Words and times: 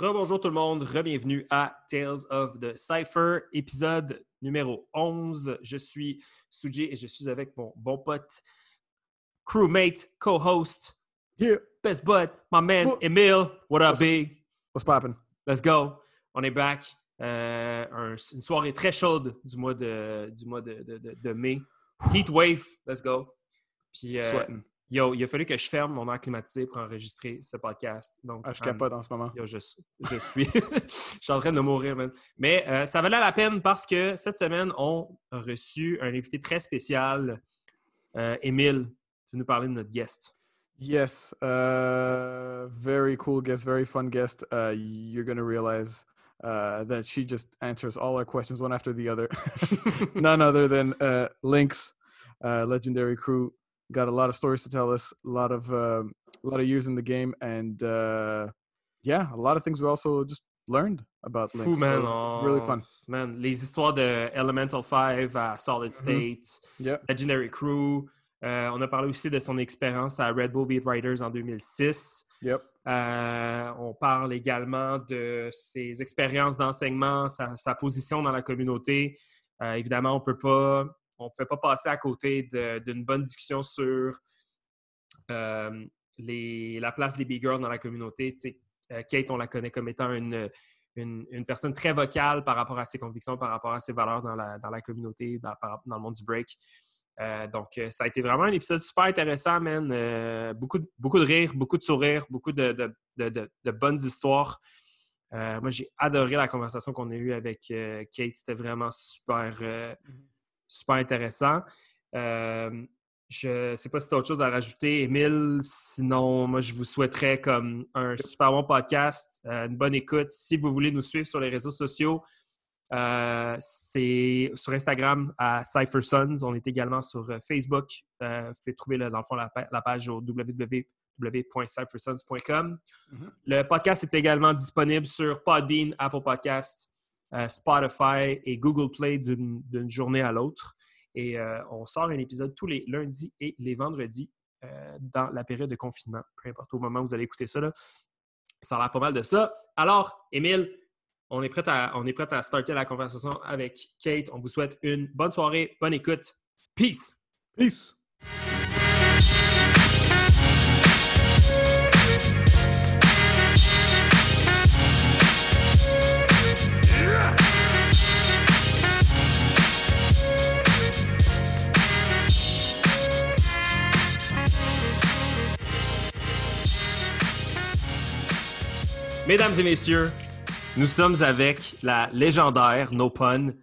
Rebonjour 0.00 0.40
tout 0.40 0.48
le 0.48 0.54
monde, 0.54 0.82
re-bienvenue 0.82 1.46
à 1.50 1.76
Tales 1.90 2.20
of 2.30 2.58
the 2.58 2.74
Cypher, 2.74 3.40
épisode 3.52 4.24
numéro 4.40 4.88
11. 4.94 5.58
Je 5.62 5.76
suis 5.76 6.22
Suji 6.48 6.84
et 6.84 6.96
je 6.96 7.06
suis 7.06 7.28
avec 7.28 7.54
mon 7.56 7.72
bon 7.76 7.98
pote, 7.98 8.40
crewmate, 9.44 10.08
co-host, 10.18 10.96
Yeah. 11.38 11.58
best 11.82 12.04
bud, 12.04 12.30
my 12.50 12.62
man, 12.62 12.86
What- 12.88 12.98
Emile. 13.02 13.50
What 13.68 13.82
up, 13.82 13.98
big? 13.98 14.42
What's 14.74 14.84
poppin'? 14.84 15.14
Let's 15.46 15.60
go. 15.60 15.98
On 16.34 16.42
est 16.44 16.50
back. 16.50 16.84
Euh, 17.20 17.86
un- 17.92 18.16
une 18.32 18.42
soirée 18.42 18.72
très 18.72 18.92
chaude 18.92 19.38
du 19.44 19.56
mois 19.58 19.74
de, 19.74 20.30
du 20.34 20.46
mois 20.46 20.62
de, 20.62 20.82
de- 20.82 20.96
de- 20.98 21.14
de 21.14 21.32
mai. 21.34 21.60
Heat 22.14 22.30
wave, 22.30 22.64
let's 22.86 23.02
go. 23.02 23.34
Puis, 23.92 24.18
euh, 24.18 24.30
Sweating. 24.30 24.62
Yo, 24.90 25.14
il 25.14 25.22
a 25.22 25.26
fallu 25.26 25.46
que 25.46 25.56
je 25.56 25.68
ferme 25.68 25.92
mon 25.92 26.12
air 26.12 26.20
climatisé 26.20 26.66
pour 26.66 26.78
enregistrer 26.78 27.38
ce 27.42 27.56
podcast. 27.56 28.18
Donc, 28.24 28.42
Ah, 28.44 28.52
je 28.52 28.60
um, 28.60 28.64
capote 28.64 28.92
en 28.92 29.02
ce 29.02 29.08
moment. 29.10 29.30
Yo, 29.34 29.46
je, 29.46 29.58
je 29.58 30.16
suis. 30.18 30.44
je 30.52 31.18
suis 31.20 31.32
en 31.32 31.38
train 31.38 31.52
de 31.52 31.60
mourir, 31.60 31.96
man. 31.96 32.10
Mais 32.36 32.64
euh, 32.68 32.86
ça 32.86 33.00
valait 33.00 33.20
la 33.20 33.32
peine 33.32 33.62
parce 33.62 33.86
que 33.86 34.16
cette 34.16 34.38
semaine, 34.38 34.72
on 34.76 35.08
a 35.30 35.38
reçu 35.38 35.98
un 36.02 36.08
invité 36.08 36.40
très 36.40 36.60
spécial. 36.60 37.40
Euh, 38.16 38.36
Émile, 38.42 38.90
tu 39.26 39.36
veux 39.36 39.38
nous 39.38 39.44
parler 39.44 39.68
de 39.68 39.72
notre 39.74 39.90
guest? 39.90 40.34
Yes. 40.80 41.34
Uh, 41.42 42.66
very 42.70 43.16
cool 43.16 43.42
guest, 43.42 43.64
very 43.64 43.84
fun 43.84 44.08
guest. 44.08 44.44
Uh, 44.50 44.72
you're 44.74 45.24
going 45.24 45.36
to 45.36 45.44
realize 45.44 46.04
uh, 46.42 46.84
that 46.84 47.06
she 47.06 47.24
just 47.24 47.46
answers 47.60 47.96
all 47.96 48.16
our 48.16 48.24
questions 48.24 48.60
one 48.60 48.72
after 48.72 48.92
the 48.92 49.08
other. 49.08 49.28
None 50.14 50.40
other 50.40 50.68
than 50.68 50.94
uh, 51.00 51.28
Lynx, 51.42 51.92
uh, 52.42 52.64
legendary 52.64 53.14
crew. 53.16 53.52
Got 53.92 54.08
a 54.08 54.12
lot 54.12 54.28
of 54.28 54.34
stories 54.34 54.62
to 54.62 54.70
tell 54.70 54.92
us, 54.92 55.12
a 55.26 55.28
lot 55.28 55.50
of 55.52 55.68
um, 55.72 56.12
a 56.44 56.48
lot 56.48 56.60
of 56.60 56.66
years 56.66 56.86
in 56.86 56.94
the 56.94 57.02
game, 57.02 57.34
and 57.40 57.82
uh, 57.82 58.46
yeah, 59.02 59.26
a 59.32 59.36
lot 59.36 59.56
of 59.56 59.64
things 59.64 59.80
we 59.82 59.88
also 59.88 60.24
just 60.24 60.42
learned 60.68 61.02
about 61.24 61.52
Lynx. 61.54 61.64
Fou, 61.64 61.74
so 61.74 61.80
man. 61.80 62.02
was 62.02 62.44
really 62.44 62.60
Oh, 62.60 62.66
fun. 62.66 62.82
Man, 63.08 63.40
les 63.42 63.60
histoires 63.62 63.92
de 63.94 64.30
Elemental 64.34 64.82
5 64.82 65.34
à 65.34 65.56
Solid 65.58 65.92
State, 65.92 66.46
Yeah. 66.78 66.98
Legendary 67.08 67.48
Crew. 67.50 68.08
Euh, 68.42 68.70
on 68.72 68.80
a 68.80 68.86
parlé 68.88 69.08
aussi 69.08 69.28
de 69.28 69.38
son 69.38 69.58
expérience 69.58 70.18
à 70.20 70.30
Red 70.32 70.52
Bull 70.52 70.66
Beat 70.66 70.84
Riders 70.86 71.20
en 71.22 71.28
2006. 71.30 72.24
Yep. 72.42 72.60
Euh, 72.86 73.72
on 73.78 73.92
parle 73.92 74.32
également 74.32 74.98
de 74.98 75.48
ses 75.52 76.00
expériences 76.00 76.56
d'enseignement, 76.56 77.28
sa, 77.28 77.54
sa 77.56 77.74
position 77.74 78.22
dans 78.22 78.32
la 78.32 78.40
communauté. 78.42 79.18
Euh, 79.62 79.74
évidemment, 79.74 80.14
on 80.16 80.20
peut 80.20 80.38
pas, 80.38 80.86
on 81.20 81.26
ne 81.26 81.30
peut 81.36 81.46
pas 81.46 81.58
passer 81.58 81.88
à 81.88 81.96
côté 81.96 82.48
d'une 82.84 83.04
bonne 83.04 83.22
discussion 83.22 83.62
sur 83.62 84.18
euh, 85.30 85.86
la 86.18 86.92
place 86.92 87.16
des 87.16 87.24
big 87.24 87.42
girls 87.42 87.60
dans 87.60 87.68
la 87.68 87.78
communauté. 87.78 88.34
Euh, 88.92 89.02
Kate, 89.08 89.30
on 89.30 89.36
la 89.36 89.46
connaît 89.46 89.70
comme 89.70 89.88
étant 89.88 90.12
une, 90.12 90.50
personne 91.46 91.72
très 91.72 91.92
vocale 91.92 92.44
par 92.44 92.56
rapport 92.56 92.78
à 92.78 92.84
ses 92.84 92.98
convictions, 92.98 93.36
par 93.36 93.50
rapport 93.50 93.72
à 93.72 93.80
ses 93.80 93.92
valeurs 93.92 94.22
dans 94.22 94.34
la, 94.34 94.80
communauté, 94.80 95.38
dans, 95.38 95.54
le 95.86 95.98
monde 95.98 96.14
du 96.14 96.24
break. 96.24 96.58
Euh, 97.20 97.46
donc, 97.48 97.78
ça 97.90 98.04
a 98.04 98.06
été 98.06 98.22
vraiment 98.22 98.44
un 98.44 98.52
épisode 98.52 98.80
super 98.80 99.04
intéressant, 99.04 99.60
man. 99.60 100.54
Beaucoup, 100.54 100.78
de- 100.78 100.90
beaucoup 100.98 101.18
de 101.18 101.24
rire, 101.24 101.52
beaucoup 101.54 101.76
de 101.76 101.82
sourires, 101.82 102.24
beaucoup 102.30 102.52
de, 102.52 102.92
bonnes 103.72 104.00
histoires. 104.00 104.58
Moi, 105.32 105.70
j'ai 105.70 105.88
adoré 105.96 106.36
la 106.36 106.48
conversation 106.48 106.92
qu'on 106.92 107.10
a 107.10 107.14
eue 107.14 107.32
avec 107.32 107.60
Kate. 107.68 108.34
C'était 108.34 108.54
vraiment 108.54 108.90
super, 108.90 109.56
euh, 109.62 109.94
super 110.70 110.96
intéressant. 110.96 111.60
Euh, 112.16 112.70
je 113.28 113.70
ne 113.72 113.76
sais 113.76 113.88
pas 113.88 114.00
si 114.00 114.08
tu 114.08 114.14
as 114.14 114.18
autre 114.18 114.26
chose 114.28 114.42
à 114.42 114.48
rajouter, 114.48 115.02
Émile. 115.02 115.58
Sinon, 115.62 116.46
moi, 116.48 116.60
je 116.60 116.72
vous 116.74 116.84
souhaiterais 116.84 117.40
comme 117.40 117.86
un 117.94 118.16
super 118.16 118.50
bon 118.50 118.64
podcast, 118.64 119.40
euh, 119.46 119.66
une 119.66 119.76
bonne 119.76 119.94
écoute. 119.94 120.30
Si 120.30 120.56
vous 120.56 120.72
voulez 120.72 120.90
nous 120.90 121.02
suivre 121.02 121.26
sur 121.26 121.38
les 121.38 121.48
réseaux 121.48 121.70
sociaux, 121.70 122.22
euh, 122.92 123.56
c'est 123.60 124.50
sur 124.56 124.72
Instagram 124.72 125.32
à 125.38 125.62
Cypher 125.62 126.00
Sons. 126.00 126.34
On 126.42 126.54
est 126.56 126.66
également 126.66 127.02
sur 127.02 127.24
Facebook. 127.46 127.88
Vous 128.20 128.26
pouvez 128.64 128.74
trouver 128.74 128.96
là, 128.96 129.10
dans 129.10 129.18
le 129.18 129.24
fond 129.24 129.36
la, 129.36 129.48
pa- 129.48 129.68
la 129.70 129.80
page 129.80 130.08
au 130.08 130.20
www.cyphersons.com. 130.20 132.78
Mhm. 133.12 133.30
Le 133.46 133.62
podcast 133.62 134.02
est 134.04 134.14
également 134.14 134.52
disponible 134.54 135.06
sur 135.06 135.40
Podbean, 135.44 135.94
Apple 135.98 136.20
Podcast, 136.22 136.90
Spotify 137.48 138.40
et 138.44 138.58
Google 138.58 138.90
Play 138.90 139.18
d'une 139.18 139.62
d'une 139.62 139.90
journée 139.90 140.20
à 140.20 140.32
l'autre. 140.32 140.76
Et 141.14 141.38
euh, 141.38 141.62
on 141.70 141.86
sort 141.86 142.04
un 142.04 142.18
épisode 142.18 142.54
tous 142.54 142.66
les 142.66 142.84
lundis 142.86 143.32
et 143.40 143.56
les 143.58 143.74
vendredis 143.74 144.30
euh, 144.64 144.96
dans 145.00 145.28
la 145.30 145.44
période 145.44 145.70
de 145.70 145.76
confinement. 145.76 146.22
Peu 146.42 146.50
importe 146.50 146.72
au 146.74 146.78
moment 146.78 147.00
où 147.00 147.06
vous 147.06 147.14
allez 147.14 147.24
écouter 147.24 147.46
ça, 147.46 147.60
là, 147.60 147.72
ça 148.60 148.76
a 148.76 148.78
l'air 148.78 148.90
pas 148.90 149.00
mal 149.00 149.12
de 149.12 149.22
ça. 149.22 149.52
Alors, 149.76 150.28
Émile, 150.32 150.70
on 151.30 151.42
est 151.42 151.48
prêt 151.48 151.64
à, 151.66 151.92
on 151.96 152.06
est 152.06 152.12
prêt 152.12 152.32
à 152.32 152.42
starter 152.42 152.74
la 152.74 152.84
conversation 152.84 153.30
avec 153.42 153.90
Kate. 154.02 154.28
On 154.32 154.38
vous 154.38 154.48
souhaite 154.48 154.78
une 154.82 155.06
bonne 155.14 155.30
soirée, 155.30 155.76
bonne 155.80 155.94
écoute. 155.94 156.34
Peace! 156.74 157.16
Peace. 157.56 157.94
Mesdames 179.30 179.60
et 179.60 179.62
messieurs, 179.62 180.10
nous 180.76 180.88
sommes 180.88 181.22
avec 181.22 181.76
la 181.84 182.10
légendaire, 182.12 182.92
no 182.92 183.08
pun, 183.10 183.54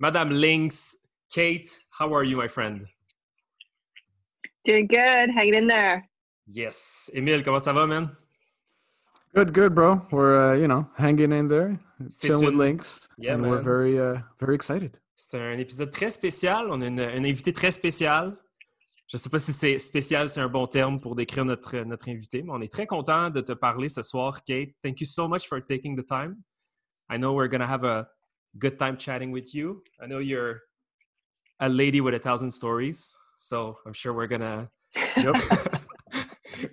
Madame 0.00 0.32
Lynx. 0.32 0.96
Kate, 1.32 1.68
how 2.00 2.12
are 2.12 2.24
you, 2.24 2.36
my 2.36 2.48
friend? 2.48 2.88
Doing 4.64 4.88
good, 4.88 5.30
hanging 5.36 5.54
in 5.54 5.68
there. 5.68 6.02
Yes. 6.48 7.08
Émile, 7.14 7.44
comment 7.44 7.60
ça 7.60 7.72
va, 7.72 7.86
man? 7.86 8.10
Good, 9.36 9.52
good, 9.52 9.72
bro. 9.72 10.00
We're 10.10 10.50
uh, 10.50 10.56
you 10.56 10.66
know 10.66 10.84
hanging 10.98 11.30
in 11.30 11.46
there, 11.46 11.78
chilling 12.10 12.40
with 12.44 12.54
une- 12.54 12.58
links, 12.58 13.08
Yeah, 13.18 13.34
and 13.34 13.48
we're 13.48 13.62
very 13.62 14.00
uh, 14.00 14.18
very 14.40 14.56
excited. 14.56 14.98
C'est 15.14 15.38
un 15.38 15.58
épisode 15.58 15.92
très 15.92 16.10
spécial. 16.10 16.72
On 16.72 16.82
a 16.82 16.86
une, 16.86 16.98
un 16.98 17.24
invité 17.24 17.52
très 17.52 17.70
spécial. 17.70 18.36
Je 19.12 19.18
ne 19.18 19.20
sais 19.20 19.28
pas 19.28 19.38
si 19.38 19.52
c'est 19.52 19.78
spécial, 19.78 20.30
c'est 20.30 20.40
un 20.40 20.48
bon 20.48 20.66
terme 20.66 20.98
pour 20.98 21.14
décrire 21.14 21.44
notre, 21.44 21.76
notre 21.80 22.08
invité, 22.08 22.42
mais 22.42 22.50
on 22.50 22.62
est 22.62 22.72
très 22.72 22.86
content 22.86 23.28
de 23.28 23.42
te 23.42 23.52
parler 23.52 23.90
ce 23.90 24.02
soir, 24.02 24.42
Kate. 24.42 24.70
Thank 24.82 25.02
you 25.02 25.06
so 25.06 25.28
much 25.28 25.46
for 25.46 25.62
taking 25.62 25.94
the 25.94 26.02
time. 26.02 26.36
I 27.10 27.18
know 27.18 27.34
we're 27.34 27.50
going 27.50 27.60
to 27.60 27.66
have 27.66 27.84
a 27.84 28.08
good 28.56 28.78
time 28.78 28.96
chatting 28.96 29.30
with 29.30 29.54
you. 29.54 29.84
I 30.02 30.06
know 30.06 30.18
you're 30.18 30.62
a 31.60 31.68
lady 31.68 32.00
with 32.00 32.14
a 32.14 32.18
thousand 32.18 32.52
stories, 32.52 33.14
so 33.38 33.76
I'm 33.84 33.92
sure 33.92 34.14
we're 34.14 34.28
going 34.28 34.40
to 34.40 34.70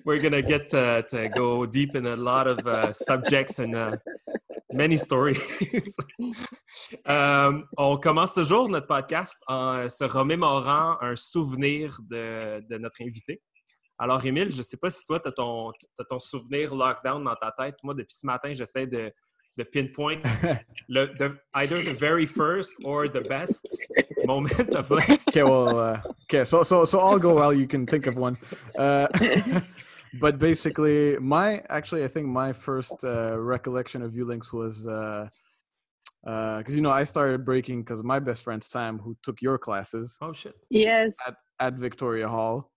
we're 0.05 0.21
gonna 0.21 0.41
get 0.41 0.67
to, 0.67 1.05
to 1.09 1.27
go 1.27 1.65
deep 1.65 1.93
in 1.97 2.05
a 2.05 2.15
lot 2.15 2.47
of 2.47 2.65
uh, 2.65 2.93
subjects 2.93 3.59
and 3.59 3.75
uh, 3.75 3.97
many 4.73 4.97
stories. 4.97 5.39
Euh, 7.07 7.61
on 7.77 7.97
commence 7.97 8.35
toujours 8.35 8.69
notre 8.69 8.87
podcast 8.87 9.35
en 9.47 9.89
se 9.89 10.03
remémorant 10.03 10.97
un 11.01 11.15
souvenir 11.15 11.97
de, 12.09 12.61
de 12.69 12.77
notre 12.77 13.01
invité. 13.01 13.41
Alors, 13.97 14.23
Émile, 14.25 14.51
je 14.51 14.59
ne 14.59 14.63
sais 14.63 14.77
pas 14.77 14.89
si 14.89 15.05
toi, 15.05 15.19
tu 15.19 15.27
as, 15.27 15.31
ton 15.31 16.19
souvenir 16.19 16.73
lockdown 16.73 17.23
dans 17.23 17.35
ta 17.35 17.51
tête. 17.51 17.75
Moi, 17.83 17.93
depuis 17.95 18.15
ce 18.15 18.25
matin, 18.25 18.53
j'essaie 18.53 18.87
de, 18.87 19.11
de 19.57 19.63
pinpoint 19.63 20.21
le, 20.87 21.07
the, 21.17 21.35
either 21.55 21.83
the 21.83 21.93
very 21.93 22.25
first 22.25 22.73
or 22.85 23.09
the 23.09 23.27
best 23.27 23.67
moment 24.25 24.73
of 24.73 24.89
Lynx. 24.89 25.27
okay, 25.27 25.43
well, 25.43 25.77
uh, 25.77 26.01
okay, 26.23 26.45
so 26.45 26.63
so 26.63 26.85
so 26.85 26.99
I'll 26.99 27.19
go 27.19 27.33
while 27.33 27.53
you 27.53 27.67
can 27.67 27.85
think 27.85 28.07
of 28.07 28.15
one. 28.15 28.37
Uh, 28.77 29.07
but 30.13 30.39
basically, 30.39 31.17
my 31.19 31.61
actually, 31.69 32.03
I 32.03 32.07
think 32.07 32.27
my 32.27 32.53
first 32.53 33.03
uh, 33.03 33.37
recollection 33.37 34.01
of 34.01 34.13
Ulinks 34.13 34.51
was 34.53 34.83
because 36.23 36.75
you 36.75 36.81
know 36.81 36.91
I 36.91 37.03
started 37.03 37.45
breaking 37.45 37.83
because 37.83 38.03
my 38.03 38.19
best 38.19 38.43
friend 38.43 38.63
Sam, 38.63 38.99
who 38.99 39.15
took 39.23 39.41
your 39.41 39.57
classes 39.57 40.17
Oh, 40.21 40.33
shit. 40.33 40.55
Yes. 40.69 41.13
at 41.59 41.73
Victoria 41.75 42.27
Hall. 42.27 42.71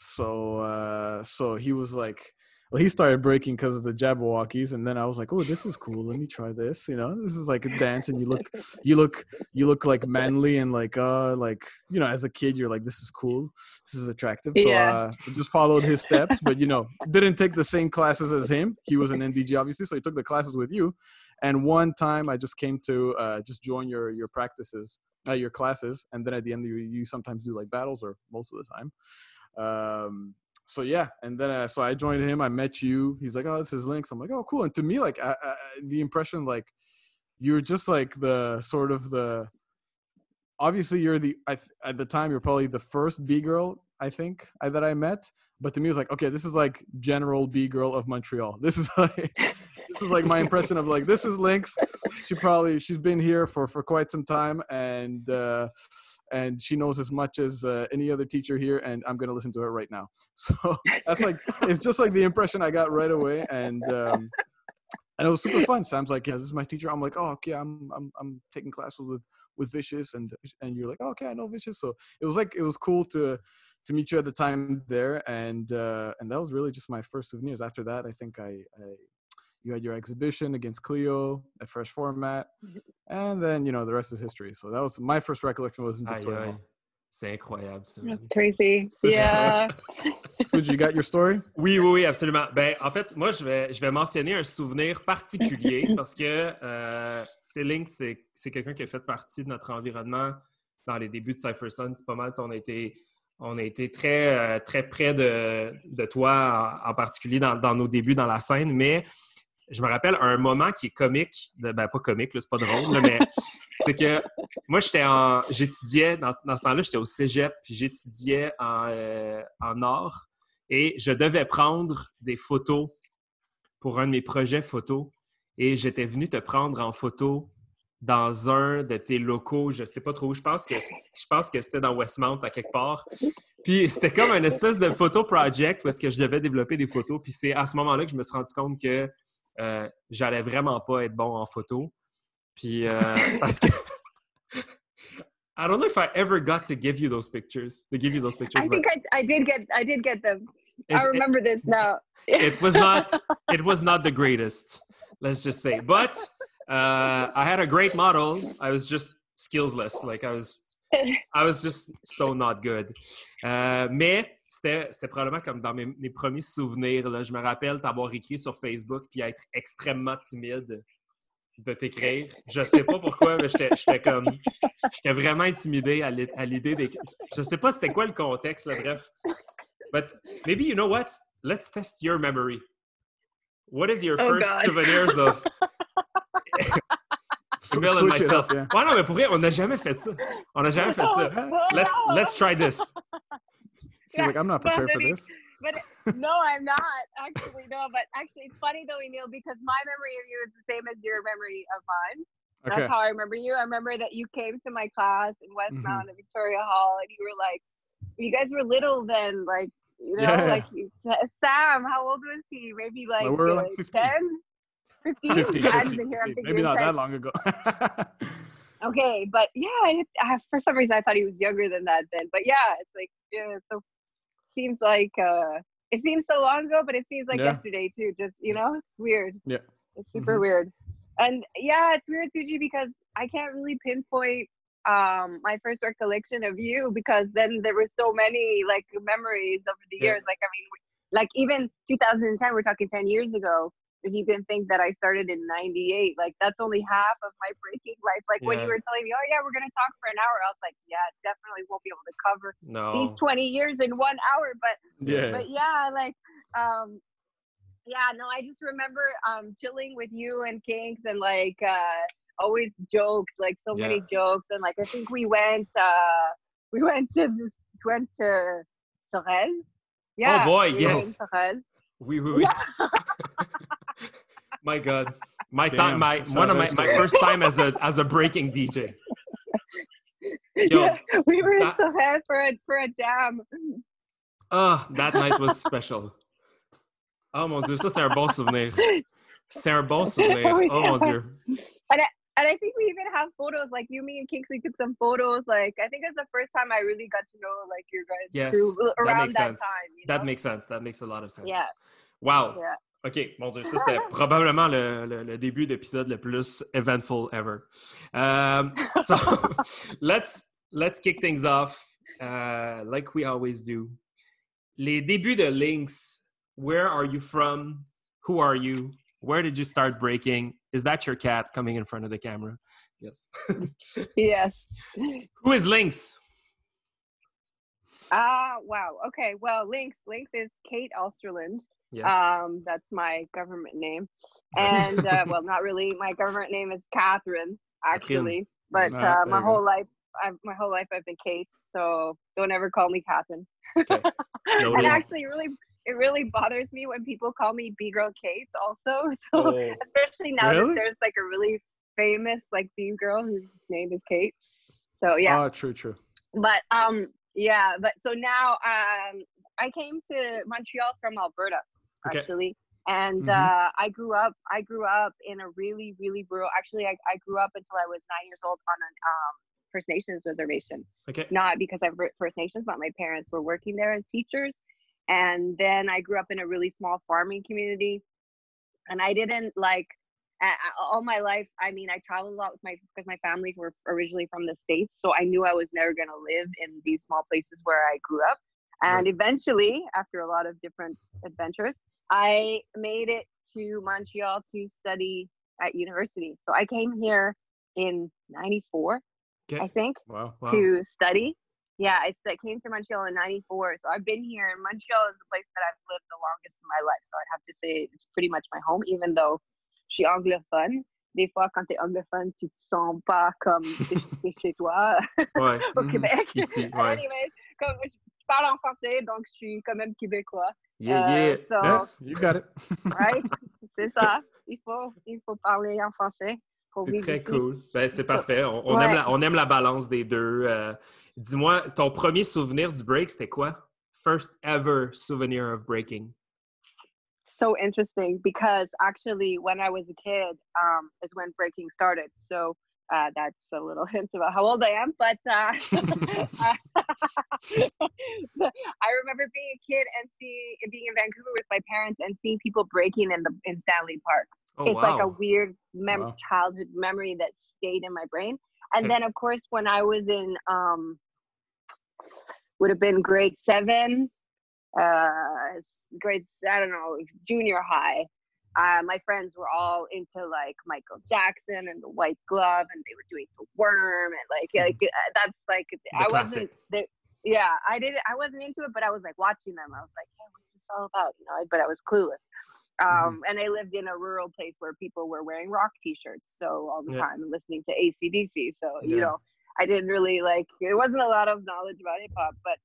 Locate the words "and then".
4.72-4.98, 26.12-26.34, 31.22-31.48, 83.08-83.66, 375.08-375.90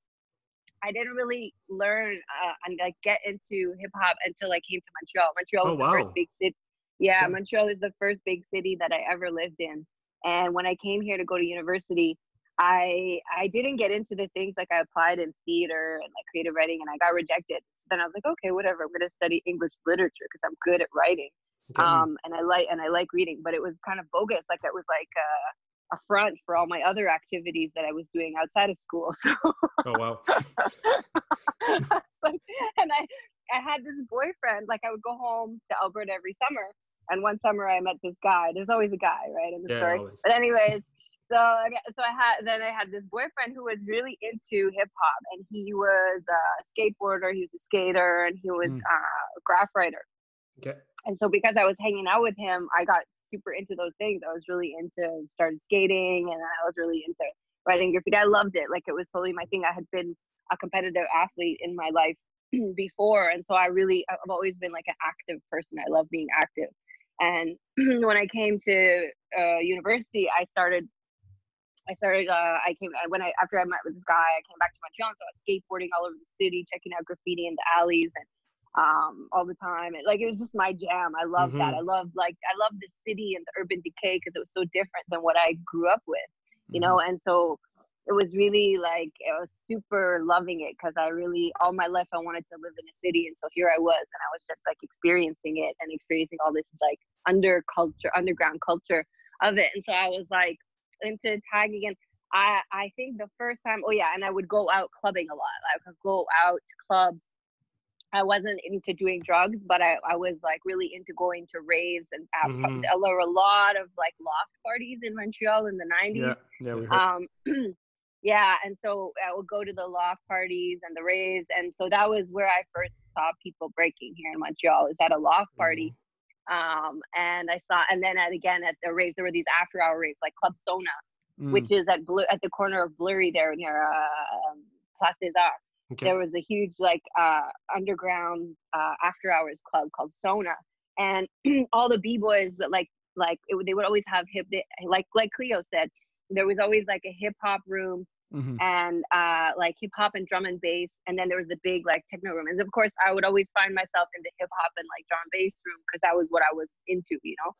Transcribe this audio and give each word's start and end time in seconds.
I 0.84 0.92
didn't 0.92 1.14
really 1.14 1.54
learn 1.68 2.16
uh, 2.16 2.52
and 2.66 2.78
like 2.80 2.94
get 3.02 3.20
into 3.26 3.74
hip 3.80 3.90
hop 3.96 4.16
until 4.24 4.52
I 4.52 4.60
came 4.68 4.80
to 4.80 4.92
Montreal. 5.02 5.30
Montreal 5.36 5.66
Oh, 5.66 5.74
was 5.74 5.76
the 5.78 5.84
wow. 5.84 5.90
first 5.90 6.08
big 6.14 6.28
city. 6.42 6.56
Yeah, 6.98 7.26
Yeah. 7.26 7.28
Montreal 7.28 7.68
is 7.68 7.80
the 7.80 7.92
first 7.98 8.22
big 8.24 8.44
city 8.52 8.76
that 8.80 8.92
I 8.92 9.00
ever 9.12 9.30
lived 9.30 9.56
in. 9.60 9.86
And 10.24 10.54
when 10.54 10.66
I 10.66 10.76
came 10.82 11.02
here 11.02 11.18
to 11.18 11.24
go 11.24 11.38
to 11.38 11.44
university, 11.44 12.16
I 12.58 13.20
I 13.36 13.48
didn't 13.48 13.76
get 13.76 13.90
into 13.90 14.14
the 14.14 14.28
things 14.34 14.54
like 14.56 14.68
I 14.72 14.80
applied 14.80 15.18
in 15.18 15.32
theater 15.44 15.94
and 16.02 16.10
like 16.16 16.26
creative 16.30 16.54
writing, 16.54 16.80
and 16.80 16.90
I 16.90 16.96
got 17.04 17.14
rejected. 17.14 17.60
So 17.76 17.84
then 17.90 18.00
I 18.00 18.04
was 18.04 18.12
like, 18.14 18.26
okay, 18.26 18.52
whatever. 18.52 18.84
I'm 18.84 18.92
gonna 18.92 19.08
study 19.08 19.42
English 19.46 19.72
literature 19.86 20.26
because 20.30 20.42
I'm 20.46 20.56
good 20.64 20.80
at 20.82 20.88
writing 20.94 21.30
Okay. 21.70 22.04
um, 22.04 22.16
and 22.24 22.34
I 22.34 22.42
like 22.42 22.68
and 22.70 22.80
I 22.80 22.88
like 22.88 23.12
reading, 23.12 23.40
but 23.42 23.54
it 23.54 23.62
was 23.62 23.74
kind 23.86 24.00
of 24.00 24.06
bogus. 24.12 24.44
Like 24.48 24.60
it 24.64 24.74
was 24.74 24.84
like 24.88 25.08
a, 25.16 25.30
a 25.92 25.96
front 26.06 26.38
for 26.46 26.56
all 26.56 26.66
my 26.66 26.80
other 26.82 27.08
activities 27.08 27.70
that 27.74 27.84
I 27.84 27.92
was 27.92 28.06
doing 28.14 28.34
outside 28.40 28.70
of 28.70 28.78
school. 28.78 29.14
So 29.84 29.92
oh, 29.92 29.98
wow. 29.98 30.20
like, 32.22 32.40
and 32.78 32.90
I 32.92 33.06
I 33.52 33.60
had 33.60 33.84
this 33.84 33.94
boyfriend. 34.08 34.66
Like 34.68 34.80
I 34.84 34.90
would 34.90 35.02
go 35.02 35.16
home 35.16 35.60
to 35.70 35.76
Alberta 35.82 36.12
every 36.12 36.34
summer, 36.42 36.68
and 37.10 37.22
one 37.22 37.38
summer 37.40 37.68
I 37.68 37.80
met 37.80 37.96
this 38.02 38.14
guy. 38.22 38.50
There's 38.54 38.70
always 38.70 38.92
a 38.92 38.96
guy, 38.96 39.28
right, 39.34 39.52
in 39.52 39.62
the 39.62 39.68
Yeah, 39.74 39.78
story. 39.80 39.98
always. 39.98 40.20
But 40.24 40.32
anyways. 40.34 40.80
So, 41.32 41.38
I 41.38 41.70
got- 41.70 41.94
so 41.96 42.02
I 42.02 42.12
had 42.12 42.44
then 42.44 42.60
I 42.60 42.70
had 42.70 42.90
this 42.90 43.02
boyfriend 43.10 43.54
who 43.56 43.64
was 43.64 43.78
really 43.88 44.18
into 44.20 44.70
hip 44.76 44.90
hop, 45.00 45.22
and 45.32 45.44
he 45.50 45.72
was 45.72 46.22
a 46.28 46.42
skateboarder, 46.68 47.32
he 47.32 47.40
was 47.40 47.50
a 47.56 47.58
skater, 47.58 48.26
and 48.26 48.36
he 48.42 48.50
was 48.50 48.68
Mm. 48.70 48.76
uh, 48.78 49.38
a 49.38 49.40
graph 49.42 49.70
writer 49.74 50.04
Okay. 50.58 50.78
and 51.06 51.16
so 51.16 51.28
because 51.30 51.54
I 51.58 51.64
was 51.64 51.76
hanging 51.80 52.06
out 52.06 52.20
with 52.20 52.34
him, 52.36 52.68
I 52.78 52.84
got 52.84 53.04
super 53.34 53.52
into 53.52 53.74
those 53.74 53.92
things. 53.98 54.22
I 54.28 54.32
was 54.32 54.44
really 54.48 54.74
into 54.78 55.26
started 55.30 55.60
skating, 55.64 56.30
and 56.32 56.40
I 56.40 56.64
was 56.64 56.74
really 56.76 57.04
into 57.06 57.24
writing 57.66 57.92
graffiti. 57.92 58.16
I 58.16 58.24
loved 58.24 58.56
it. 58.56 58.70
Like 58.70 58.84
it 58.86 58.94
was 58.94 59.08
totally 59.12 59.32
my 59.32 59.44
thing. 59.46 59.62
I 59.68 59.74
had 59.74 59.86
been 59.92 60.16
a 60.52 60.56
competitive 60.56 61.04
athlete 61.14 61.58
in 61.60 61.74
my 61.74 61.90
life 61.92 62.16
before, 62.76 63.28
and 63.28 63.44
so 63.44 63.54
I 63.54 63.66
really 63.66 64.04
I've 64.08 64.30
always 64.30 64.54
been 64.56 64.72
like 64.72 64.86
an 64.86 64.94
active 65.02 65.42
person. 65.50 65.78
I 65.78 65.90
love 65.90 66.08
being 66.10 66.28
active. 66.36 66.70
And 67.20 67.56
when 68.04 68.16
I 68.16 68.26
came 68.26 68.58
to 68.60 69.06
uh, 69.38 69.58
university, 69.58 70.28
I 70.28 70.44
started. 70.50 70.88
I 71.88 71.92
started. 71.92 72.28
Uh, 72.28 72.56
I 72.64 72.74
came 72.80 72.90
when 73.08 73.20
I 73.20 73.32
after 73.42 73.60
I 73.60 73.64
met 73.64 73.80
with 73.84 73.94
this 73.94 74.04
guy. 74.04 74.14
I 74.14 74.42
came 74.48 74.56
back 74.58 74.72
to 74.72 74.80
Montreal, 74.80 75.12
so 75.12 75.20
I 75.20 75.28
was 75.28 75.40
skateboarding 75.44 75.92
all 75.92 76.06
over 76.06 76.16
the 76.16 76.44
city, 76.44 76.64
checking 76.72 76.92
out 76.96 77.04
graffiti 77.04 77.46
in 77.46 77.54
the 77.54 77.66
alleys, 77.76 78.10
and 78.16 78.24
um 78.76 79.28
all 79.32 79.46
the 79.46 79.54
time. 79.54 79.94
And 79.94 80.02
like 80.06 80.20
it 80.20 80.26
was 80.26 80.38
just 80.38 80.54
my 80.54 80.72
jam. 80.72 81.12
I 81.20 81.26
love 81.26 81.52
that. 81.58 81.74
I 81.74 81.80
love 81.80 82.10
like 82.14 82.36
i 82.52 82.56
love 82.58 82.72
the 82.80 82.88
city 83.06 83.34
and 83.36 83.44
the 83.46 83.60
urban 83.62 83.80
decay 83.82 84.18
because 84.18 84.34
it 84.34 84.40
was 84.40 84.52
so 84.52 84.64
different 84.72 85.06
than 85.08 85.20
what 85.20 85.36
i 85.36 85.56
grew 85.64 85.88
up 85.88 86.02
with 86.06 86.28
you 86.68 86.80
know? 86.80 87.00
And 87.00 87.20
so 87.20 87.58
it 88.06 88.12
was 88.12 88.34
really 88.34 88.76
like 88.76 89.12
i 89.32 89.40
was 89.40 89.48
super 89.62 90.20
loving 90.22 90.60
it 90.60 90.76
because 90.76 90.92
i 90.98 91.08
really 91.08 91.50
all 91.62 91.72
my 91.72 91.86
life 91.86 92.06
i 92.12 92.18
wanted 92.18 92.44
to 92.52 92.58
live 92.62 92.74
in 92.78 92.84
a 92.86 92.96
city. 93.02 93.26
And 93.26 93.36
so 93.42 93.48
here 93.52 93.72
i 93.74 93.80
was 93.80 93.96
and 93.96 94.20
i 94.20 94.30
was 94.34 94.42
just 94.46 94.60
like 94.66 94.76
experiencing 94.82 95.56
it 95.56 95.74
and 95.80 95.90
experiencing 95.90 96.38
all 96.44 96.52
this 96.52 96.68
like 96.82 96.98
under 97.26 97.64
culture 97.74 98.10
underground 98.14 98.60
culture 98.60 99.06
of 99.42 99.56
it. 99.56 99.68
And 99.74 99.82
so 99.84 99.94
i 99.94 100.08
was 100.08 100.26
like 100.30 100.58
into 101.00 101.40
tagging 101.50 101.86
and 101.86 101.96
i 102.34 102.60
i 102.72 102.90
think 102.94 103.16
the 103.16 103.28
first 103.38 103.60
time 103.66 103.80
oh 103.86 103.90
yeah 103.90 104.12
and 104.14 104.22
i 104.22 104.30
would 104.30 104.48
go 104.48 104.68
out 104.70 104.90
clubbing 105.00 105.28
a 105.30 105.34
lot. 105.34 105.60
I 105.74 105.78
would 105.86 105.96
go 106.02 106.26
out 106.46 106.56
to 106.56 106.86
clubs 106.86 107.22
I 108.14 108.22
wasn't 108.22 108.60
into 108.64 108.92
doing 108.94 109.20
drugs, 109.22 109.58
but 109.66 109.82
I, 109.82 109.96
I 110.08 110.16
was 110.16 110.38
like 110.42 110.60
really 110.64 110.94
into 110.94 111.12
going 111.14 111.46
to 111.52 111.60
raves 111.60 112.08
and 112.12 112.26
Mhm. 112.48 112.82
there 112.82 112.98
were 112.98 113.18
a 113.18 113.26
lot 113.26 113.76
of 113.76 113.88
like 113.98 114.14
loft 114.20 114.52
parties 114.64 115.00
in 115.02 115.14
Montreal 115.14 115.66
in 115.66 115.76
the 115.76 115.84
90s. 115.84 116.36
Yeah, 116.60 116.66
yeah, 116.66 116.74
we 116.74 116.84
heard. 116.86 116.92
Um, 116.92 117.26
yeah, 118.22 118.54
and 118.64 118.76
so 118.84 119.12
I 119.26 119.34
would 119.34 119.48
go 119.48 119.64
to 119.64 119.72
the 119.72 119.86
loft 119.86 120.22
parties 120.28 120.78
and 120.86 120.96
the 120.96 121.02
raves, 121.02 121.46
and 121.56 121.74
so 121.76 121.88
that 121.90 122.08
was 122.08 122.30
where 122.30 122.48
I 122.48 122.62
first 122.72 122.94
saw 123.14 123.30
people 123.42 123.70
breaking 123.70 124.14
here 124.16 124.32
in 124.32 124.38
Montreal. 124.38 124.86
Is 124.86 124.96
at 125.00 125.12
a 125.12 125.18
loft 125.18 125.54
party, 125.56 125.92
um, 126.50 127.00
and 127.16 127.50
I 127.50 127.60
saw, 127.70 127.82
and 127.90 128.02
then 128.02 128.16
at, 128.16 128.32
again 128.32 128.62
at 128.64 128.76
the 128.82 128.92
raves, 128.94 129.16
there 129.16 129.24
were 129.24 129.32
these 129.32 129.44
after-hour 129.60 129.98
raves 129.98 130.18
like 130.22 130.34
Club 130.36 130.54
Sona, 130.56 130.90
Mm. 131.40 131.50
which 131.50 131.72
is 131.72 131.84
at 131.88 132.06
blue 132.06 132.24
at 132.30 132.40
the 132.42 132.48
corner 132.50 132.84
of 132.84 132.96
Bleury 132.96 133.32
there 133.32 133.56
near 133.56 133.82
uh, 133.82 134.50
um, 134.52 134.62
Place 134.96 135.16
des 135.20 135.32
Arts. 135.36 135.64
Okay. 135.94 136.06
There 136.06 136.18
was 136.18 136.34
a 136.34 136.40
huge 136.40 136.74
like 136.80 137.02
uh, 137.18 137.48
underground 137.74 138.56
uh, 138.76 138.94
after 139.04 139.30
hours 139.30 139.60
club 139.70 139.88
called 139.96 140.12
Sona, 140.12 140.54
and 140.98 141.26
all 141.72 141.88
the 141.88 141.98
b 141.98 142.18
boys 142.18 142.56
that 142.58 142.70
like 142.70 142.88
like 143.16 143.38
it, 143.48 143.64
they 143.66 143.74
would 143.74 143.84
always 143.84 144.04
have 144.06 144.26
hip 144.32 144.46
they- 144.50 144.64
like 144.86 145.06
like 145.14 145.30
Cleo 145.36 145.62
said, 145.72 145.88
there 146.30 146.46
was 146.46 146.58
always 146.58 146.84
like 146.88 147.02
a 147.04 147.14
hip 147.18 147.34
hop 147.42 147.60
room 147.66 148.06
Mhm. 148.34 148.60
and 148.60 149.04
uh, 149.14 149.50
like 149.56 149.76
hip 149.80 149.92
hop 149.94 150.12
and 150.16 150.26
drum 150.26 150.44
and 150.44 150.60
bass, 150.60 150.90
and 151.06 151.16
then 151.16 151.28
there 151.28 151.38
was 151.38 151.46
the 151.46 151.58
big 151.62 151.86
like 151.86 152.02
techno 152.10 152.32
room. 152.32 152.48
And 152.48 152.60
of 152.60 152.68
course, 152.72 152.90
I 153.06 153.12
would 153.14 153.24
always 153.24 153.46
find 153.54 153.72
myself 153.72 154.08
in 154.16 154.22
the 154.24 154.30
hip 154.40 154.48
hop 154.58 154.72
and 154.76 154.86
like 154.96 155.06
drum 155.08 155.20
and 155.22 155.30
bass 155.30 155.54
room 155.64 155.76
because 155.86 156.00
that 156.02 156.16
was 156.16 156.26
what 156.30 156.42
I 156.42 156.52
was 156.52 156.66
into, 156.88 157.16
you 157.22 157.36
know. 157.44 157.52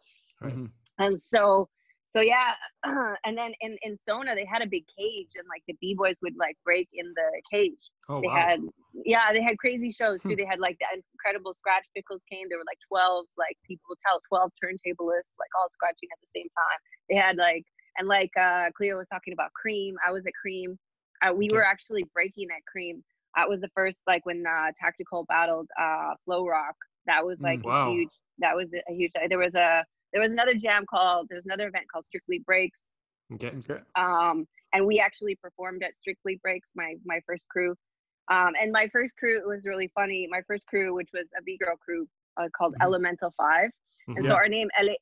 Mhm. 0.49 0.71
And 0.99 1.21
so, 1.23 1.69
so 2.15 2.21
yeah, 2.23 2.53
and 3.25 3.37
then 3.37 3.53
in 3.61 3.77
in 3.83 3.99
Sona 3.99 4.35
they 4.35 4.45
had 4.45 4.63
a 4.63 4.67
big 4.67 4.85
cage, 4.97 5.33
and 5.37 5.47
like 5.49 5.63
the 5.67 5.75
b 5.81 5.95
boys 5.97 6.17
would 6.23 6.35
like 6.39 6.57
break 6.65 6.89
in 6.93 7.13
the 7.15 7.43
cage. 7.51 7.91
Oh 8.09 8.21
they 8.21 8.29
wow. 8.29 8.35
had 8.35 8.61
yeah, 9.05 9.33
they 9.33 9.43
had 9.43 9.59
crazy 9.59 9.91
shows 9.91 10.21
too. 10.23 10.31
Hmm. 10.31 10.35
They 10.37 10.45
had 10.45 10.61
like 10.61 10.79
the 10.79 10.87
Invisibl 10.95 11.53
Skratch 11.55 11.87
Piklz 11.97 12.21
came. 12.31 12.47
There 12.49 12.59
were 12.59 12.65
like 12.67 12.79
twelve 12.89 13.27
like 13.37 13.57
people 13.67 13.97
tell 14.07 14.21
twelve 14.29 14.53
turntablists 14.63 15.35
like 15.39 15.51
all 15.59 15.69
scratching 15.71 16.09
at 16.13 16.21
the 16.21 16.29
same 16.35 16.47
time. 16.49 16.79
They 17.11 17.17
had 17.17 17.37
like 17.37 17.65
and 17.99 18.07
like 18.09 18.31
uh 18.41 18.71
Cleo 18.77 18.97
was 18.97 19.09
talking 19.09 19.33
about 19.33 19.53
Cream. 19.53 19.97
I 20.07 20.13
was 20.13 20.25
at 20.27 20.33
Cream. 20.41 20.79
Uh, 21.25 21.33
we 21.33 21.49
were 21.53 21.65
actually 21.65 22.05
breaking 22.13 22.49
at 22.57 22.63
Cream. 22.71 23.03
That 23.37 23.49
was 23.49 23.61
the 23.61 23.71
first 23.75 23.99
like 24.07 24.25
when 24.27 24.45
uh, 24.47 24.71
Tactical 24.79 25.25
battled 25.29 25.69
uh 25.81 26.15
Flow 26.25 26.47
Rock. 26.47 26.77
That 27.07 27.25
was 27.27 27.39
Mm. 27.39 27.43
like 27.43 27.65
Wow. 27.65 27.91
a 27.91 27.95
huge. 27.95 28.11
That 28.39 28.55
was 28.57 28.69
a 28.73 28.93
huge. 28.93 29.13
There 29.29 29.39
was 29.39 29.55
a 29.55 29.85
there 30.15 30.23
was 30.23 30.33
another 30.33 30.55
jam 30.55 30.87
called. 30.89 31.29
There 31.29 31.37
was 31.37 31.45
another 31.45 31.67
event 31.69 31.85
called 31.93 32.07
Strictly 32.07 32.39
Breaks 32.39 32.79
Okay. 33.35 33.49
Okay. 33.59 33.83
um, 33.97 34.47
and 34.73 34.87
we 34.87 35.01
actually 35.01 35.35
performed 35.37 35.83
at 35.83 35.95
Strictly 35.97 36.39
Breaks, 36.43 36.71
my 36.75 36.95
my 37.05 37.21
first 37.27 37.47
crew. 37.49 37.75
Um, 38.31 38.53
and 38.61 38.73
my 38.73 38.89
first 38.89 39.17
crew 39.19 39.37
it 39.39 39.47
was 39.47 39.65
really 39.67 39.91
funny. 39.95 40.27
My 40.31 40.41
first 40.47 40.67
crew, 40.67 40.95
which 40.95 41.11
was 41.13 41.27
a 41.39 41.43
B 41.43 41.59
girl 41.63 41.77
crew, 41.77 42.07
uh, 42.39 42.49
called 42.57 42.75
Mhm. 42.81 42.85
Elemental 42.85 43.35
Five, 43.37 43.71
and 44.09 44.19
Mhm. 44.19 44.29
so 44.29 44.35
our 44.35 44.49
name 44.49 44.71
Ele- 44.79 44.97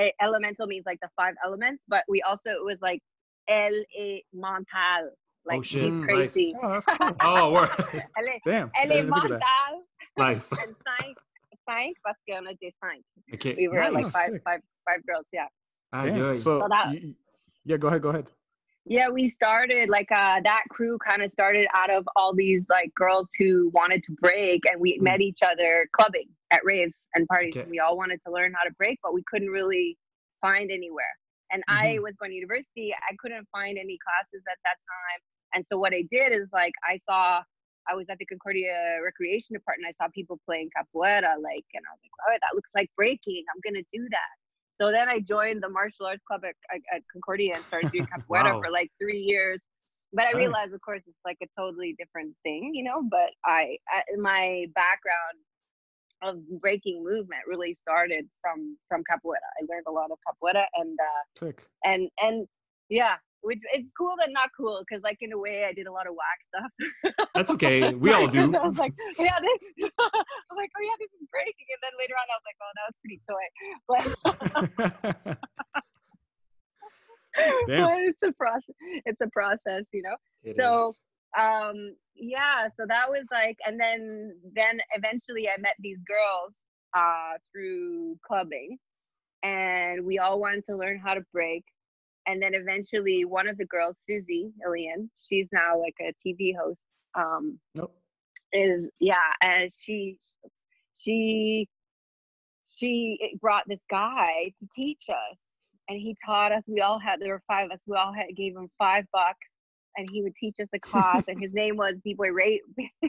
E- 0.00 0.12
Elemental 0.20 0.66
means 0.66 0.84
like 0.86 0.98
the 1.00 1.10
five 1.14 1.34
elements, 1.44 1.84
but 1.86 2.04
we 2.08 2.20
also 2.22 2.50
it 2.50 2.64
was 2.64 2.80
like 2.80 3.00
El 3.48 3.84
Mental, 4.32 5.10
like 5.44 5.58
Oh, 5.58 5.62
shit. 5.62 5.82
she's 5.82 5.94
Mm, 5.94 6.04
crazy. 6.04 6.54
Oh, 6.60 6.68
that's 6.68 6.86
cool. 6.86 7.16
Oh, 7.20 7.52
word. 7.52 7.68
Elle, 8.18 8.40
Damn. 8.46 8.70
I 8.74 8.80
elle 8.82 8.88
didn't 8.88 9.12
think 9.12 9.24
of 9.24 9.30
that. 9.30 9.40
Mental 9.40 9.86
nice. 10.16 10.52
and 10.62 10.74
cinq, 10.86 11.18
cinq 11.68 11.96
parce 12.04 12.18
qu'on 12.28 12.46
a. 12.46 13.34
Okay. 13.34 13.54
We 13.56 13.68
were 13.68 13.80
like 13.80 14.04
Nice. 14.04 14.12
five, 14.12 14.30
Sick. 14.30 14.42
five, 14.44 14.60
five 14.86 15.06
girls, 15.06 15.26
yeah. 15.32 15.46
Aye, 15.92 16.10
Damn. 16.10 16.24
aye. 16.24 16.36
So, 16.36 16.60
So 16.60 16.68
that- 16.68 16.92
you- 16.92 17.14
yeah, 17.64 17.76
go 17.76 17.88
ahead. 17.88 18.02
Go 18.02 18.10
ahead. 18.10 18.26
Yeah, 18.86 19.08
we 19.08 19.28
started 19.28 19.88
like 19.88 20.12
uh 20.12 20.40
that 20.44 20.64
crew 20.68 20.98
kind 20.98 21.22
of 21.22 21.30
started 21.30 21.66
out 21.74 21.90
of 21.90 22.06
all 22.16 22.34
these 22.34 22.66
like 22.68 22.94
girls 22.94 23.30
who 23.38 23.70
wanted 23.72 24.02
to 24.04 24.12
break 24.20 24.66
and 24.70 24.78
we 24.78 24.96
hmm. 24.98 25.04
met 25.04 25.20
each 25.22 25.40
other 25.42 25.88
clubbing 25.92 26.28
at 26.50 26.60
raves 26.64 27.08
and 27.14 27.26
parties 27.28 27.54
Okay. 27.56 27.62
and 27.62 27.70
we 27.70 27.78
all 27.80 27.96
wanted 27.96 28.20
to 28.26 28.30
learn 28.30 28.52
how 28.52 28.62
to 28.62 28.74
break 28.76 28.98
but 29.02 29.14
we 29.14 29.22
couldn't 29.30 29.48
really 29.48 29.96
find 30.42 30.70
anywhere. 30.70 31.16
And 31.50 31.62
I 31.68 31.94
mm-hmm. 31.94 32.02
was 32.02 32.14
going 32.20 32.32
to 32.32 32.34
university, 32.34 32.92
I 32.92 33.14
couldn't 33.18 33.46
find 33.52 33.78
any 33.78 33.96
classes 34.04 34.42
at 34.50 34.58
that 34.64 34.76
time. 34.84 35.20
And 35.54 35.64
so 35.68 35.78
what 35.78 35.94
I 35.94 36.04
did 36.10 36.32
is 36.32 36.48
like 36.52 36.74
I 36.84 37.00
saw 37.08 37.42
I 37.88 37.94
was 37.94 38.06
at 38.10 38.18
the 38.18 38.26
Concordia 38.26 38.98
Recreation 39.02 39.54
Department. 39.54 39.92
I 39.92 40.04
saw 40.04 40.08
people 40.14 40.40
playing 40.46 40.70
capoeira, 40.76 41.36
like, 41.42 41.66
and 41.74 41.82
I 41.84 41.92
was 41.92 42.00
like, 42.02 42.16
"Oh, 42.28 42.32
that 42.40 42.54
looks 42.54 42.70
like 42.74 42.90
breaking. 42.96 43.44
I'm 43.54 43.60
gonna 43.64 43.84
do 43.92 44.06
that." 44.10 44.34
So 44.74 44.90
then 44.90 45.08
I 45.08 45.20
joined 45.20 45.62
the 45.62 45.68
martial 45.68 46.06
arts 46.06 46.22
club 46.26 46.42
at, 46.44 46.54
at, 46.92 47.02
Concordia 47.12 47.54
and 47.56 47.64
started 47.64 47.90
doing 47.92 48.06
capoeira 48.12 48.54
Wow. 48.54 48.60
for 48.62 48.70
like 48.70 48.90
three 49.00 49.20
years. 49.20 49.66
But 50.12 50.26
I 50.26 50.32
Nice. 50.32 50.38
realized, 50.38 50.74
of 50.74 50.80
course, 50.80 51.02
it's 51.06 51.18
like 51.24 51.38
a 51.42 51.46
totally 51.58 51.94
different 51.98 52.34
thing, 52.42 52.72
you 52.74 52.84
know. 52.84 53.02
But 53.02 53.30
I, 53.44 53.78
I 53.88 54.02
my 54.18 54.66
background 54.74 55.38
of 56.22 56.60
breaking 56.60 57.02
movement 57.04 57.42
really 57.46 57.74
started 57.74 58.28
from 58.40 58.76
from 58.88 59.02
capoeira. 59.10 59.48
I 59.60 59.64
learned 59.68 59.86
a 59.88 59.92
lot 59.92 60.10
of 60.10 60.18
capoeira, 60.26 60.64
and 60.74 60.98
uh, 61.00 61.38
Sick. 61.38 61.66
and 61.84 62.08
and 62.20 62.46
yeah, 62.88 63.16
which 63.44 63.60
it's 63.72 63.92
cool 63.92 64.14
but 64.18 64.28
not 64.32 64.48
cool 64.56 64.80
because 64.80 65.02
like 65.04 65.18
in 65.20 65.32
a 65.32 65.38
way 65.38 65.66
I 65.68 65.72
did 65.72 65.86
a 65.86 65.92
lot 65.92 66.06
of 66.06 66.14
whack 66.16 66.40
stuff. 66.48 66.72
That's 67.34 67.50
okay. 67.56 67.92
We 67.94 68.12
all 68.12 68.26
do. 68.26 68.56
I 68.56 68.66
was 68.66 68.78
like, 68.78 68.94
yeah, 69.18 69.38
this, 69.38 69.90
I'm 70.00 70.56
like, 70.56 70.70
oh 70.76 70.82
yeah, 70.82 70.96
this 70.98 71.12
is 71.20 71.28
breaking, 71.30 71.68
and 71.70 71.80
then 71.84 71.92
later 72.00 72.16
on 72.16 72.26
I 72.32 72.36
was 72.40 72.46
like, 72.48 72.58
oh, 72.64 72.72
that 72.74 72.86
was 72.88 72.96
pretty 73.04 73.20
toy, 73.28 73.46
but 73.88 75.38
but 77.66 77.98
it's 78.08 78.22
a 78.24 78.32
process. 78.32 78.74
It's 79.04 79.20
a 79.20 79.28
process, 79.30 79.84
you 79.92 80.02
know. 80.02 80.16
It 80.42 80.56
so 80.58 80.88
is. 80.88 80.94
um 81.38 81.96
yeah 82.16 82.68
so 82.78 82.86
that 82.86 83.10
was 83.10 83.24
like 83.32 83.56
and 83.66 83.80
then 83.80 84.32
then 84.54 84.78
eventually 84.94 85.48
i 85.48 85.60
met 85.60 85.74
these 85.80 85.98
girls 86.06 86.52
uh 86.96 87.36
through 87.52 88.16
clubbing 88.24 88.78
and 89.42 90.04
we 90.04 90.18
all 90.18 90.38
wanted 90.38 90.64
to 90.66 90.76
learn 90.76 90.98
how 90.98 91.14
to 91.14 91.22
break 91.32 91.64
and 92.26 92.42
then 92.42 92.54
eventually 92.54 93.24
one 93.24 93.48
of 93.48 93.56
the 93.58 93.64
girls 93.66 93.98
susie 94.06 94.50
ilian 94.66 95.10
she's 95.20 95.46
now 95.52 95.78
like 95.78 95.94
a 96.00 96.12
tv 96.26 96.54
host 96.56 96.84
um 97.14 97.58
Nope. 97.74 97.96
is 98.52 98.88
yeah 99.00 99.30
and 99.42 99.70
she 99.76 100.18
she 100.98 101.68
she 102.70 103.36
brought 103.40 103.64
this 103.66 103.80
guy 103.90 104.52
to 104.60 104.68
teach 104.74 105.04
us 105.08 105.38
and 105.88 105.98
he 105.98 106.16
taught 106.24 106.52
us 106.52 106.64
we 106.68 106.80
all 106.80 106.98
had 106.98 107.20
there 107.20 107.32
were 107.32 107.42
five 107.46 107.66
of 107.66 107.72
us 107.72 107.82
we 107.86 107.96
all 107.96 108.12
had 108.12 108.26
gave 108.36 108.56
him 108.56 108.68
five 108.78 109.04
bucks 109.12 109.48
and 109.96 110.08
he 110.10 110.22
would 110.22 110.34
teach 110.34 110.56
us 110.60 110.68
a 110.74 110.78
class 110.80 111.22
and 111.28 111.40
his 111.40 111.52
name 111.54 111.76
was 111.76 111.94
b-boy 112.04 112.28
ray 112.30 112.60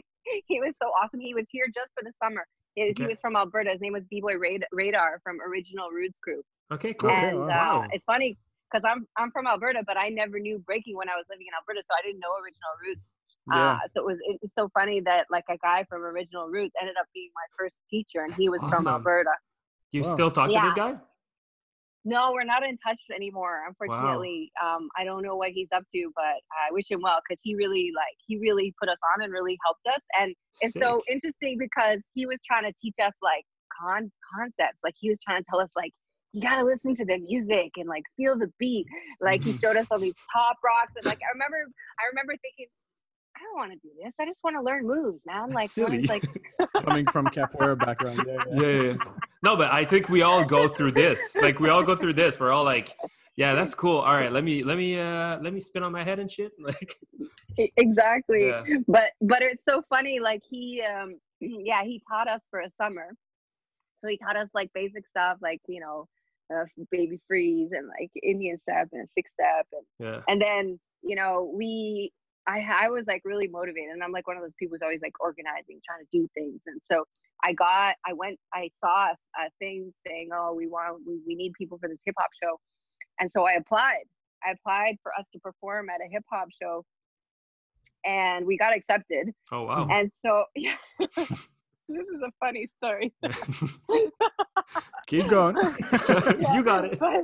he 0.46 0.60
was 0.60 0.72
so 0.82 0.88
awesome 1.02 1.20
he 1.20 1.34
was 1.34 1.44
here 1.50 1.66
just 1.74 1.88
for 1.94 2.04
the 2.04 2.12
summer 2.22 2.46
he, 2.74 2.92
he 2.96 3.06
was 3.06 3.18
from 3.20 3.34
alberta 3.36 3.70
his 3.70 3.80
name 3.80 3.92
was 3.92 4.04
b-boy 4.10 4.36
Rad- 4.36 4.66
radar 4.72 5.20
from 5.22 5.38
original 5.40 5.90
roots 5.90 6.18
group 6.22 6.44
Okay, 6.72 6.94
cool. 6.94 7.10
Okay, 7.10 7.32
wow. 7.32 7.82
uh, 7.82 7.88
it's 7.92 8.04
funny 8.06 8.36
because 8.70 8.82
I'm 8.88 9.06
I'm 9.16 9.30
from 9.30 9.46
Alberta, 9.46 9.82
but 9.86 9.96
I 9.96 10.08
never 10.08 10.38
knew 10.38 10.58
breaking 10.58 10.96
when 10.96 11.08
I 11.08 11.16
was 11.16 11.24
living 11.30 11.46
in 11.48 11.54
Alberta, 11.54 11.82
so 11.88 11.94
I 11.96 12.02
didn't 12.06 12.20
know 12.20 12.32
Original 12.42 12.74
Roots. 12.82 13.00
Yeah. 13.52 13.72
Uh, 13.72 13.78
so 13.94 14.00
it 14.02 14.06
was 14.06 14.18
it's 14.42 14.54
so 14.58 14.68
funny 14.74 15.00
that 15.00 15.26
like 15.30 15.44
a 15.48 15.56
guy 15.58 15.84
from 15.88 16.02
Original 16.02 16.48
Roots 16.48 16.74
ended 16.80 16.96
up 17.00 17.06
being 17.14 17.30
my 17.34 17.46
first 17.58 17.76
teacher, 17.88 18.24
and 18.24 18.34
he 18.34 18.46
That's 18.46 18.50
was 18.50 18.60
from 18.62 18.72
awesome. 18.86 18.88
Alberta. 18.88 19.30
you 19.92 20.02
Wow. 20.02 20.14
still 20.14 20.30
talk 20.30 20.50
to 20.50 20.60
this 20.60 20.74
Yeah. 20.76 20.92
guy? 20.94 21.00
No, 22.04 22.30
we're 22.32 22.44
not 22.44 22.62
in 22.62 22.76
touch 22.86 23.00
anymore. 23.14 23.64
Unfortunately, 23.66 24.52
um, 24.62 24.88
I 24.96 25.02
don't 25.04 25.22
know 25.22 25.34
what 25.36 25.50
he's 25.50 25.66
up 25.74 25.82
to, 25.92 26.12
but 26.14 26.38
I 26.52 26.70
wish 26.70 26.88
him 26.88 27.00
well 27.02 27.18
because 27.26 27.40
he 27.42 27.56
really 27.56 27.90
like 27.96 28.14
he 28.26 28.36
really 28.38 28.72
put 28.80 28.88
us 28.88 28.98
on 29.14 29.24
and 29.24 29.32
really 29.32 29.58
helped 29.64 29.86
us. 29.88 30.00
And 30.20 30.34
it's 30.60 30.74
so 30.74 31.02
interesting 31.10 31.56
because 31.58 31.98
he 32.14 32.26
was 32.26 32.38
trying 32.44 32.62
to 32.64 32.72
teach 32.80 32.94
us 33.02 33.12
like 33.22 33.44
con 33.80 34.10
concepts. 34.34 34.78
Like 34.84 34.94
he 34.98 35.08
was 35.08 35.18
trying 35.24 35.40
to 35.42 35.46
tell 35.50 35.58
us 35.60 35.70
like 35.74 35.92
you 36.36 36.42
gotta 36.42 36.62
listen 36.64 36.94
to 36.94 37.04
the 37.06 37.16
music 37.16 37.72
and 37.78 37.88
like 37.88 38.02
feel 38.14 38.36
the 38.38 38.52
beat. 38.58 38.86
Like 39.22 39.42
he 39.42 39.52
showed 39.54 39.76
us 39.76 39.86
all 39.90 39.98
these 39.98 40.14
top 40.30 40.58
rocks 40.62 40.92
and 40.96 41.06
like 41.06 41.18
I 41.26 41.32
remember 41.32 41.56
I 41.56 42.02
remember 42.10 42.34
thinking. 42.42 42.66
I 43.34 43.40
don't 43.42 43.56
want 43.56 43.72
to 43.72 43.78
do 43.86 43.90
this. 44.02 44.14
I 44.18 44.24
just 44.24 44.40
want 44.42 44.56
to 44.56 44.62
learn 44.62 44.86
moves, 44.86 45.20
man. 45.26 45.50
Like, 45.50 45.68
That's 45.74 45.90
when 45.90 46.06
silly. 46.06 46.22
like 46.72 46.82
Coming 46.86 47.04
from 47.08 47.26
capoeira 47.26 47.78
background. 47.78 48.22
Yeah. 48.26 48.36
yeah. 48.50 48.60
yeah, 48.62 48.82
yeah. 48.82 48.94
No, 49.42 49.58
but 49.58 49.70
I 49.70 49.84
think 49.84 50.08
we 50.08 50.22
all 50.22 50.42
go 50.42 50.68
through 50.68 50.92
this. 50.92 51.36
Like 51.42 51.60
we 51.60 51.68
all 51.68 51.82
go 51.82 51.94
through 51.96 52.14
this. 52.14 52.40
We're 52.40 52.50
all 52.50 52.64
like, 52.64 52.96
yeah, 53.36 53.54
that's 53.54 53.74
cool. 53.74 53.98
All 53.98 54.14
right, 54.14 54.32
let 54.32 54.42
me 54.42 54.62
let 54.64 54.78
me 54.78 54.98
uh 54.98 55.38
let 55.40 55.52
me 55.52 55.60
spin 55.60 55.82
on 55.82 55.92
my 55.92 56.02
head 56.02 56.18
and 56.18 56.30
shit. 56.30 56.52
Like 56.60 56.96
exactly 57.76 58.48
Yeah. 58.48 58.62
but 58.88 59.10
but 59.20 59.42
it's 59.42 59.64
so 59.68 59.82
funny 59.90 60.18
like 60.18 60.42
he 60.48 60.82
um 60.82 61.18
yeah 61.40 61.82
he 61.84 62.02
taught 62.10 62.28
us 62.28 62.40
for 62.50 62.60
a 62.60 62.70
summer 62.80 63.08
so 64.02 64.08
he 64.08 64.16
taught 64.18 64.36
us 64.36 64.48
like 64.54 64.70
basic 64.74 65.06
stuff 65.06 65.38
like 65.42 65.60
you 65.68 65.80
know 65.80 66.06
uh, 66.54 66.64
baby 66.90 67.20
freeze 67.26 67.70
and 67.72 67.88
like 67.88 68.10
indian 68.22 68.58
step 68.58 68.88
and 68.92 69.08
six 69.10 69.32
step 69.32 69.66
and 69.72 70.06
yeah. 70.06 70.20
and 70.28 70.40
then 70.40 70.78
you 71.02 71.16
know 71.16 71.50
we 71.54 72.12
I, 72.48 72.64
I 72.84 72.88
was 72.88 73.04
like 73.06 73.22
really 73.24 73.48
motivated 73.48 73.90
and 73.92 74.02
i'm 74.02 74.12
like 74.12 74.26
one 74.26 74.36
of 74.36 74.42
those 74.42 74.54
people 74.58 74.74
who's 74.74 74.82
always 74.82 75.00
like 75.02 75.14
organizing 75.20 75.80
trying 75.84 76.00
to 76.00 76.08
do 76.12 76.28
things 76.34 76.60
and 76.66 76.80
so 76.90 77.04
i 77.44 77.52
got 77.52 77.94
i 78.06 78.12
went 78.12 78.38
i 78.54 78.70
saw 78.80 79.08
a, 79.08 79.16
a 79.38 79.50
thing 79.58 79.92
saying 80.06 80.30
oh 80.32 80.54
we 80.54 80.66
want 80.66 81.00
we, 81.06 81.20
we 81.26 81.34
need 81.34 81.52
people 81.54 81.78
for 81.78 81.88
this 81.88 82.00
hip 82.04 82.14
hop 82.18 82.30
show 82.40 82.58
and 83.20 83.30
so 83.32 83.46
i 83.46 83.52
applied 83.52 84.04
i 84.44 84.52
applied 84.52 84.96
for 85.02 85.12
us 85.18 85.24
to 85.32 85.38
perform 85.40 85.88
at 85.90 86.00
a 86.00 86.08
hip 86.10 86.24
hop 86.30 86.48
show 86.62 86.84
and 88.04 88.46
we 88.46 88.56
got 88.56 88.74
accepted 88.74 89.30
Oh 89.50 89.64
wow. 89.64 89.88
and 89.90 90.10
so 90.24 90.44
this 91.88 92.06
is 92.06 92.20
a 92.26 92.32
funny 92.40 92.68
story 92.78 93.12
Keep 95.06 95.28
going. 95.28 95.56
you 96.54 96.62
got 96.64 96.84
it. 96.84 96.98
but 96.98 97.22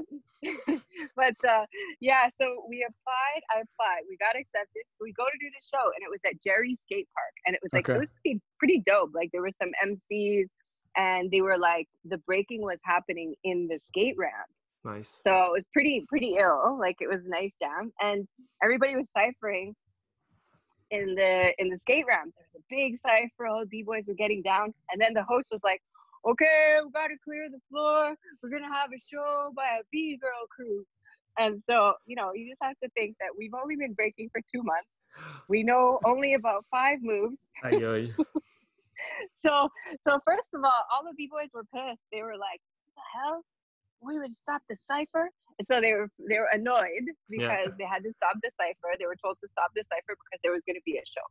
but 1.17 1.35
uh, 1.49 1.65
yeah, 2.01 2.29
so 2.41 2.65
we 2.69 2.87
applied. 2.89 3.43
I 3.51 3.61
applied. 3.61 4.03
We 4.09 4.17
got 4.17 4.37
accepted. 4.39 4.83
So 4.95 5.03
we 5.03 5.13
go 5.13 5.25
to 5.25 5.39
do 5.41 5.47
the 5.51 5.65
show, 5.67 5.85
and 5.95 6.03
it 6.03 6.11
was 6.11 6.21
at 6.27 6.41
Jarry 6.43 6.77
Skate 6.83 7.09
Park, 7.15 7.33
and 7.47 7.55
it 7.57 7.61
was 7.63 7.73
like 7.73 7.89
Okay. 7.89 7.97
it 7.97 8.01
was 8.01 8.09
pretty 8.23 8.41
pretty 8.59 8.83
dope. 8.87 9.11
Like 9.15 9.31
there 9.33 9.43
were 9.43 9.51
some 9.61 9.71
MCs, 9.85 10.47
and 10.97 11.31
they 11.31 11.41
were 11.41 11.59
like 11.59 11.89
the 12.05 12.19
breaking 12.19 12.63
was 12.63 12.79
happening 12.85 13.35
in 13.43 13.67
the 13.69 13.81
skate 13.89 14.15
ramp. 14.17 14.49
Nice. 14.85 15.21
So 15.27 15.33
it 15.47 15.53
was 15.53 15.65
pretty 15.73 16.05
pretty 16.09 16.37
ill. 16.39 16.77
Like 16.79 16.97
it 17.01 17.09
was 17.09 17.21
nice 17.27 17.53
jam, 17.61 17.93
and 18.01 18.27
everybody 18.63 18.95
was 18.95 19.09
ciphering. 19.17 19.75
In 20.93 21.15
the 21.15 21.53
in 21.59 21.69
the 21.69 21.79
skate 21.79 22.05
ramp. 22.07 22.33
There 22.37 22.47
was 22.47 22.63
a 22.63 22.65
big 22.71 22.99
cipher. 23.01 23.47
All 23.47 23.61
the 23.61 23.67
b 23.67 23.83
boys 23.83 24.05
were 24.07 24.15
getting 24.15 24.43
down, 24.43 24.73
and 24.91 25.01
then 25.01 25.15
the 25.15 25.25
host 25.25 25.49
was 25.51 25.61
like, 25.65 25.83
"Okay, 26.25 26.77
we 26.85 26.91
got 26.93 27.09
to 27.09 27.17
clear 27.25 27.49
the 27.51 27.61
floor. 27.69 28.15
We're 28.43 28.51
gonna 28.51 28.73
have 28.73 28.91
a 28.93 29.01
show 29.01 29.51
by 29.57 29.81
a 29.81 29.83
b 29.91 30.19
girl 30.21 30.47
crew." 30.55 30.85
And 31.39 31.63
so, 31.69 31.95
you 32.07 32.15
know, 32.15 32.33
you 32.35 32.49
just 32.49 32.63
have 32.63 32.79
to 32.83 32.91
think 32.91 33.17
that 33.19 33.31
we've 33.37 33.55
only 33.55 33.75
been 33.75 33.95
breaking 33.95 34.29
for 34.31 34.43
two 34.55 34.63
months. 34.63 34.91
We 35.49 35.63
know 35.63 35.99
only 36.05 36.35
about 36.35 36.67
five 36.71 36.99
moves. 37.03 37.37
So, 39.45 39.69
so 40.07 40.21
first 40.25 40.47
of 40.55 40.63
all, 40.63 40.83
all 40.93 41.03
the 41.05 41.15
b 41.17 41.29
boys 41.31 41.51
were 41.53 41.65
pissed. 41.75 42.01
They 42.13 42.23
were 42.23 42.39
like, 42.39 42.61
"What 42.95 42.95
the 43.03 43.07
hell? 43.19 43.45
We 44.03 44.19
would 44.19 44.35
stop 44.35 44.63
the 44.69 44.77
cipher." 44.87 45.31
And 45.59 45.67
so 45.69 45.81
they 45.81 45.93
were 45.93 46.09
they 46.29 46.39
were 46.39 46.49
annoyed 46.53 47.07
because 47.29 47.69
Yeah. 47.69 47.75
they 47.79 47.85
had 47.85 48.03
to 48.05 48.13
stop 48.15 48.37
the 48.43 48.51
cipher. 48.59 48.97
They 48.99 49.07
were 49.07 49.17
told 49.17 49.39
to 49.43 49.49
stop 49.49 49.71
the 49.75 49.85
cipher 49.93 50.17
because 50.17 50.41
there 50.43 50.53
was 50.53 50.63
going 50.67 50.77
to 50.77 50.83
be 50.85 50.97
a 50.99 51.05
show. 51.07 51.27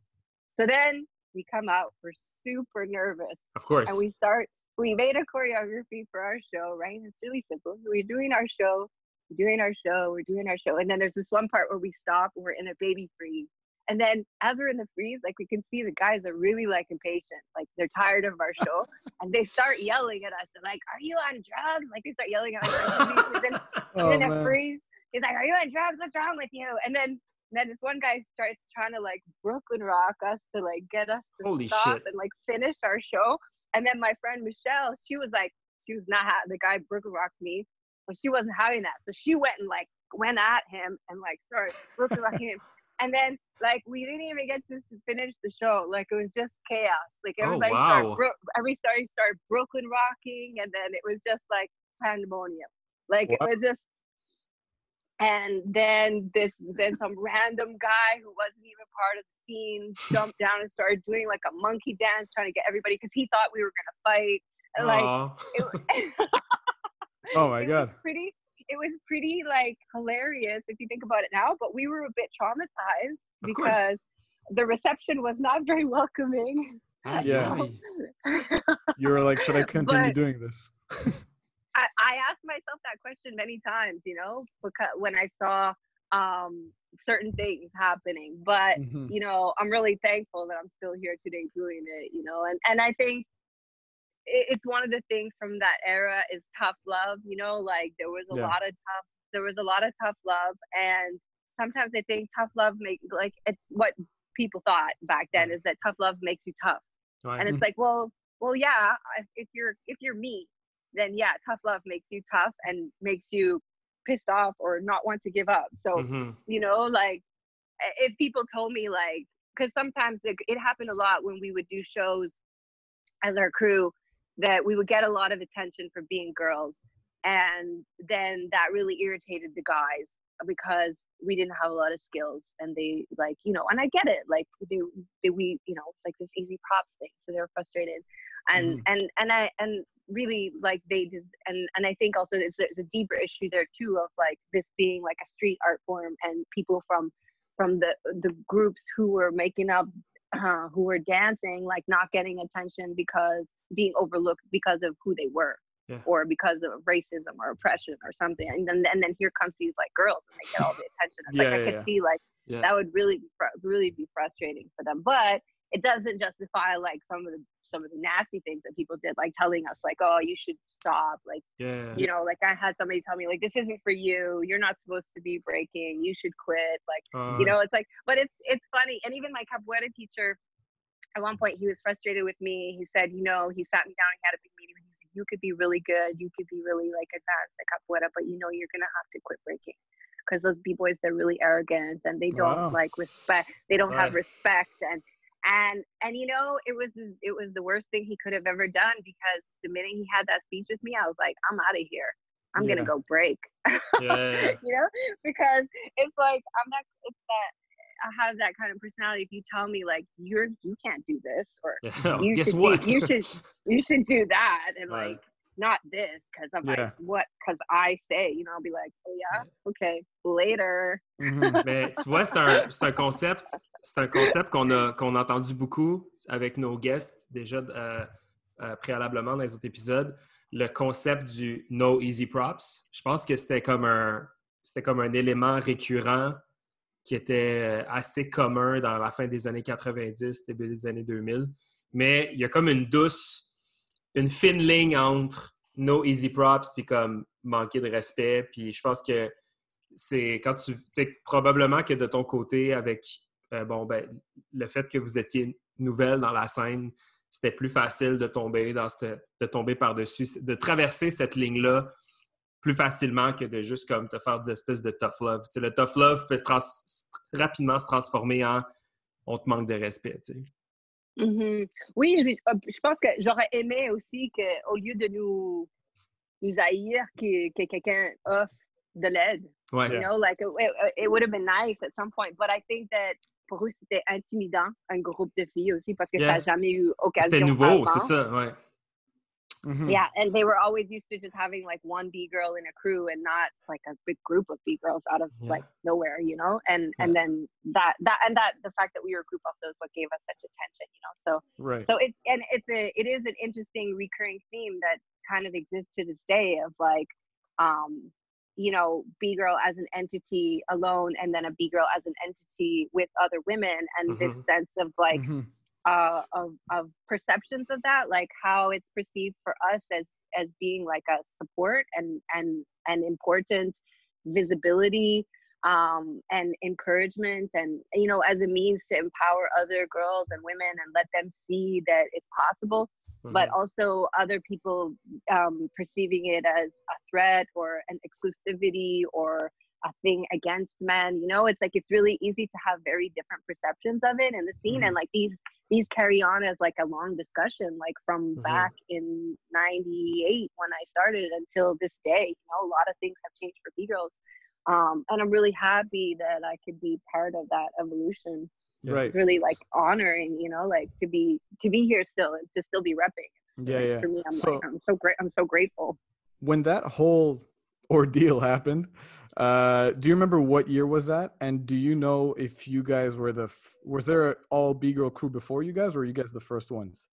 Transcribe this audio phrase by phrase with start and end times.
[0.56, 1.92] So then we come out.
[2.02, 2.12] We're
[2.44, 3.88] super nervous, Of course.
[3.88, 4.48] and we start.
[4.78, 7.00] We made a choreography for our show, right?
[7.04, 7.76] It's really simple.
[7.82, 8.88] So we're doing our show,
[9.36, 11.92] doing our show, we're doing our show, and then there's this one part where we
[12.00, 12.30] stop.
[12.36, 13.48] We're in a baby freeze,
[13.88, 16.66] and then as we're in the freeze, like we can see the guys are really
[16.66, 18.86] like impatient, like they're tired of our show,
[19.20, 20.46] and they start yelling at us.
[20.54, 23.26] They're like, "Are you on drugs?" Like they start yelling at us.
[23.34, 23.60] And then,
[23.96, 24.44] Oh, and it man.
[24.44, 24.82] freeze.
[25.12, 25.96] He's like, "Are you on drugs?
[25.98, 29.82] What's wrong with you?" And then then this one guy starts trying to like Brooklyn
[29.82, 32.02] rock us to like get us to Holy stop shit.
[32.06, 33.36] and like finish our show.
[33.74, 35.52] And then my friend Michelle, she was like,
[35.86, 37.66] she was not ha- the guy Brooklyn rocked me,
[38.06, 38.94] but she wasn't having that.
[39.04, 42.58] So she went and like went at him and like started Brooklyn rocking him.
[43.02, 45.86] And then like we didn't even get to finish the show.
[45.90, 47.10] Like it was just chaos.
[47.26, 47.78] Like Oh, everybody wow.
[47.82, 51.70] started Bro- everybody started Brooklyn rocking, and then it was just like
[52.02, 52.70] pandemonium.
[53.08, 53.36] Like Wow.
[53.40, 53.80] it was just
[55.20, 60.38] and then this then some random guy who wasn't even part of the scene jumped
[60.38, 63.50] down and started doing like a monkey dance trying to get everybody because he thought
[63.54, 64.42] we were gonna fight
[64.76, 65.10] and like
[65.54, 66.10] it,
[67.36, 67.90] Oh my god.
[68.02, 68.34] pretty
[68.72, 72.14] it was pretty like hilarious if you think about it now but we were a
[72.20, 73.68] bit traumatized Of course.
[73.70, 73.98] because
[74.58, 77.66] the reception was not very welcoming Aye, Yeah.
[78.96, 80.56] You were like, should I continue But- doing this?
[81.74, 85.72] I, I asked myself that question many times, you know, because when I saw
[86.12, 86.70] um,
[87.08, 88.36] certain things happening.
[88.44, 89.10] But Mhm.
[89.10, 92.12] you know, I'm really thankful that I'm still here today doing it.
[92.12, 93.26] You know, and and I think
[94.26, 97.18] it's one of the things from that era is tough love.
[97.24, 98.42] You know, like there was a Yeah.
[98.42, 101.18] lot of tough, there was a lot of tough love, and
[101.60, 103.92] sometimes I think tough love make like it's what
[104.36, 106.80] people thought back then is that tough love makes you tough
[107.24, 107.38] Ouais.
[107.38, 108.94] and it's like well well yeah
[109.36, 110.46] if- you're if you're me
[110.94, 113.60] then yeah tough love makes you tough and makes you
[114.06, 116.36] pissed off or not want to give up so Mhm.
[116.46, 117.22] you know like
[117.98, 121.68] if people told me like because sometimes it, it happened a lot when we would
[121.68, 122.32] do shows
[123.22, 123.92] as our crew
[124.38, 126.74] that we would get a lot of attention for being girls
[127.24, 130.06] and then that really irritated the guys
[130.46, 133.86] because we didn't have a lot of skills and they like you know and i
[133.92, 134.78] get it like they,
[135.22, 138.02] they we you know it's like this easy props thing so they're frustrated
[138.52, 138.82] and Mhm.
[138.86, 142.64] and and i and really like they just and and i think also it's a,
[142.64, 146.14] it's a deeper issue there too of like this being like a street art form
[146.24, 147.12] and people from
[147.56, 149.86] from the the groups who were making up
[150.32, 155.28] uh, who were dancing like not getting attention because being overlooked because of who they
[155.32, 155.56] were
[155.88, 155.98] Yeah.
[156.04, 159.74] or because of racism or oppression or something and then and then here comes these
[159.78, 161.84] like girls and they get all the attention it's Yeah, like i could yeah.
[161.84, 162.60] see like Yeah.
[162.62, 163.20] that would really
[163.62, 165.40] really be frustrating for them but
[165.72, 169.14] it doesn't justify like some of the some of the nasty things that people did
[169.16, 171.94] like telling us like oh you should stop like Yeah.
[171.96, 174.42] you know like i had somebody tell me like this isn't for you.
[174.46, 175.92] You're not supposed to be breaking.
[176.06, 179.30] You should quit like Uh, you know it's like but it's it's funny and even
[179.32, 180.38] my capoeira teacher
[181.16, 182.56] at one point he was frustrated with me.
[182.78, 184.90] He said you know he sat me down he had a big meeting with me
[184.92, 186.10] he said you could be really good.
[186.22, 189.18] You could be really like advanced at capoeira but you know you're gonna have to
[189.24, 189.78] quit breaking.
[190.24, 192.70] Because those b-boys they're really arrogant and they don't Wow.
[192.72, 195.02] like respect they don't have respect and
[195.44, 196.90] and and you know it was
[197.22, 200.26] it was the worst thing he could have ever done because the minute he had
[200.26, 202.14] that speech with me i was like i'm out of here
[202.54, 202.74] i'm Yeah.
[202.76, 203.38] gonna go break
[204.00, 204.52] Yeah.
[204.62, 204.86] you know
[205.24, 205.64] because
[205.96, 207.50] it's like i'm not it's that
[208.04, 211.20] i have that kind of personality if you tell me like you're you can't do
[211.24, 212.18] this or Yeah.
[212.22, 212.80] you Guess should what?
[212.82, 213.26] do, you should
[213.66, 215.10] you should do that and Right.
[215.12, 215.20] like
[215.58, 216.84] not this because i'm Yeah.
[216.84, 221.62] like what because i say you know i'll be like oh yeah okay later Mhm.
[221.64, 223.44] Mais tu vois, c'est un, c'est un concept,
[223.82, 228.04] c'est un concept qu'on a, qu'on a entendu beaucoup avec nos guests déjà euh,
[228.60, 230.16] euh, préalablement dans les autres épisodes.
[230.52, 232.86] Le concept du no easy props.
[232.92, 234.26] Je pense que c'était comme un,
[234.84, 236.34] comme un élément récurrent
[237.04, 241.48] qui était euh, assez commun dans la fin des années 90, début des années 2000.
[241.92, 243.56] Mais il y a comme une douce,
[244.14, 248.48] une fine ligne entre no easy props puis comme manquer de respect.
[248.52, 249.28] Puis je pense que
[249.96, 253.04] c'est quand tu sais probablement que de ton côté avec
[253.52, 254.08] euh, bon ben
[254.52, 256.90] le fait que vous étiez nouvelle dans la scène
[257.30, 261.92] c'était plus facile de tomber dans cette, de tomber par-dessus de traverser cette ligne là
[262.60, 265.60] plus facilement que de juste comme te faire des espèces de tough love Tu sais,
[265.60, 266.60] le tough love peut trans-
[267.32, 268.62] rapidement se transformer en
[269.26, 270.20] on te manque de respect.
[271.16, 271.66] Mhm.
[271.96, 275.68] Oui, je, euh, je pense que j'aurais aimé aussi qu'au lieu de nous,
[276.40, 278.52] nous haïr, que, que quelqu'un offre
[278.94, 279.44] de l'aide.
[279.72, 279.88] Ouais.
[279.90, 282.36] You know, like it, it, it would have been nice at some point.
[282.38, 283.14] But I think that
[283.52, 286.32] pour eux, c'était intimidant, un groupe de filles aussi, parce que ça Yeah.
[286.34, 287.30] n'a jamais eu occasion.
[287.30, 288.52] C'était nouveau, c'est ça, ouais.
[289.64, 289.90] Mhm.
[289.90, 292.72] Yeah, and they were always used to just having like one B girl in a
[292.72, 295.50] crew and not like a big group of B girls out of Yeah.
[295.50, 296.58] like nowhere, you know.
[296.66, 299.70] And and then that that and that the fact that we were a group also
[299.70, 301.14] is what gave us such attention, you know.
[301.26, 301.86] So Right.
[301.86, 304.98] so it's and it's a it is an interesting recurring theme that
[305.30, 307.10] kind of exists to this day of like
[307.60, 308.10] um
[308.56, 312.12] you know b girl as an entity alone and then a b girl as an
[312.26, 314.44] entity with other women and this Mhm.
[314.44, 315.46] sense of like Mhm.
[315.86, 320.06] uh of of perceptions of that like how it's perceived for us as
[320.38, 323.76] as being like a support and and and important
[324.26, 325.26] visibility
[325.64, 330.68] um and encouragement and you know as a means to empower other girls and women
[330.70, 332.88] and let them see that it's possible
[333.30, 333.54] but Mhm.
[333.56, 334.94] also other people
[335.30, 339.50] um, perceiving it as a threat or an exclusivity or
[339.84, 343.42] a thing against men you know it's like it's really easy to have very different
[343.46, 345.38] perceptions of it in the scene and like these
[345.70, 348.44] these carry on as like a long discussion like from Mhm.
[348.44, 353.16] back in 98 when i started until this day you know a lot of things
[353.24, 354.20] have changed for b-girls
[354.66, 358.48] um, and i'm really happy that i could be part of that evolution
[358.84, 358.94] Yeah.
[358.94, 359.06] Right.
[359.06, 362.62] it's really like honoring you know like to be to be here still and to
[362.62, 364.00] still be repping It's, Yeah, like, yeah.
[364.00, 365.98] for me i'm So- like i'm so great i'm so grateful
[366.40, 367.46] When that whole
[367.90, 368.88] ordeal happened,
[369.36, 371.34] uh, do you remember what year was that?
[371.40, 375.10] And do you know if you guys were the f- was there all B girl
[375.10, 377.08] crew before you guys, or were you guys the first ones?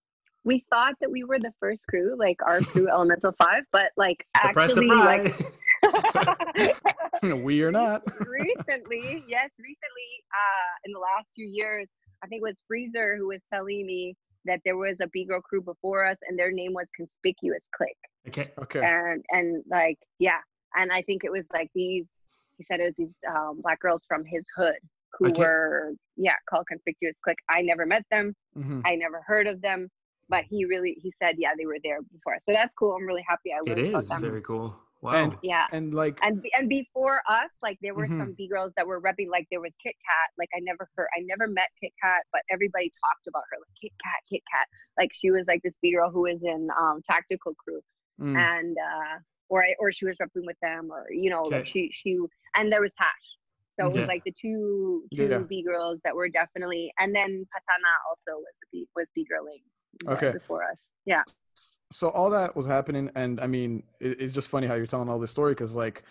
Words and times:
we 0.45 0.63
thought 0.71 0.95
that 1.01 1.11
we 1.11 1.21
were 1.25 1.37
the 1.37 1.53
first 1.59 1.81
crew 1.89 2.15
like 2.17 2.37
our 2.49 2.61
crew 2.71 2.87
elemental 2.89 3.33
five 3.33 3.63
but 3.73 3.91
like 3.97 4.25
Surprise, 4.37 4.69
actually 4.71 4.87
surprise. 4.87 5.39
like 5.39 5.53
we 7.43 7.61
are 7.61 7.71
not. 7.71 8.03
recently, 8.27 9.23
yes, 9.27 9.49
recently, 9.59 10.09
uh, 10.33 10.73
in 10.85 10.91
the 10.93 10.99
last 10.99 11.27
few 11.35 11.47
years, 11.47 11.87
I 12.23 12.27
think 12.27 12.41
it 12.41 12.43
was 12.43 12.55
Freezer 12.67 13.15
who 13.17 13.27
was 13.27 13.41
telling 13.51 13.85
me 13.85 14.15
that 14.45 14.61
there 14.65 14.77
was 14.77 14.95
a 15.01 15.07
B 15.07 15.25
girl 15.25 15.41
crew 15.41 15.61
before 15.61 16.05
us, 16.05 16.17
and 16.27 16.37
their 16.37 16.51
name 16.51 16.73
was 16.73 16.87
Conspicuous 16.95 17.63
Click, 17.73 17.97
okay. 18.27 18.51
Okay. 18.61 18.79
and 18.83 19.23
and 19.29 19.63
like 19.69 19.97
yeah, 20.19 20.39
and 20.75 20.91
I 20.91 21.01
think 21.01 21.23
it 21.23 21.31
was 21.31 21.45
like 21.53 21.69
these. 21.75 22.05
He 22.57 22.65
said 22.65 22.81
it 22.81 22.85
was 22.85 22.95
these 22.97 23.17
um, 23.29 23.61
black 23.61 23.79
girls 23.79 24.03
from 24.07 24.25
his 24.25 24.43
hood 24.55 24.75
who 25.17 25.29
Okay. 25.29 25.41
were 25.41 25.93
yeah 26.17 26.35
called 26.49 26.65
Conspicuous 26.67 27.17
Click. 27.23 27.37
I 27.49 27.61
never 27.61 27.85
met 27.85 28.03
them. 28.11 28.35
Mhm. 28.57 28.81
I 28.85 28.95
never 28.95 29.21
heard 29.25 29.47
of 29.47 29.61
them. 29.61 29.89
But 30.27 30.43
he 30.43 30.65
really 30.65 30.95
he 31.01 31.11
said 31.21 31.35
yeah 31.37 31.49
they 31.57 31.65
were 31.65 31.79
there 31.83 31.97
before 32.13 32.37
so 32.43 32.51
that's 32.53 32.75
cool 32.75 32.93
I'm 32.95 33.07
really 33.07 33.25
happy 33.27 33.51
I 33.51 33.57
It 33.65 33.67
learned 33.77 33.89
about 33.95 34.07
them 34.09 34.21
very 34.21 34.41
cool. 34.43 34.77
Wow. 35.01 35.13
And 35.23 35.35
yeah 35.43 35.65
and 35.71 35.93
like 35.93 36.19
and 36.23 36.43
and 36.57 36.67
before 36.67 37.21
us 37.29 37.49
like 37.61 37.77
there 37.81 37.93
were 37.95 38.07
Mhm. 38.07 38.17
some 38.19 38.33
b 38.33 38.49
girls 38.49 38.73
that 38.75 38.85
were 38.85 38.99
repping 38.99 39.29
like 39.31 39.47
there 39.49 39.61
was 39.61 39.71
kit 39.81 39.95
kat 40.05 40.29
like 40.37 40.49
i 40.53 40.59
never 40.59 40.89
heard 40.95 41.07
i 41.17 41.21
never 41.21 41.47
met 41.47 41.69
kit 41.81 41.93
kat 42.03 42.23
but 42.33 42.41
everybody 42.51 42.91
talked 43.05 43.25
about 43.27 43.43
her 43.49 43.57
like 43.59 43.73
kit 43.81 43.93
kat 44.03 44.21
kit 44.29 44.43
kat 44.53 44.67
like 44.97 45.11
she 45.13 45.31
was 45.31 45.47
like 45.47 45.61
this 45.63 45.73
b 45.81 45.93
girl 45.93 46.09
who 46.11 46.21
was 46.23 46.43
in 46.43 46.67
um 46.77 47.01
tactical 47.09 47.53
crew 47.55 47.79
mm, 48.19 48.35
and 48.37 48.75
uh 48.77 49.19
or 49.47 49.63
I, 49.63 49.73
or 49.79 49.91
she 49.93 50.05
was 50.05 50.17
repping 50.17 50.45
with 50.45 50.59
them 50.61 50.89
or 50.91 51.05
you 51.11 51.29
know 51.29 51.43
like 51.43 51.65
she 51.65 51.89
she 51.93 52.17
and 52.57 52.69
there 52.71 52.81
was 52.81 52.93
tash 52.93 53.25
so 53.69 53.85
it 53.87 53.93
was 53.93 54.01
Yeah. 54.01 54.07
like 54.07 54.23
the 54.25 54.33
two 54.33 55.05
two 55.15 55.27
Yeah. 55.29 55.39
b 55.47 55.63
girls 55.63 55.99
that 56.03 56.13
were 56.13 56.27
definitely 56.27 56.91
and 56.99 57.15
then 57.15 57.47
patana 57.55 57.93
also 58.09 58.37
was 58.37 58.55
a 58.63 58.67
b 58.73 58.85
was 58.97 59.07
b 59.15 59.25
girling 59.31 59.63
uh, 60.09 60.15
Okay. 60.15 60.31
before 60.33 60.63
us 60.65 60.91
yeah 61.05 61.23
so 61.91 62.09
all 62.09 62.29
that 62.31 62.55
was 62.55 62.65
happening, 62.65 63.09
and 63.15 63.39
I 63.39 63.47
mean, 63.47 63.83
it, 63.99 64.21
it's 64.21 64.33
just 64.33 64.49
funny 64.49 64.67
how 64.67 64.75
you're 64.75 64.85
telling 64.85 65.09
all 65.09 65.19
this 65.19 65.31
story 65.31 65.53
because 65.53 65.73
like 65.75 66.03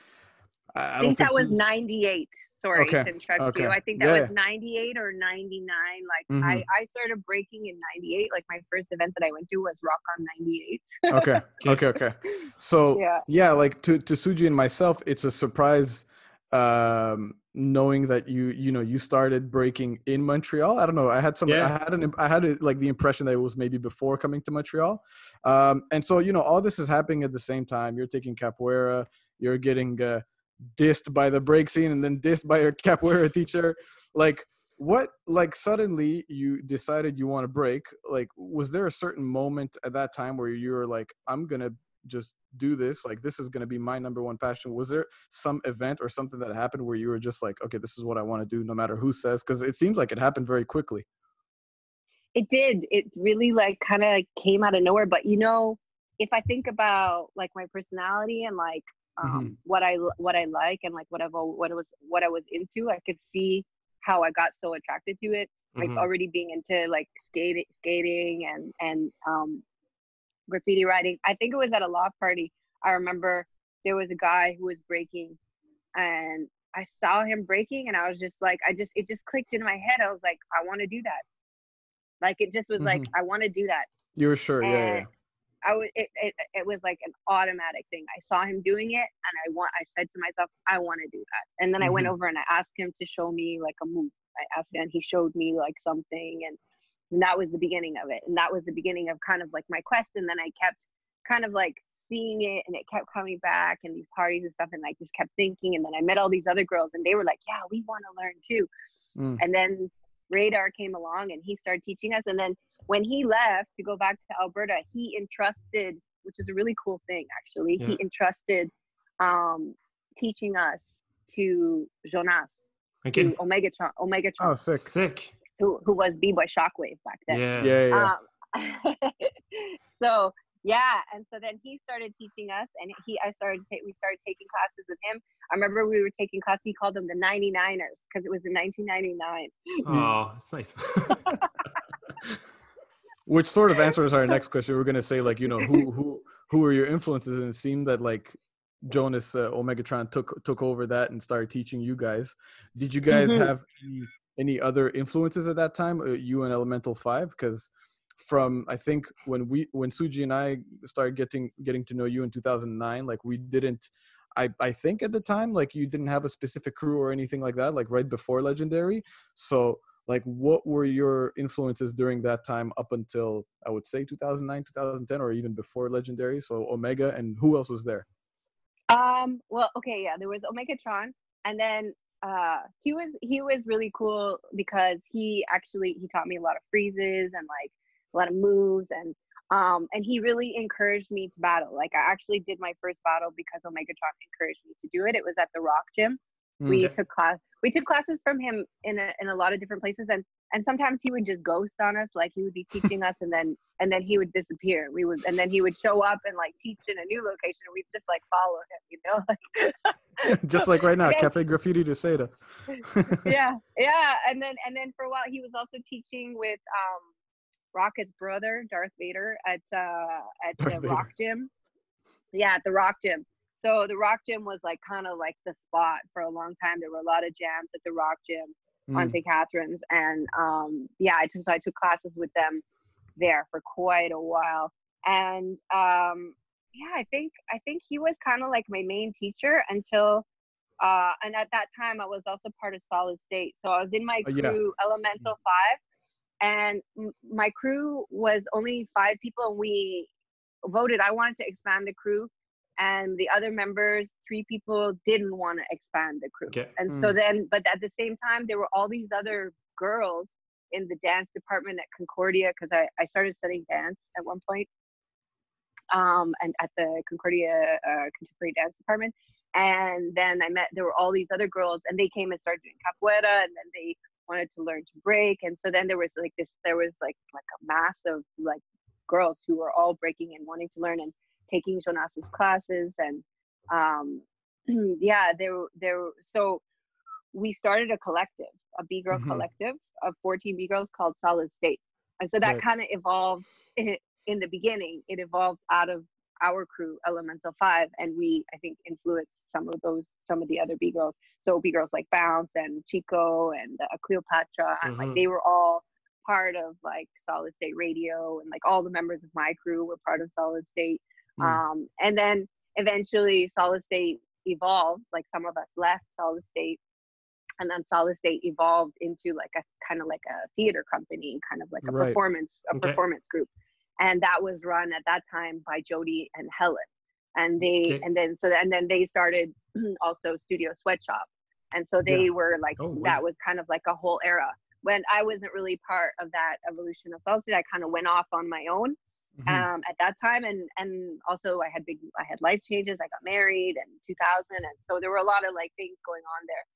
I, 0.74 0.98
I 0.98 1.00
think 1.00 1.18
that 1.18 1.32
was 1.32 1.48
she- 1.48 1.54
98. 1.54 2.28
Sorry 2.60 2.80
Okay, 2.86 3.04
to 3.04 3.10
interrupt 3.14 3.40
okay. 3.56 3.62
you. 3.62 3.68
I 3.68 3.78
think 3.80 4.00
that 4.00 4.06
Yeah. 4.14 4.20
was 4.22 4.30
98 4.30 4.98
or 4.98 5.12
99. 5.12 5.66
Like 5.68 6.26
Mhm. 6.42 6.44
I, 6.44 6.64
I 6.80 6.84
started 6.84 7.24
breaking 7.24 7.66
in 7.66 7.78
98. 7.96 8.30
Like 8.32 8.44
my 8.50 8.58
first 8.70 8.88
event 8.90 9.14
that 9.18 9.24
I 9.24 9.30
went 9.30 9.48
to 9.50 9.58
was 9.58 9.78
Rock 9.82 10.00
on 10.18 10.26
98. 10.40 10.82
okay 11.14 11.40
okay 11.66 11.86
okay 11.86 12.14
so 12.58 12.98
Yeah. 13.00 13.20
yeah 13.28 13.52
like 13.52 13.80
to 13.82 13.98
to 14.00 14.14
suji 14.14 14.46
and 14.48 14.56
myself 14.56 15.00
it's 15.06 15.22
a 15.24 15.30
surprise 15.30 16.04
um 16.52 17.34
knowing 17.54 18.06
that 18.06 18.28
you 18.28 18.46
you 18.50 18.72
know 18.72 18.80
you 18.80 18.98
started 18.98 19.50
breaking 19.50 19.98
in 20.06 20.22
montreal 20.22 20.78
i 20.78 20.87
don't 20.87 20.94
know 20.94 21.11
i 21.11 21.20
had 21.20 21.37
some 21.37 21.48
Yeah. 21.48 21.66
i 21.66 21.68
had 21.84 21.92
an 21.92 22.12
i 22.16 22.26
had 22.26 22.44
a, 22.44 22.56
like 22.61 22.78
the 22.78 22.88
impression 22.88 23.26
that 23.26 23.32
it 23.32 23.37
was 23.37 23.56
maybe 23.56 23.76
before 23.76 24.16
coming 24.16 24.40
to 24.42 24.50
montreal. 24.50 25.02
Um 25.44 25.82
and 25.92 26.02
so 26.04 26.20
you 26.20 26.32
know 26.32 26.40
all 26.40 26.62
this 26.62 26.78
is 26.78 26.88
happening 26.88 27.22
at 27.22 27.32
the 27.32 27.38
same 27.40 27.66
time. 27.66 27.96
You're 27.98 28.06
taking 28.06 28.34
capoeira 28.34 29.06
you're 29.40 29.58
getting 29.58 30.00
uh, 30.02 30.20
dissed 30.76 31.12
by 31.12 31.30
the 31.30 31.40
break 31.40 31.70
scene 31.70 31.92
and 31.92 32.02
then 32.02 32.18
dissed 32.20 32.46
by 32.46 32.61
your 32.61 32.72
capoeira 32.84 33.32
teacher. 33.32 33.76
Like 34.14 34.44
what 34.76 35.11
like 35.26 35.54
suddenly 35.54 36.24
you 36.28 36.62
decided 36.62 37.18
you 37.18 37.26
want 37.26 37.44
to 37.44 37.48
break. 37.48 37.82
Like 38.11 38.28
was 38.37 38.70
there 38.70 38.87
a 38.87 38.90
certain 38.90 39.24
moment 39.24 39.76
at 39.84 39.92
that 39.92 40.14
time 40.14 40.37
where 40.37 40.48
you 40.48 40.70
were 40.70 40.87
like 40.87 41.12
i'm 41.28 41.46
gonna 41.46 41.70
just 42.09 42.35
do 42.57 42.75
this 42.77 43.05
like 43.05 43.23
this 43.23 43.38
is 43.38 43.49
gonna 43.49 43.66
be 43.66 43.79
my 43.79 43.99
number 43.99 44.23
one 44.23 44.38
passion 44.38 44.75
was 44.75 44.88
there 44.88 45.07
some 45.31 45.61
event 45.64 45.99
or 46.01 46.09
something 46.09 46.40
that 46.40 46.55
happened 46.55 46.85
where 46.85 46.97
you 46.97 47.09
were 47.09 47.18
just 47.18 47.42
like 47.42 47.57
okay 47.64 47.79
this 47.79 47.97
is 47.99 48.05
what 48.05 48.18
i 48.18 48.23
want 48.23 48.40
to 48.42 48.47
do 48.57 48.64
no 48.64 48.75
matter 48.75 48.97
who 48.97 49.12
says 49.12 49.42
because 49.42 49.62
it 49.62 49.77
seems 49.77 49.97
like 49.97 50.11
it 50.12 50.18
happened 50.18 50.47
very 50.47 50.64
quickly 50.64 51.05
It 52.35 52.49
did. 52.51 52.87
It 52.90 53.07
really 53.16 53.53
like 53.53 53.79
kind 53.81 54.05
of 54.05 54.23
came 54.40 54.62
out 54.62 54.75
of 54.75 54.83
nowhere. 54.83 55.07
But 55.07 55.25
you 55.27 55.37
know, 55.37 55.77
if 56.18 56.29
I 56.33 56.40
think 56.42 56.66
about 56.66 57.29
like 57.37 57.51
my 57.55 57.66
personality 57.73 58.44
and 58.44 58.57
like 58.57 58.85
um, 59.21 59.29
Mhm. 59.51 59.57
what 59.64 59.83
i 59.83 59.94
what 60.18 60.37
I 60.37 60.44
like 60.44 60.81
and 60.85 60.94
like 60.94 61.07
what 61.09 61.21
I've 61.23 61.33
what 61.33 61.71
it 61.71 61.75
was 61.75 61.88
what 62.01 62.23
I 62.23 62.29
was 62.29 62.44
into, 62.53 62.90
I 62.90 62.99
could 63.07 63.18
see 63.33 63.64
how 64.03 64.23
I 64.23 64.31
got 64.31 64.51
so 64.55 64.75
attracted 64.75 65.18
to 65.25 65.29
it. 65.29 65.49
Like 65.77 65.90
Mhm. 65.90 65.99
already 65.99 66.29
being 66.29 66.51
into 66.51 66.88
like 66.90 67.09
skating, 67.29 67.64
skating 67.75 68.47
and 68.53 68.73
and 68.81 69.12
um, 69.27 69.62
graffiti 70.50 70.84
writing. 70.84 71.18
I 71.26 71.34
think 71.34 71.52
it 71.54 71.56
was 71.56 71.72
at 71.72 71.82
a 71.82 71.88
law 71.88 72.08
party. 72.20 72.52
I 72.84 72.92
remember 72.92 73.46
there 73.84 73.96
was 73.96 74.11
a 74.11 74.14
guy 74.16 74.56
who 74.58 74.66
was 74.66 74.80
breaking, 74.82 75.38
and 75.96 76.48
I 76.76 76.87
saw 77.00 77.24
him 77.24 77.44
breaking, 77.44 77.88
and 77.88 77.96
I 77.96 78.08
was 78.08 78.18
just 78.18 78.42
like, 78.42 78.61
I 78.68 78.74
just 78.74 78.90
it 78.94 79.08
just 79.08 79.24
clicked 79.26 79.54
in 79.54 79.62
my 79.64 79.76
head. 79.78 80.00
I 80.02 80.12
was 80.12 80.20
like, 80.22 80.38
I 80.58 80.66
want 80.66 80.80
to 80.80 80.87
do 80.87 81.02
that. 81.04 81.22
Like 82.20 82.37
it 82.40 82.52
just 82.52 82.68
was 82.68 82.82
like, 82.84 83.02
I 83.16 83.22
want 83.22 83.42
to 83.42 83.48
do 83.48 83.66
that. 83.66 83.87
you 84.16 84.28
were 84.28 84.37
sure 84.37 84.64
yeah, 84.64 84.87
yeah, 84.87 85.04
And 85.04 85.06
I 85.66 85.74
was 85.76 85.88
it, 85.94 86.08
it 86.22 86.34
it 86.54 86.66
was 86.66 86.80
like 86.84 86.98
an 87.04 87.12
automatic 87.28 87.87
thing. 87.90 88.04
I 88.16 88.20
saw 88.28 88.44
him 88.46 88.62
doing 88.64 88.92
it 88.92 88.96
and 88.98 89.34
I 89.46 89.52
want 89.54 89.70
I 89.80 89.84
said 89.96 90.08
to 90.11 90.20
myself, 90.20 90.50
I 90.68 90.78
want 90.78 91.00
to 91.04 91.08
do 91.16 91.24
that. 91.24 91.64
And 91.64 91.74
then 91.74 91.82
I 91.82 91.90
went 91.90 92.06
Mhm. 92.06 92.12
over 92.12 92.26
and 92.26 92.38
I 92.38 92.44
asked 92.58 92.72
him 92.76 92.92
to 93.00 93.06
show 93.06 93.32
me 93.32 93.61
like 93.62 93.76
a 93.82 93.87
move. 93.87 94.11
I 94.38 94.61
asked 94.61 94.74
him 94.74 94.82
and 94.82 94.90
he 94.92 95.00
showed 95.02 95.34
me 95.34 95.54
like 95.56 95.74
something 95.80 96.40
and, 96.48 96.58
and 97.11 97.23
that 97.23 97.37
was 97.38 97.51
the 97.51 97.59
beginning 97.59 97.94
of 98.03 98.11
it. 98.11 98.21
And 98.27 98.37
that 98.37 98.53
was 98.53 98.64
the 98.64 98.73
beginning 98.73 99.09
of 99.09 99.18
kind 99.27 99.42
of 99.42 99.49
like 99.53 99.64
my 99.68 99.81
quest. 99.85 100.11
And 100.16 100.29
then 100.29 100.38
I 100.40 100.51
kept 100.62 100.85
kind 101.27 101.44
of 101.44 101.53
like 101.53 101.75
seeing 102.09 102.42
it 102.42 102.62
and 102.66 102.75
it 102.77 102.85
kept 102.92 103.07
coming 103.12 103.38
back 103.38 103.81
and 103.85 103.94
these 103.94 104.07
parties 104.14 104.44
and 104.44 104.53
stuff 104.53 104.68
and 104.73 104.83
I 104.87 104.94
just 104.99 105.12
kept 105.14 105.31
thinking 105.37 105.75
and 105.75 105.85
then 105.85 105.92
I 105.97 106.01
met 106.03 106.16
all 106.18 106.29
these 106.31 106.47
other 106.47 106.64
girls 106.64 106.90
and 106.94 107.05
they 107.05 107.14
were 107.14 107.25
like, 107.25 107.38
Yeah, 107.47 107.61
we 107.71 107.83
want 107.87 108.03
to 108.05 108.23
learn 108.23 108.33
too. 108.51 108.68
Mm. 109.18 109.38
And 109.42 109.55
then 109.55 109.90
Radar 110.31 110.71
came 110.71 110.94
along 110.94 111.33
and 111.33 111.42
he 111.44 111.57
started 111.57 111.83
teaching 111.85 112.14
us. 112.14 112.23
And 112.27 112.38
then 112.38 112.55
when 112.87 113.05
he 113.05 113.25
left 113.25 113.68
to 113.77 113.83
go 113.83 113.97
back 113.97 114.16
to 114.31 114.37
Alberta, 114.42 114.77
he 114.92 115.16
entrusted, 115.18 115.97
which 116.23 116.37
is 116.38 116.49
a 116.49 116.55
really 116.55 116.75
cool 116.83 117.01
thing 117.07 117.27
actually, 117.38 117.77
he 117.77 117.99
entrusted 118.01 118.71
um, 119.21 119.75
teaching 120.16 120.57
us 120.57 120.81
to 121.35 121.87
Jonas, 122.07 122.49
Okay. 123.07 123.25
to 123.25 123.37
Omega 123.40 123.71
Tron, 123.71 123.90
Omega 124.01 124.31
Tron. 124.33 124.53
oh 124.53 124.55
sick 124.55 124.77
Sick. 124.79 125.35
Who 125.59 125.81
who 125.85 125.92
was 125.92 126.16
B 126.16 126.33
Boy 126.33 126.44
Shockwave 126.47 126.99
back 127.05 127.21
then. 127.27 127.38
Yeah. 127.40 127.64
Yeah, 127.64 127.87
yeah. 127.88 128.12
Um, 128.55 128.97
so 130.03 130.33
yeah, 130.64 131.01
and 131.14 131.25
so 131.33 131.38
then 131.40 131.59
he 131.62 131.81
started 131.85 132.14
teaching 132.16 132.51
us, 132.51 132.68
and 132.83 132.90
he 133.07 133.18
I 133.25 133.31
started 133.31 133.61
ta- 133.73 133.79
we 133.87 133.92
started 133.99 134.18
taking 134.27 134.47
classes 134.53 134.85
with 134.88 134.99
him. 135.11 135.21
I 135.51 135.55
remember 135.55 135.87
we 135.88 136.03
were 136.03 136.11
taking 136.18 136.40
classes. 136.40 136.62
He 136.64 136.75
called 136.75 136.94
them 136.94 137.07
the 137.07 137.14
99ers 137.14 137.97
because 138.12 138.27
it 138.27 138.31
was 138.31 138.42
in 138.44 138.53
1999. 138.55 139.49
Oh, 139.87 140.33
it's 140.37 140.53
nice. 140.53 140.75
Which 143.25 143.49
sort 143.49 143.71
of 143.71 143.79
answers 143.79 144.12
our 144.14 144.27
next 144.27 144.49
question. 144.49 144.75
We're 144.77 144.85
gonna 144.85 145.03
say 145.03 145.21
like, 145.21 145.38
you 145.38 145.49
know, 145.49 145.61
who 145.61 145.90
who 145.90 146.23
who 146.51 146.59
were 146.61 146.73
your 146.73 146.87
influences? 146.87 147.38
And 147.38 147.51
it 147.51 147.55
seemed 147.57 147.87
that 147.87 148.01
like 148.01 148.35
Jonas 148.88 149.35
uh, 149.35 149.51
Omegatron 149.51 150.11
took 150.11 150.42
took 150.44 150.62
over 150.62 150.87
that 150.87 151.11
and 151.11 151.23
started 151.23 151.51
teaching 151.51 151.81
you 151.81 151.94
guys. 151.94 152.35
Did 152.77 152.94
you 152.94 153.01
guys 153.03 153.29
Mhm. 153.31 153.47
have 153.47 153.62
any, 153.85 154.01
any 154.38 154.61
other 154.61 154.90
influences 154.90 155.48
at 155.48 155.57
that 155.57 155.74
time? 155.74 156.01
Uh, 156.01 156.12
you 156.12 156.44
and 156.44 156.53
Elemental 156.53 156.94
Five, 156.94 157.31
because 157.31 157.70
from 158.16 158.64
I 158.68 158.77
think 158.77 159.07
when 159.27 159.48
we 159.48 159.68
when 159.72 159.90
Suji 159.90 160.22
and 160.22 160.33
I 160.33 160.59
started 160.85 161.16
getting 161.16 161.51
getting 161.64 161.85
to 161.87 161.94
know 161.94 162.05
you 162.05 162.22
in 162.24 162.31
2009, 162.31 163.07
like 163.07 163.24
we 163.24 163.37
didn't. 163.37 163.88
I, 164.37 164.51
I 164.61 164.70
think 164.70 165.03
at 165.03 165.11
the 165.11 165.20
time 165.20 165.53
like 165.53 165.74
you 165.74 165.87
didn't 165.87 166.07
have 166.07 166.24
a 166.24 166.29
specific 166.29 166.77
crew 166.77 167.01
or 167.01 167.11
anything 167.11 167.40
like 167.40 167.57
that 167.57 167.74
like 167.74 167.87
right 167.90 168.09
before 168.09 168.40
legendary 168.40 169.03
so 169.35 169.81
like 170.07 170.22
what 170.24 170.64
were 170.64 170.85
your 170.85 171.33
influences 171.37 171.92
during 171.92 172.22
that 172.22 172.44
time 172.44 172.70
up 172.77 172.92
until 172.92 173.46
i 173.66 173.70
would 173.70 173.87
say 173.87 174.05
2009 174.05 174.64
2010 174.64 175.20
or 175.20 175.33
even 175.33 175.55
before 175.55 175.90
legendary 175.90 176.40
so 176.40 176.66
omega 176.70 177.09
and 177.16 177.37
who 177.40 177.57
else 177.57 177.68
was 177.68 177.83
there 177.83 178.07
Um, 178.90 179.40
well, 179.51 179.70
okay, 179.77 180.03
yeah, 180.05 180.16
there 180.18 180.29
was 180.29 180.40
Omegatron, 180.51 181.12
and 181.44 181.59
then 181.61 181.92
uh, 182.22 182.59
he 182.83 182.92
was 182.92 183.11
he 183.22 183.40
was 183.42 183.66
really 183.66 183.90
cool 183.94 184.38
because 184.57 184.98
he 185.11 185.44
actually 185.50 185.96
he 186.00 186.09
taught 186.09 186.26
me 186.26 186.37
a 186.37 186.40
lot 186.40 186.57
of 186.57 186.62
freezes 186.70 187.33
and 187.35 187.46
like 187.48 187.70
a 188.14 188.16
lot 188.16 188.28
of 188.28 188.35
moves 188.35 188.88
and 188.90 189.14
um 189.50 189.87
and 189.92 190.04
he 190.04 190.20
really 190.20 190.54
encouraged 190.57 191.11
me 191.11 191.28
to 191.28 191.40
battle. 191.40 191.74
Like 191.74 191.92
I 191.94 192.11
actually 192.11 192.40
did 192.40 192.59
my 192.61 192.72
first 192.81 193.00
battle 193.04 193.33
because 193.37 193.62
Omegatron 193.64 194.16
encouraged 194.33 194.61
me 194.66 194.74
to 194.81 194.88
do 194.92 195.07
it. 195.07 195.14
It 195.14 195.24
was 195.24 195.35
at 195.38 195.48
the 195.54 195.61
Rock 195.61 195.85
Gym. 195.96 196.18
Mm. 196.62 196.68
We 196.68 196.88
took 196.88 197.09
class 197.09 197.38
we 197.62 197.71
took 197.71 197.85
classes 197.85 198.18
from 198.23 198.38
him 198.38 198.64
in 198.85 198.99
a, 198.99 199.12
in 199.21 199.29
a 199.29 199.35
lot 199.35 199.53
of 199.53 199.61
different 199.61 199.83
places 199.83 200.07
and 200.09 200.25
and 200.53 200.64
sometimes 200.64 201.01
he 201.03 201.11
would 201.11 201.27
just 201.27 201.42
ghost 201.42 201.77
on 201.81 201.97
us 201.97 202.09
like 202.14 202.33
he 202.35 202.42
would 202.42 202.55
be 202.55 202.64
teaching 202.73 203.03
us 203.03 203.14
and 203.21 203.33
then 203.33 203.57
and 203.81 203.90
then 203.92 204.03
he 204.03 204.18
would 204.18 204.33
disappear 204.33 204.88
we 204.92 205.05
would 205.05 205.21
and 205.27 205.38
then 205.38 205.51
he 205.51 205.61
would 205.61 205.77
show 205.79 206.03
up 206.03 206.18
and 206.25 206.37
like 206.37 206.55
teach 206.62 206.79
in 206.88 206.97
a 206.99 207.05
new 207.07 207.23
location 207.23 207.61
and 207.66 207.73
we'd 207.75 207.85
just 207.92 208.05
like 208.09 208.23
follow 208.31 208.59
him 208.71 208.81
you 208.90 208.99
know 209.07 209.23
like 209.85 210.40
just 210.47 210.66
like 210.68 210.83
right 210.83 210.99
now 210.99 211.11
Yes. 211.11 211.21
cafe 211.21 211.44
graffiti 211.44 211.85
to 211.85 211.92
seda 211.92 212.29
yeah 213.25 213.55
yeah 213.77 214.14
and 214.29 214.40
then 214.42 214.55
and 214.66 214.77
then 214.77 214.92
for 214.97 215.05
a 215.05 215.11
while 215.11 215.23
he 215.29 215.40
was 215.40 215.51
also 215.57 215.79
teaching 215.88 216.37
with 216.37 216.59
um 216.73 217.03
rocket's 217.75 218.12
brother 218.18 218.64
darth 218.71 218.90
vader 218.99 219.37
at 219.47 219.61
uh 219.77 220.21
at 220.49 220.57
Darth 220.57 220.75
the 220.75 220.81
Vader. 220.81 220.94
rock 220.94 221.09
gym 221.18 221.51
yeah 222.33 222.55
at 222.55 222.62
the 222.64 222.73
rock 222.73 222.97
gym 223.05 223.25
so 223.59 223.87
the 223.88 223.97
rock 223.97 224.21
gym 224.29 224.44
was 224.44 224.61
like 224.62 224.79
kind 224.88 225.07
of 225.07 225.18
like 225.18 225.37
the 225.47 225.53
spot 225.55 225.99
for 226.12 226.23
a 226.23 226.31
long 226.31 226.55
time 226.62 226.77
there 226.81 226.90
were 226.90 226.99
a 227.01 227.03
lot 227.05 227.27
of 227.27 227.35
jams 227.35 227.68
at 227.75 227.81
the 227.85 227.92
rock 227.92 228.18
gym 228.29 228.55
on 228.97 229.09
Mm. 229.09 229.12
St. 229.12 229.27
Catherines. 229.27 229.81
And 229.90 230.27
um, 230.38 230.88
yeah, 230.99 231.16
I 231.18 231.27
took 231.27 231.42
so 231.42 231.53
I 231.53 231.59
took 231.59 231.75
classes 231.75 232.12
with 232.16 232.33
them 232.35 232.62
there 233.18 233.47
for 233.51 233.61
quite 233.61 234.12
a 234.12 234.18
while. 234.21 234.73
And 235.05 235.59
um, 235.75 236.35
yeah, 236.73 236.92
I 236.97 237.05
think 237.11 237.33
I 237.53 237.59
think 237.66 237.83
he 237.87 237.99
was 237.99 238.16
kind 238.25 238.42
of 238.42 238.49
like 238.51 238.64
my 238.68 238.83
main 238.87 239.12
teacher 239.12 239.62
until 239.68 240.25
uh, 240.83 241.12
and 241.23 241.35
at 241.37 241.49
that 241.53 241.66
time 241.79 242.01
I 242.01 242.07
was 242.07 242.23
also 242.27 242.49
part 242.61 242.75
of 242.75 242.83
Solid 242.88 243.18
State. 243.27 243.57
So 243.59 243.71
I 243.71 243.83
was 243.83 243.92
in 243.92 244.07
my 244.07 244.23
Oh, 244.27 244.31
yeah. 244.31 244.49
crew 244.49 244.73
Elemental 244.83 245.35
Five, 245.44 245.79
and 246.40 246.81
m- 246.99 247.12
my 247.31 247.51
crew 247.51 248.05
was 248.11 248.42
only 248.55 248.88
five 248.94 249.16
people, 249.21 249.44
and 249.49 249.59
we 249.59 250.09
voted. 250.66 251.01
I 251.01 251.11
wanted 251.11 251.37
to 251.38 251.47
expand 251.47 251.87
the 251.87 251.92
crew. 251.94 252.29
And 252.78 253.18
the 253.18 253.28
other 253.34 253.50
members, 253.50 254.08
three 254.26 254.44
people, 254.48 254.92
didn't 255.04 255.36
want 255.36 255.58
to 255.58 255.64
expand 255.70 256.20
the 256.22 256.30
crew. 256.30 256.48
Okay. 256.48 256.70
And 256.78 257.00
so 257.00 257.12
then, 257.12 257.48
but 257.50 257.66
at 257.66 257.80
the 257.80 257.90
same 257.98 258.16
time, 258.16 258.44
there 258.46 258.58
were 258.58 258.68
all 258.72 258.88
these 258.88 259.08
other 259.16 259.52
girls 259.76 260.28
in 260.72 260.86
the 260.88 260.96
dance 261.04 261.28
department 261.34 261.78
at 261.80 261.86
Concordia 261.96 262.52
because 262.52 262.70
I, 262.72 262.86
I 263.00 263.04
started 263.06 263.34
studying 263.34 263.64
dance 263.68 263.98
at 264.16 264.24
one 264.24 264.40
point, 264.48 264.68
um, 265.92 266.34
and 266.40 266.54
at 266.62 266.70
the 266.76 267.02
Concordia 267.08 267.78
uh, 267.86 268.06
Contemporary 268.16 268.52
Dance 268.54 268.76
Department. 268.76 269.14
And 269.54 270.14
then 270.14 270.42
I 270.42 270.48
met, 270.50 270.68
there 270.72 270.84
were 270.84 270.94
all 270.94 271.10
these 271.10 271.28
other 271.32 271.48
girls, 271.48 271.80
and 271.88 271.98
they 271.98 272.10
came 272.14 272.30
and 272.30 272.40
started 272.40 272.60
doing 272.62 272.76
capoeira, 272.84 273.42
and 273.42 273.50
then 273.56 273.70
they 273.74 273.96
wanted 274.28 274.50
to 274.56 274.62
learn 274.62 274.82
to 274.82 275.00
break. 275.02 275.38
And 275.42 275.56
so 275.64 275.72
then 275.72 275.88
there 275.88 275.96
was 275.96 276.12
like 276.16 276.32
this, 276.38 276.48
there 276.64 276.76
was 276.76 276.92
like 277.00 277.16
like 277.34 277.44
a 277.60 277.66
mass 277.66 277.98
of 278.06 278.22
like 278.38 278.60
girls 279.08 279.38
who 279.48 279.56
were 279.56 279.72
all 279.72 279.94
breaking 279.94 280.34
and 280.36 280.46
wanting 280.46 280.68
to 280.74 280.80
learn 280.80 281.00
and 281.00 281.12
taking 281.50 281.80
Jonas's 281.84 282.28
classes 282.34 282.92
and 282.98 283.22
um 283.72 284.22
yeah 285.00 285.32
there 285.38 285.64
there 285.80 286.11
so 286.22 286.61
we 287.32 287.52
started 287.52 287.90
a 287.90 287.98
collective 287.98 288.46
a 288.78 288.84
b 288.84 289.02
girl 289.02 289.18
Mhm. 289.18 289.26
collective 289.26 289.74
of 290.02 290.14
14 290.22 290.56
b 290.56 290.66
girls 290.68 290.90
called 290.96 291.14
solid 291.20 291.50
state 291.52 291.80
and 292.20 292.30
so 292.30 292.38
that 292.40 292.56
Right. 292.56 292.64
kind 292.64 292.80
of 292.80 292.87
evolved 292.90 293.44
in, 293.76 293.96
in 294.26 294.38
the 294.38 294.48
beginning 294.48 295.02
it 295.08 295.18
evolved 295.20 295.61
out 295.72 295.88
of 295.88 296.04
our 296.42 296.64
crew 296.66 296.98
elemental 297.06 297.52
five 297.58 297.88
and 297.98 298.16
we 298.16 298.44
i 298.54 298.56
think 298.58 298.78
influenced 298.88 299.50
some 299.50 299.68
of 299.68 299.74
those 299.82 300.06
some 300.20 300.42
of 300.42 300.48
the 300.48 300.61
other 300.61 300.74
b 300.80 300.90
girls 300.92 301.16
so 301.38 301.61
b 301.61 301.72
girls 301.72 301.90
like 301.92 302.06
bounce 302.12 302.50
and 302.54 302.84
chico 302.87 303.50
and 303.50 303.78
uh, 303.82 303.96
cleopatra 304.02 304.76
and 304.84 304.96
like 304.98 305.11
Mhm. 305.11 305.16
they 305.16 305.26
were 305.26 305.42
all 305.46 305.82
part 306.26 306.54
of 306.56 306.76
like 306.84 307.08
solid 307.26 307.54
state 307.54 307.74
radio 307.76 308.38
and 308.40 308.50
like 308.50 308.61
all 308.66 308.82
the 308.82 308.90
members 308.90 309.22
of 309.24 309.30
my 309.34 309.52
crew 309.62 309.84
were 309.84 309.96
part 310.06 310.20
of 310.20 310.30
solid 310.34 310.66
state 310.68 311.00
Mm. 311.38 311.62
um, 311.70 311.88
and 312.01 312.16
then 312.18 312.48
eventually 312.77 313.48
solid 313.48 313.85
state 313.85 314.20
evolved 314.46 315.03
like 315.12 315.27
some 315.35 315.46
of 315.46 315.57
us 315.57 315.68
left 315.77 316.05
solid 316.18 316.42
state 316.51 316.79
and 317.61 317.70
then 317.70 317.85
solid 317.92 318.16
state 318.18 318.40
evolved 318.44 318.94
into 319.01 319.37
like 319.37 319.51
a 319.57 319.62
kind 319.88 320.01
of 320.01 320.07
like 320.07 320.22
a 320.29 320.48
theater 320.57 320.85
company 320.92 321.38
kind 321.51 321.62
of 321.62 321.68
like 321.72 321.85
a 321.88 321.92
Right. 321.92 321.94
performance 321.94 322.61
a 322.70 322.77
Okay. 322.77 322.77
performance 322.77 323.27
group 323.31 323.48
and 324.01 324.20
that 324.22 324.42
was 324.42 324.61
run 324.64 324.92
at 324.92 325.03
that 325.07 325.22
time 325.31 325.62
by 325.66 325.81
jody 325.87 326.31
and 326.37 326.48
helen 326.57 326.77
and 327.37 327.61
they 327.61 327.94
Okay. 327.94 328.01
and 328.03 328.16
then 328.16 328.37
so 328.40 328.48
and 328.53 328.72
then 328.72 328.87
they 328.88 329.05
started 329.05 329.53
also 330.03 330.37
studio 330.37 330.70
sweatshop 330.81 331.24
and 331.74 331.87
so 331.88 332.03
they 332.05 332.31
were 332.31 332.57
like 332.62 332.79
Oh, 332.81 332.94
that 333.05 333.22
was 333.22 333.35
kind 333.44 333.61
of 333.61 333.66
like 333.68 333.83
a 333.88 333.94
whole 333.94 334.20
era 334.24 334.51
when 334.83 335.03
i 335.14 335.22
wasn't 335.22 335.53
really 335.55 335.79
part 335.88 336.12
of 336.20 336.31
that 336.33 336.57
evolution 336.70 337.12
of 337.14 337.20
solid 337.22 337.42
state 337.42 337.55
i 337.55 337.62
kind 337.72 337.85
of 337.85 337.90
went 337.90 338.07
off 338.07 338.27
on 338.33 338.48
my 338.48 338.66
own 338.70 338.94
Mhm. 339.38 339.70
um, 339.74 339.81
at 339.88 339.96
that 339.98 340.14
time 340.22 340.44
and 340.44 340.68
and 340.79 341.20
also 341.29 341.61
i 341.61 341.68
had 341.68 341.85
big 341.85 341.98
i 342.18 342.24
had 342.29 342.38
life 342.40 342.61
changes 342.62 342.98
i 343.01 343.05
got 343.09 343.22
married 343.22 343.74
in 343.77 343.90
2000 344.07 344.57
and 344.57 344.66
so 344.81 344.98
there 345.01 345.11
were 345.11 345.16
a 345.18 345.24
lot 345.24 345.46
of 345.46 345.55
like 345.55 345.72
things 345.77 345.98
going 346.07 346.22
on 346.37 346.42
there 346.46 346.66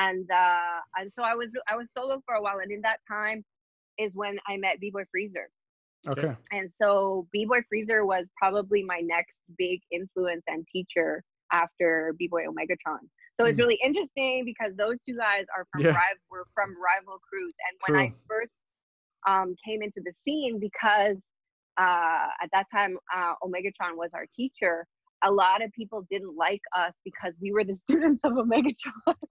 and 0.00 0.30
uh 0.30 0.80
and 0.98 1.12
so 1.14 1.22
i 1.22 1.34
was 1.34 1.52
i 1.68 1.76
was 1.76 1.92
solo 1.92 2.20
for 2.26 2.34
a 2.34 2.42
while 2.42 2.58
and 2.58 2.70
in 2.70 2.80
that 2.82 2.98
time 3.10 3.44
is 3.98 4.12
when 4.14 4.38
i 4.48 4.56
met 4.56 4.80
b-boy 4.80 5.04
freezer 5.10 5.48
okay 6.08 6.36
and 6.52 6.70
so 6.74 7.26
b-boy 7.32 7.60
freezer 7.68 8.04
was 8.04 8.26
probably 8.36 8.82
my 8.82 9.00
next 9.02 9.38
big 9.58 9.80
influence 9.90 10.42
and 10.48 10.66
teacher 10.72 11.22
after 11.52 12.14
b-boy 12.18 12.42
omegatron 12.44 13.00
so 13.34 13.44
it's 13.46 13.58
Mm. 13.58 13.62
really 13.62 13.78
interesting 13.84 14.44
because 14.44 14.74
those 14.76 15.00
two 15.02 15.16
guys 15.16 15.44
are 15.56 15.66
from 15.70 15.82
Yeah. 15.82 15.92
rival 15.92 16.22
were 16.30 16.46
from 16.54 16.70
rival 16.82 17.18
crews 17.28 17.54
and 17.68 17.78
when 17.80 17.94
i 18.00 18.08
first 18.28 18.56
um, 19.28 19.54
came 19.64 19.82
into 19.82 20.00
the 20.04 20.12
scene 20.24 20.58
because 20.58 21.16
uh, 21.78 22.26
at 22.42 22.50
that 22.52 22.66
time 22.72 22.96
uh, 23.14 23.34
omegatron 23.42 23.96
was 23.96 24.10
our 24.14 24.26
teacher 24.34 24.86
a 25.22 25.30
lot 25.30 25.62
of 25.62 25.70
people 25.72 26.06
didn't 26.10 26.34
like 26.36 26.62
us 26.76 26.94
because 27.04 27.34
we 27.40 27.52
were 27.52 27.64
the 27.64 27.74
students 27.84 28.20
of 28.24 28.32
omegatron. 28.32 28.94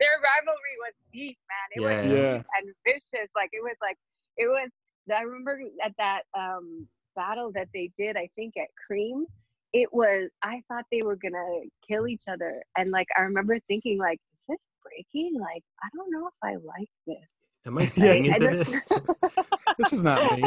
Their 0.00 0.16
rivalry 0.22 0.76
was 0.84 0.94
deep 1.12 1.38
man. 1.50 1.68
It 1.74 1.80
was 1.82 1.92
Yeah. 1.92 2.02
deep 2.02 2.12
Yeah. 2.12 2.42
and 2.58 2.74
vicious. 2.86 3.28
Like 3.34 3.50
it 3.52 3.62
was 3.62 3.76
like 3.82 3.96
it 4.36 4.46
was 4.46 4.70
i 5.14 5.22
remember 5.22 5.60
at 5.84 5.92
that 5.98 6.22
um 6.36 6.86
battle 7.14 7.52
that 7.54 7.68
they 7.72 7.90
did 7.96 8.16
i 8.16 8.28
think 8.34 8.54
at 8.56 8.66
cream 8.86 9.24
it 9.72 9.88
was 9.92 10.28
i 10.42 10.60
thought 10.68 10.84
they 10.90 11.02
were 11.02 11.16
gonna 11.16 11.60
kill 11.86 12.06
each 12.08 12.24
other. 12.28 12.62
And 12.76 12.90
like 12.90 13.06
i 13.16 13.22
remember 13.22 13.58
thinking 13.68 13.98
like 13.98 14.18
is 14.34 14.42
this 14.48 14.62
breaking? 14.82 15.38
Like 15.40 15.62
i 15.82 15.88
don't 15.94 16.10
know 16.10 16.26
if 16.28 16.34
i 16.42 16.54
like 16.56 16.88
this 17.06 17.45
Am 17.66 17.76
I 17.78 17.84
staying 17.96 18.32
I 18.32 18.36
into 18.36 18.64
just- 18.64 18.88
this? 18.88 19.00
this 19.78 19.92
is 19.92 20.02
not 20.02 20.22
me 20.38 20.42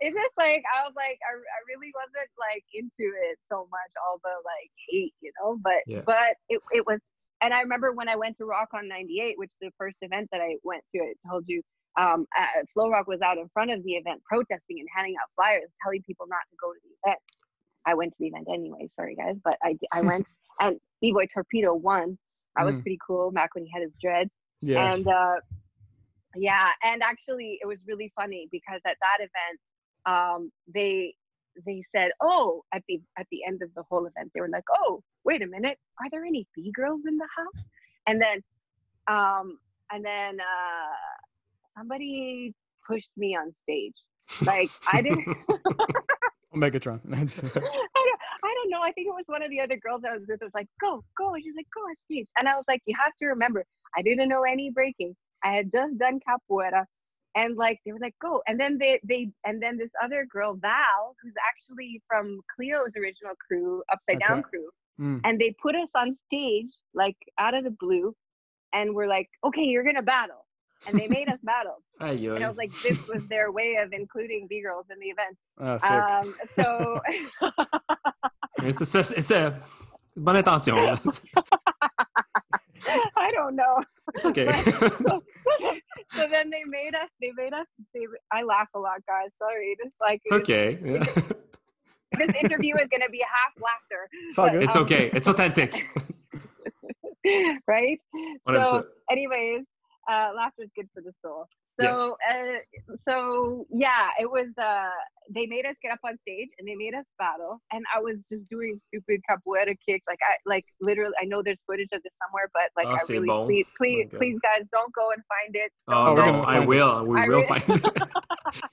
it's 0.00 0.14
just 0.16 0.34
like 0.38 0.62
I 0.72 0.84
was 0.86 0.92
like 0.94 1.18
I, 1.26 1.32
I 1.34 1.58
really 1.66 1.92
wasn't 1.94 2.30
like 2.38 2.64
into 2.72 3.12
it 3.30 3.38
so 3.50 3.66
much, 3.70 3.90
all 4.06 4.20
the 4.22 4.30
like 4.44 4.70
hate, 4.88 5.14
you 5.20 5.32
know. 5.40 5.58
But 5.62 5.82
Yeah. 5.86 6.02
but 6.06 6.36
it 6.48 6.60
it 6.72 6.86
was, 6.86 7.00
and 7.40 7.52
I 7.52 7.60
remember 7.62 7.92
when 7.92 8.08
I 8.08 8.16
went 8.16 8.36
to 8.38 8.44
Rock 8.44 8.68
on 8.74 8.86
'98, 8.88 9.34
which 9.38 9.50
the 9.60 9.70
first 9.76 9.98
event 10.02 10.28
that 10.32 10.40
I 10.40 10.56
went 10.62 10.84
to, 10.94 11.00
I 11.00 11.14
told 11.28 11.48
you, 11.48 11.62
um, 11.98 12.26
uh, 12.38 12.46
Flow 12.72 12.88
Rock 12.90 13.08
was 13.08 13.20
out 13.22 13.38
in 13.38 13.48
front 13.48 13.70
of 13.72 13.82
the 13.82 13.92
event 13.92 14.22
protesting 14.24 14.78
and 14.78 14.88
handing 14.94 15.14
out 15.20 15.28
flyers, 15.34 15.68
telling 15.82 16.02
people 16.02 16.26
not 16.28 16.42
to 16.50 16.56
go 16.60 16.72
to 16.72 16.78
the 16.84 16.94
event. 17.08 17.18
I 17.86 17.94
went 17.94 18.12
to 18.12 18.18
the 18.20 18.26
event 18.28 18.46
anyway. 18.52 18.86
Sorry 18.86 19.16
guys, 19.16 19.36
but 19.42 19.56
I 19.62 19.76
I 19.92 20.02
went 20.02 20.26
and 20.60 20.78
B 21.00 21.12
Boy 21.12 21.26
Torpedo 21.26 21.74
won. 21.74 22.18
I 22.56 22.64
was 22.64 22.76
Mm. 22.76 22.82
pretty 22.82 22.98
cool 23.04 23.30
back 23.32 23.54
when 23.54 23.64
he 23.64 23.70
had 23.72 23.82
his 23.82 23.92
dreads. 24.00 24.30
Yeah. 24.60 24.92
And 24.94 25.06
uh, 25.08 25.36
yeah, 26.36 26.70
and 26.82 27.02
actually, 27.02 27.58
it 27.62 27.66
was 27.66 27.78
really 27.86 28.12
funny 28.14 28.48
because 28.50 28.80
at 28.86 28.96
that 29.00 29.18
event, 29.18 29.60
um, 30.06 30.52
they 30.72 31.14
they 31.64 31.82
said, 31.94 32.12
"Oh," 32.20 32.64
at 32.72 32.82
the 32.88 33.00
at 33.18 33.26
the 33.30 33.40
end 33.46 33.62
of 33.62 33.70
the 33.74 33.82
whole 33.88 34.06
event, 34.06 34.30
they 34.34 34.40
were 34.40 34.48
like, 34.48 34.64
"Oh, 34.70 35.02
wait 35.24 35.42
a 35.42 35.46
minute, 35.46 35.78
are 36.00 36.10
there 36.10 36.24
any 36.24 36.46
B 36.54 36.70
girls 36.74 37.06
in 37.06 37.16
the 37.16 37.28
house?" 37.36 37.66
And 38.06 38.20
then, 38.20 38.42
um, 39.06 39.58
and 39.90 40.04
then 40.04 40.40
uh, 40.40 41.78
somebody 41.78 42.54
pushed 42.86 43.10
me 43.16 43.36
on 43.36 43.54
stage. 43.62 43.94
Like 44.46 44.70
I 44.92 45.02
didn't. 45.02 45.26
Megatron. 46.54 47.00
I 47.12 47.18
don't, 47.18 48.20
I 48.44 48.54
don't 48.54 48.70
know. 48.70 48.82
I 48.82 48.92
think 48.92 49.06
it 49.06 49.14
was 49.14 49.24
one 49.26 49.42
of 49.42 49.50
the 49.50 49.60
other 49.60 49.76
girls 49.76 50.02
I 50.06 50.16
was 50.16 50.26
with 50.28 50.40
was 50.40 50.50
like, 50.54 50.66
go, 50.80 51.04
go. 51.16 51.34
And 51.34 51.42
she's 51.42 51.54
like, 51.56 51.66
go 51.74 51.80
on 51.82 51.94
stage. 52.10 52.26
And 52.38 52.48
I 52.48 52.56
was 52.56 52.64
like, 52.68 52.80
you 52.86 52.94
have 52.98 53.12
to 53.20 53.26
remember, 53.26 53.64
I 53.96 54.02
didn't 54.02 54.28
know 54.28 54.42
any 54.42 54.70
breaking. 54.70 55.14
I 55.44 55.52
had 55.54 55.72
just 55.72 55.98
done 55.98 56.20
capoeira. 56.20 56.84
And 57.34 57.56
like 57.56 57.78
they 57.84 57.92
were 57.92 57.98
like, 58.00 58.14
go. 58.20 58.42
And 58.48 58.58
then 58.58 58.78
they 58.78 59.00
they 59.04 59.30
and 59.44 59.62
then 59.62 59.76
this 59.76 59.90
other 60.02 60.26
girl, 60.26 60.54
Val, 60.54 61.14
who's 61.22 61.34
actually 61.46 62.02
from 62.08 62.40
Cleo's 62.56 62.94
original 62.96 63.34
crew, 63.46 63.82
Upside 63.92 64.20
Down 64.20 64.42
crew. 64.42 64.68
Mm. 65.00 65.20
And 65.24 65.38
they 65.38 65.54
put 65.62 65.76
us 65.76 65.90
on 65.94 66.16
stage, 66.26 66.70
like 66.94 67.16
out 67.38 67.54
of 67.54 67.64
the 67.64 67.70
blue, 67.70 68.14
and 68.72 68.94
we're 68.94 69.06
like, 69.06 69.28
okay, 69.44 69.62
you're 69.62 69.84
gonna 69.84 70.02
battle. 70.02 70.46
And 70.86 70.98
they 70.98 71.06
made 71.06 71.28
us 71.28 71.38
battle. 71.42 71.82
And 72.00 72.44
I 72.44 72.48
was 72.48 72.56
like, 72.56 72.72
this 72.82 73.06
was 73.06 73.26
their 73.28 73.52
way 73.52 73.76
of 73.76 73.92
including 73.92 74.46
B 74.48 74.62
girls 74.62 74.86
in 74.90 74.98
the 74.98 75.06
event. 75.06 75.36
Sick. 75.82 75.90
Um, 75.90 76.34
so 76.56 77.00
it's 78.66 78.80
a, 78.80 78.84
ça, 78.84 79.04
c'est 79.04 79.22
ça. 79.22 79.54
Bonne 80.16 80.36
intention. 80.36 80.98
I 83.16 83.30
don't 83.32 83.56
know. 83.56 83.82
It's 84.14 84.26
okay. 84.26 84.50
so, 84.52 84.90
so 86.14 86.28
then 86.30 86.50
they 86.50 86.64
made 86.66 86.94
us. 86.94 87.08
They 87.20 87.32
made 87.36 87.52
us. 87.52 87.66
They, 87.94 88.06
I 88.32 88.42
laugh 88.42 88.68
a 88.74 88.78
lot, 88.78 89.04
guys. 89.06 89.30
Sorry, 89.38 89.76
just 89.82 89.94
like 90.00 90.20
It's 90.24 90.32
okay. 90.32 90.78
Yeah. 90.84 91.04
this 92.18 92.34
interview 92.42 92.76
is 92.76 92.88
gonna 92.90 93.10
be 93.10 93.20
half 93.20 93.52
laughter, 93.60 94.08
It's 94.28 94.36
but, 94.36 94.52
good. 94.52 94.62
It's 94.62 94.76
um, 94.76 94.82
okay. 94.84 95.10
It's 95.12 95.28
authentic. 95.28 95.86
right? 97.66 97.98
On 98.46 98.56
aime 98.56 98.64
So, 98.64 98.86
anyways, 99.10 99.62
uh, 100.10 100.30
laughter 100.34 100.62
is 100.62 100.70
good 100.74 100.88
for 100.94 101.02
the 101.02 101.12
soul. 101.22 101.46
Yes. 101.80 101.96
So, 101.96 102.16
uh, 102.30 102.96
so 103.08 103.66
yeah, 103.70 104.08
it 104.18 104.30
was. 104.30 104.48
Uh, 104.60 104.88
they 105.34 105.46
made 105.46 105.66
us 105.66 105.74
get 105.82 105.92
up 105.92 105.98
on 106.04 106.16
stage 106.18 106.48
and 106.58 106.66
they 106.66 106.74
made 106.74 106.94
us 106.94 107.04
battle, 107.18 107.60
and 107.72 107.84
I 107.94 108.00
was 108.00 108.16
just 108.30 108.48
doing 108.48 108.78
stupid 108.88 109.20
capoeira 109.30 109.76
kicks. 109.86 110.04
Like 110.08 110.18
I, 110.22 110.34
like 110.46 110.64
literally, 110.80 111.12
I 111.20 111.24
know 111.26 111.42
there's 111.44 111.60
footage 111.66 111.88
of 111.92 112.02
this 112.02 112.12
somewhere, 112.24 112.50
but 112.54 112.70
like 112.76 112.86
Ah, 112.88 112.94
I 113.00 113.12
really, 113.12 113.26
bon. 113.28 113.46
please, 113.46 113.66
please, 113.76 114.06
Okay. 114.06 114.16
please, 114.16 114.38
guys, 114.42 114.66
don't 114.72 114.92
go 114.94 115.10
and 115.10 115.22
find 115.28 115.54
it. 115.54 115.70
Oh, 115.88 116.06
Oh, 116.06 116.14
we're 116.14 116.24
no, 116.26 116.32
gonna 116.32 116.42
I 116.42 116.44
find 116.54 116.62
it. 116.64 116.66
will. 116.68 117.04
We 117.04 117.18
I 117.20 117.28
will 117.28 117.38
re- 117.40 117.46
find 117.46 117.62
it. 117.68 118.02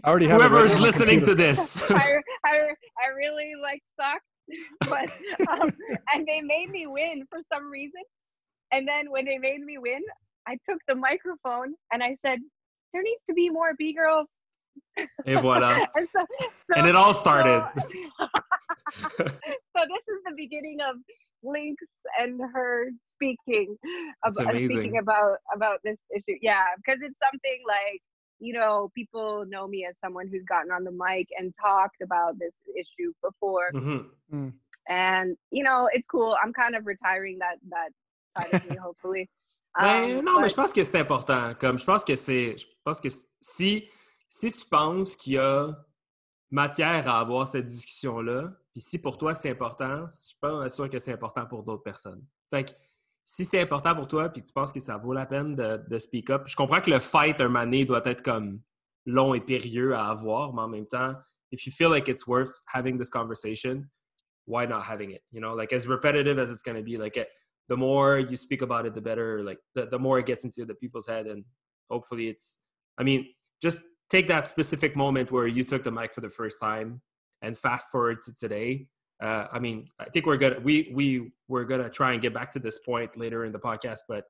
I 0.03 0.10
already 0.10 0.28
have 0.30 0.39
it 0.39 0.43
Whoever 0.43 0.66
is 0.66 0.74
on 0.74 0.80
my 0.80 0.86
listening 0.86 1.24
to 1.26 1.36
this. 1.36 1.82
I, 1.91 2.16
I, 2.45 2.56
I 3.03 3.08
really 3.16 3.51
like 3.62 3.84
sucked, 3.99 4.24
but 4.89 5.10
um, 5.62 5.72
and 6.14 6.26
they 6.26 6.41
made 6.41 6.70
me 6.72 6.88
win 6.88 7.26
for 7.30 7.39
some 7.53 7.70
reason. 7.70 8.01
And 8.72 8.88
then 8.88 9.12
when 9.12 9.26
they 9.26 9.38
made 9.38 9.60
me 9.62 9.78
win, 9.78 10.01
I 10.47 10.58
took 10.68 10.80
the 10.88 10.95
microphone 10.95 11.76
and 11.91 12.01
I 12.01 12.16
said, 12.26 12.39
"There 12.96 13.04
needs 13.04 13.22
to 13.30 13.34
be 13.34 13.50
more 13.50 13.74
B 13.78 13.91
girls." 13.93 14.28
Et 14.98 15.36
voilà. 15.36 15.86
and, 15.96 16.08
so, 16.14 16.26
so, 16.39 16.74
And 16.78 16.88
it 16.88 16.96
all 16.96 17.14
started. 17.14 17.62
So, 17.76 17.84
so 19.08 19.26
this 19.28 20.06
is 20.08 20.24
the 20.26 20.34
beginning 20.36 20.78
of 20.80 20.96
Lynx 21.43 21.84
and 22.20 22.39
her 22.54 22.88
speaking, 23.16 23.78
That's 24.24 24.39
about, 24.39 24.56
speaking 24.56 24.98
about 24.98 25.38
about 25.54 25.80
this 25.84 25.98
issue. 26.16 26.38
Yeah, 26.41 26.64
because 26.78 27.00
it's 27.02 27.18
something 27.22 27.60
like 27.68 28.02
you 28.39 28.54
know 28.54 28.89
people 28.96 29.46
know 29.48 29.68
me 29.68 29.86
as 29.89 29.98
someone 30.00 30.28
who's 30.30 30.43
gotten 30.48 30.72
on 30.72 30.84
the 30.86 30.91
mic 30.91 31.28
and 31.38 31.54
talked 31.62 32.02
about 32.02 32.39
this 32.39 32.54
issue 32.78 33.12
before, 33.22 33.72
Mhm. 33.74 34.54
and 34.88 35.38
you 35.52 35.64
know 35.64 35.89
it's 35.91 36.08
cool. 36.08 36.38
I'm 36.41 36.54
kind 36.54 36.76
of 36.76 36.86
retiring 36.86 37.39
that 37.39 37.58
that 37.70 37.89
side 38.38 38.54
of 38.54 38.70
me, 38.70 38.76
hopefully. 38.82 39.30
Ben, 39.80 40.20
Um, 40.20 40.24
non, 40.24 40.40
mais 40.40 40.50
je 40.50 40.56
pense 40.56 40.72
que 40.72 40.84
c'est 40.84 41.00
important. 41.00 41.54
Comme 41.60 41.78
je 41.78 41.86
pense 41.86 42.04
que 42.06 42.16
c'est. 42.16 42.58
Je 42.58 42.66
pense 42.84 43.02
que 43.02 43.10
si, 43.42 43.90
si 44.30 44.52
tu 44.52 44.66
penses 44.70 45.16
qu'il 45.16 45.34
y 45.34 45.38
a 45.38 45.76
matière 46.52 47.08
à 47.10 47.20
avoir 47.20 47.46
cette 47.46 47.66
discussion-là, 47.66 48.54
puis 48.72 48.82
si 48.82 49.00
pour 49.00 49.18
toi 49.18 49.34
c'est 49.34 49.50
important, 49.50 50.08
je 50.08 50.28
suis 50.28 50.38
pas 50.40 50.70
sûr 50.70 50.90
que 50.90 51.00
c'est 51.00 51.12
important 51.12 51.46
pour 51.46 51.64
d'autres 51.64 51.84
personnes. 51.84 52.24
Fait 52.50 52.64
que 52.64 52.72
si 53.26 53.44
c'est 53.44 53.60
important 53.60 53.96
pour 53.96 54.08
toi, 54.08 54.30
puis 54.30 54.44
tu 54.44 54.54
penses 54.54 54.72
que 54.72 54.80
ça 54.80 54.98
vaut 54.98 55.14
la 55.14 55.26
peine 55.26 55.56
de, 55.56 55.82
de 55.90 56.00
speak 56.00 56.30
up, 56.30 56.44
je 56.46 56.56
comprends 56.56 56.80
que 56.80 56.92
le 56.92 57.00
fight 57.00 57.42
un 57.42 57.50
donné 57.50 57.84
doit 57.84 58.06
être 58.06 58.22
comme 58.22 58.62
long 59.06 59.34
et 59.34 59.42
périlleux 59.42 59.94
à 59.96 60.08
avoir, 60.08 60.54
mais 60.54 60.62
en 60.62 60.68
même 60.68 60.88
temps, 60.88 61.14
if 61.52 61.66
you 61.66 61.72
feel 61.72 61.90
like 61.90 62.08
it's 62.08 62.28
worth 62.28 62.62
having 62.74 62.98
this 62.98 63.10
conversation, 63.10 63.90
why 64.46 64.66
not 64.68 64.84
having 64.88 65.12
it? 65.12 65.24
You 65.32 65.42
know, 65.42 65.56
like 65.56 65.74
as 65.74 65.88
repetitive 65.88 66.38
as 66.40 66.52
it's 66.52 66.62
going 66.62 66.78
to 66.78 66.84
be, 66.84 66.98
like 66.98 67.18
it, 67.18 67.28
the 67.68 67.78
more 67.78 68.20
you 68.20 68.36
speak 68.36 68.61
about 68.61 68.86
it, 68.86 68.93
the 68.93 69.01
better. 69.01 69.43
Like 69.43 69.59
the, 69.74 69.86
the 69.88 69.99
more 69.99 70.20
it 70.20 70.26
gets 70.26 70.43
into 70.43 70.66
the 70.66 70.76
people's 70.76 71.07
head, 71.07 71.28
and 71.28 71.43
hopefully, 71.89 72.30
it's. 72.30 72.59
I 72.97 73.03
mean, 73.03 73.28
just 73.61 73.82
take 74.09 74.28
that 74.28 74.47
specific 74.47 74.95
moment 74.95 75.32
where 75.32 75.47
you 75.47 75.63
took 75.63 75.84
the 75.84 75.91
mic 75.91 76.13
for 76.13 76.22
the 76.22 76.30
first 76.30 76.59
time, 76.59 77.01
and 77.41 77.57
fast 77.57 77.89
forward 77.91 78.22
to 78.24 78.34
today. 78.34 78.88
Uh, 79.22 79.47
I 79.51 79.59
mean, 79.59 79.88
I 79.99 80.05
think 80.05 80.26
we're 80.26 80.38
gonna 80.38 80.59
we 80.59 80.91
we 80.93 81.32
we're 81.47 81.66
gonna 81.66 81.89
try 81.89 82.13
and 82.13 82.22
get 82.22 82.34
back 82.34 82.51
to 82.51 82.59
this 82.59 82.80
point 82.80 83.18
later 83.18 83.45
in 83.45 83.51
the 83.51 83.59
podcast, 83.59 83.99
but 84.07 84.26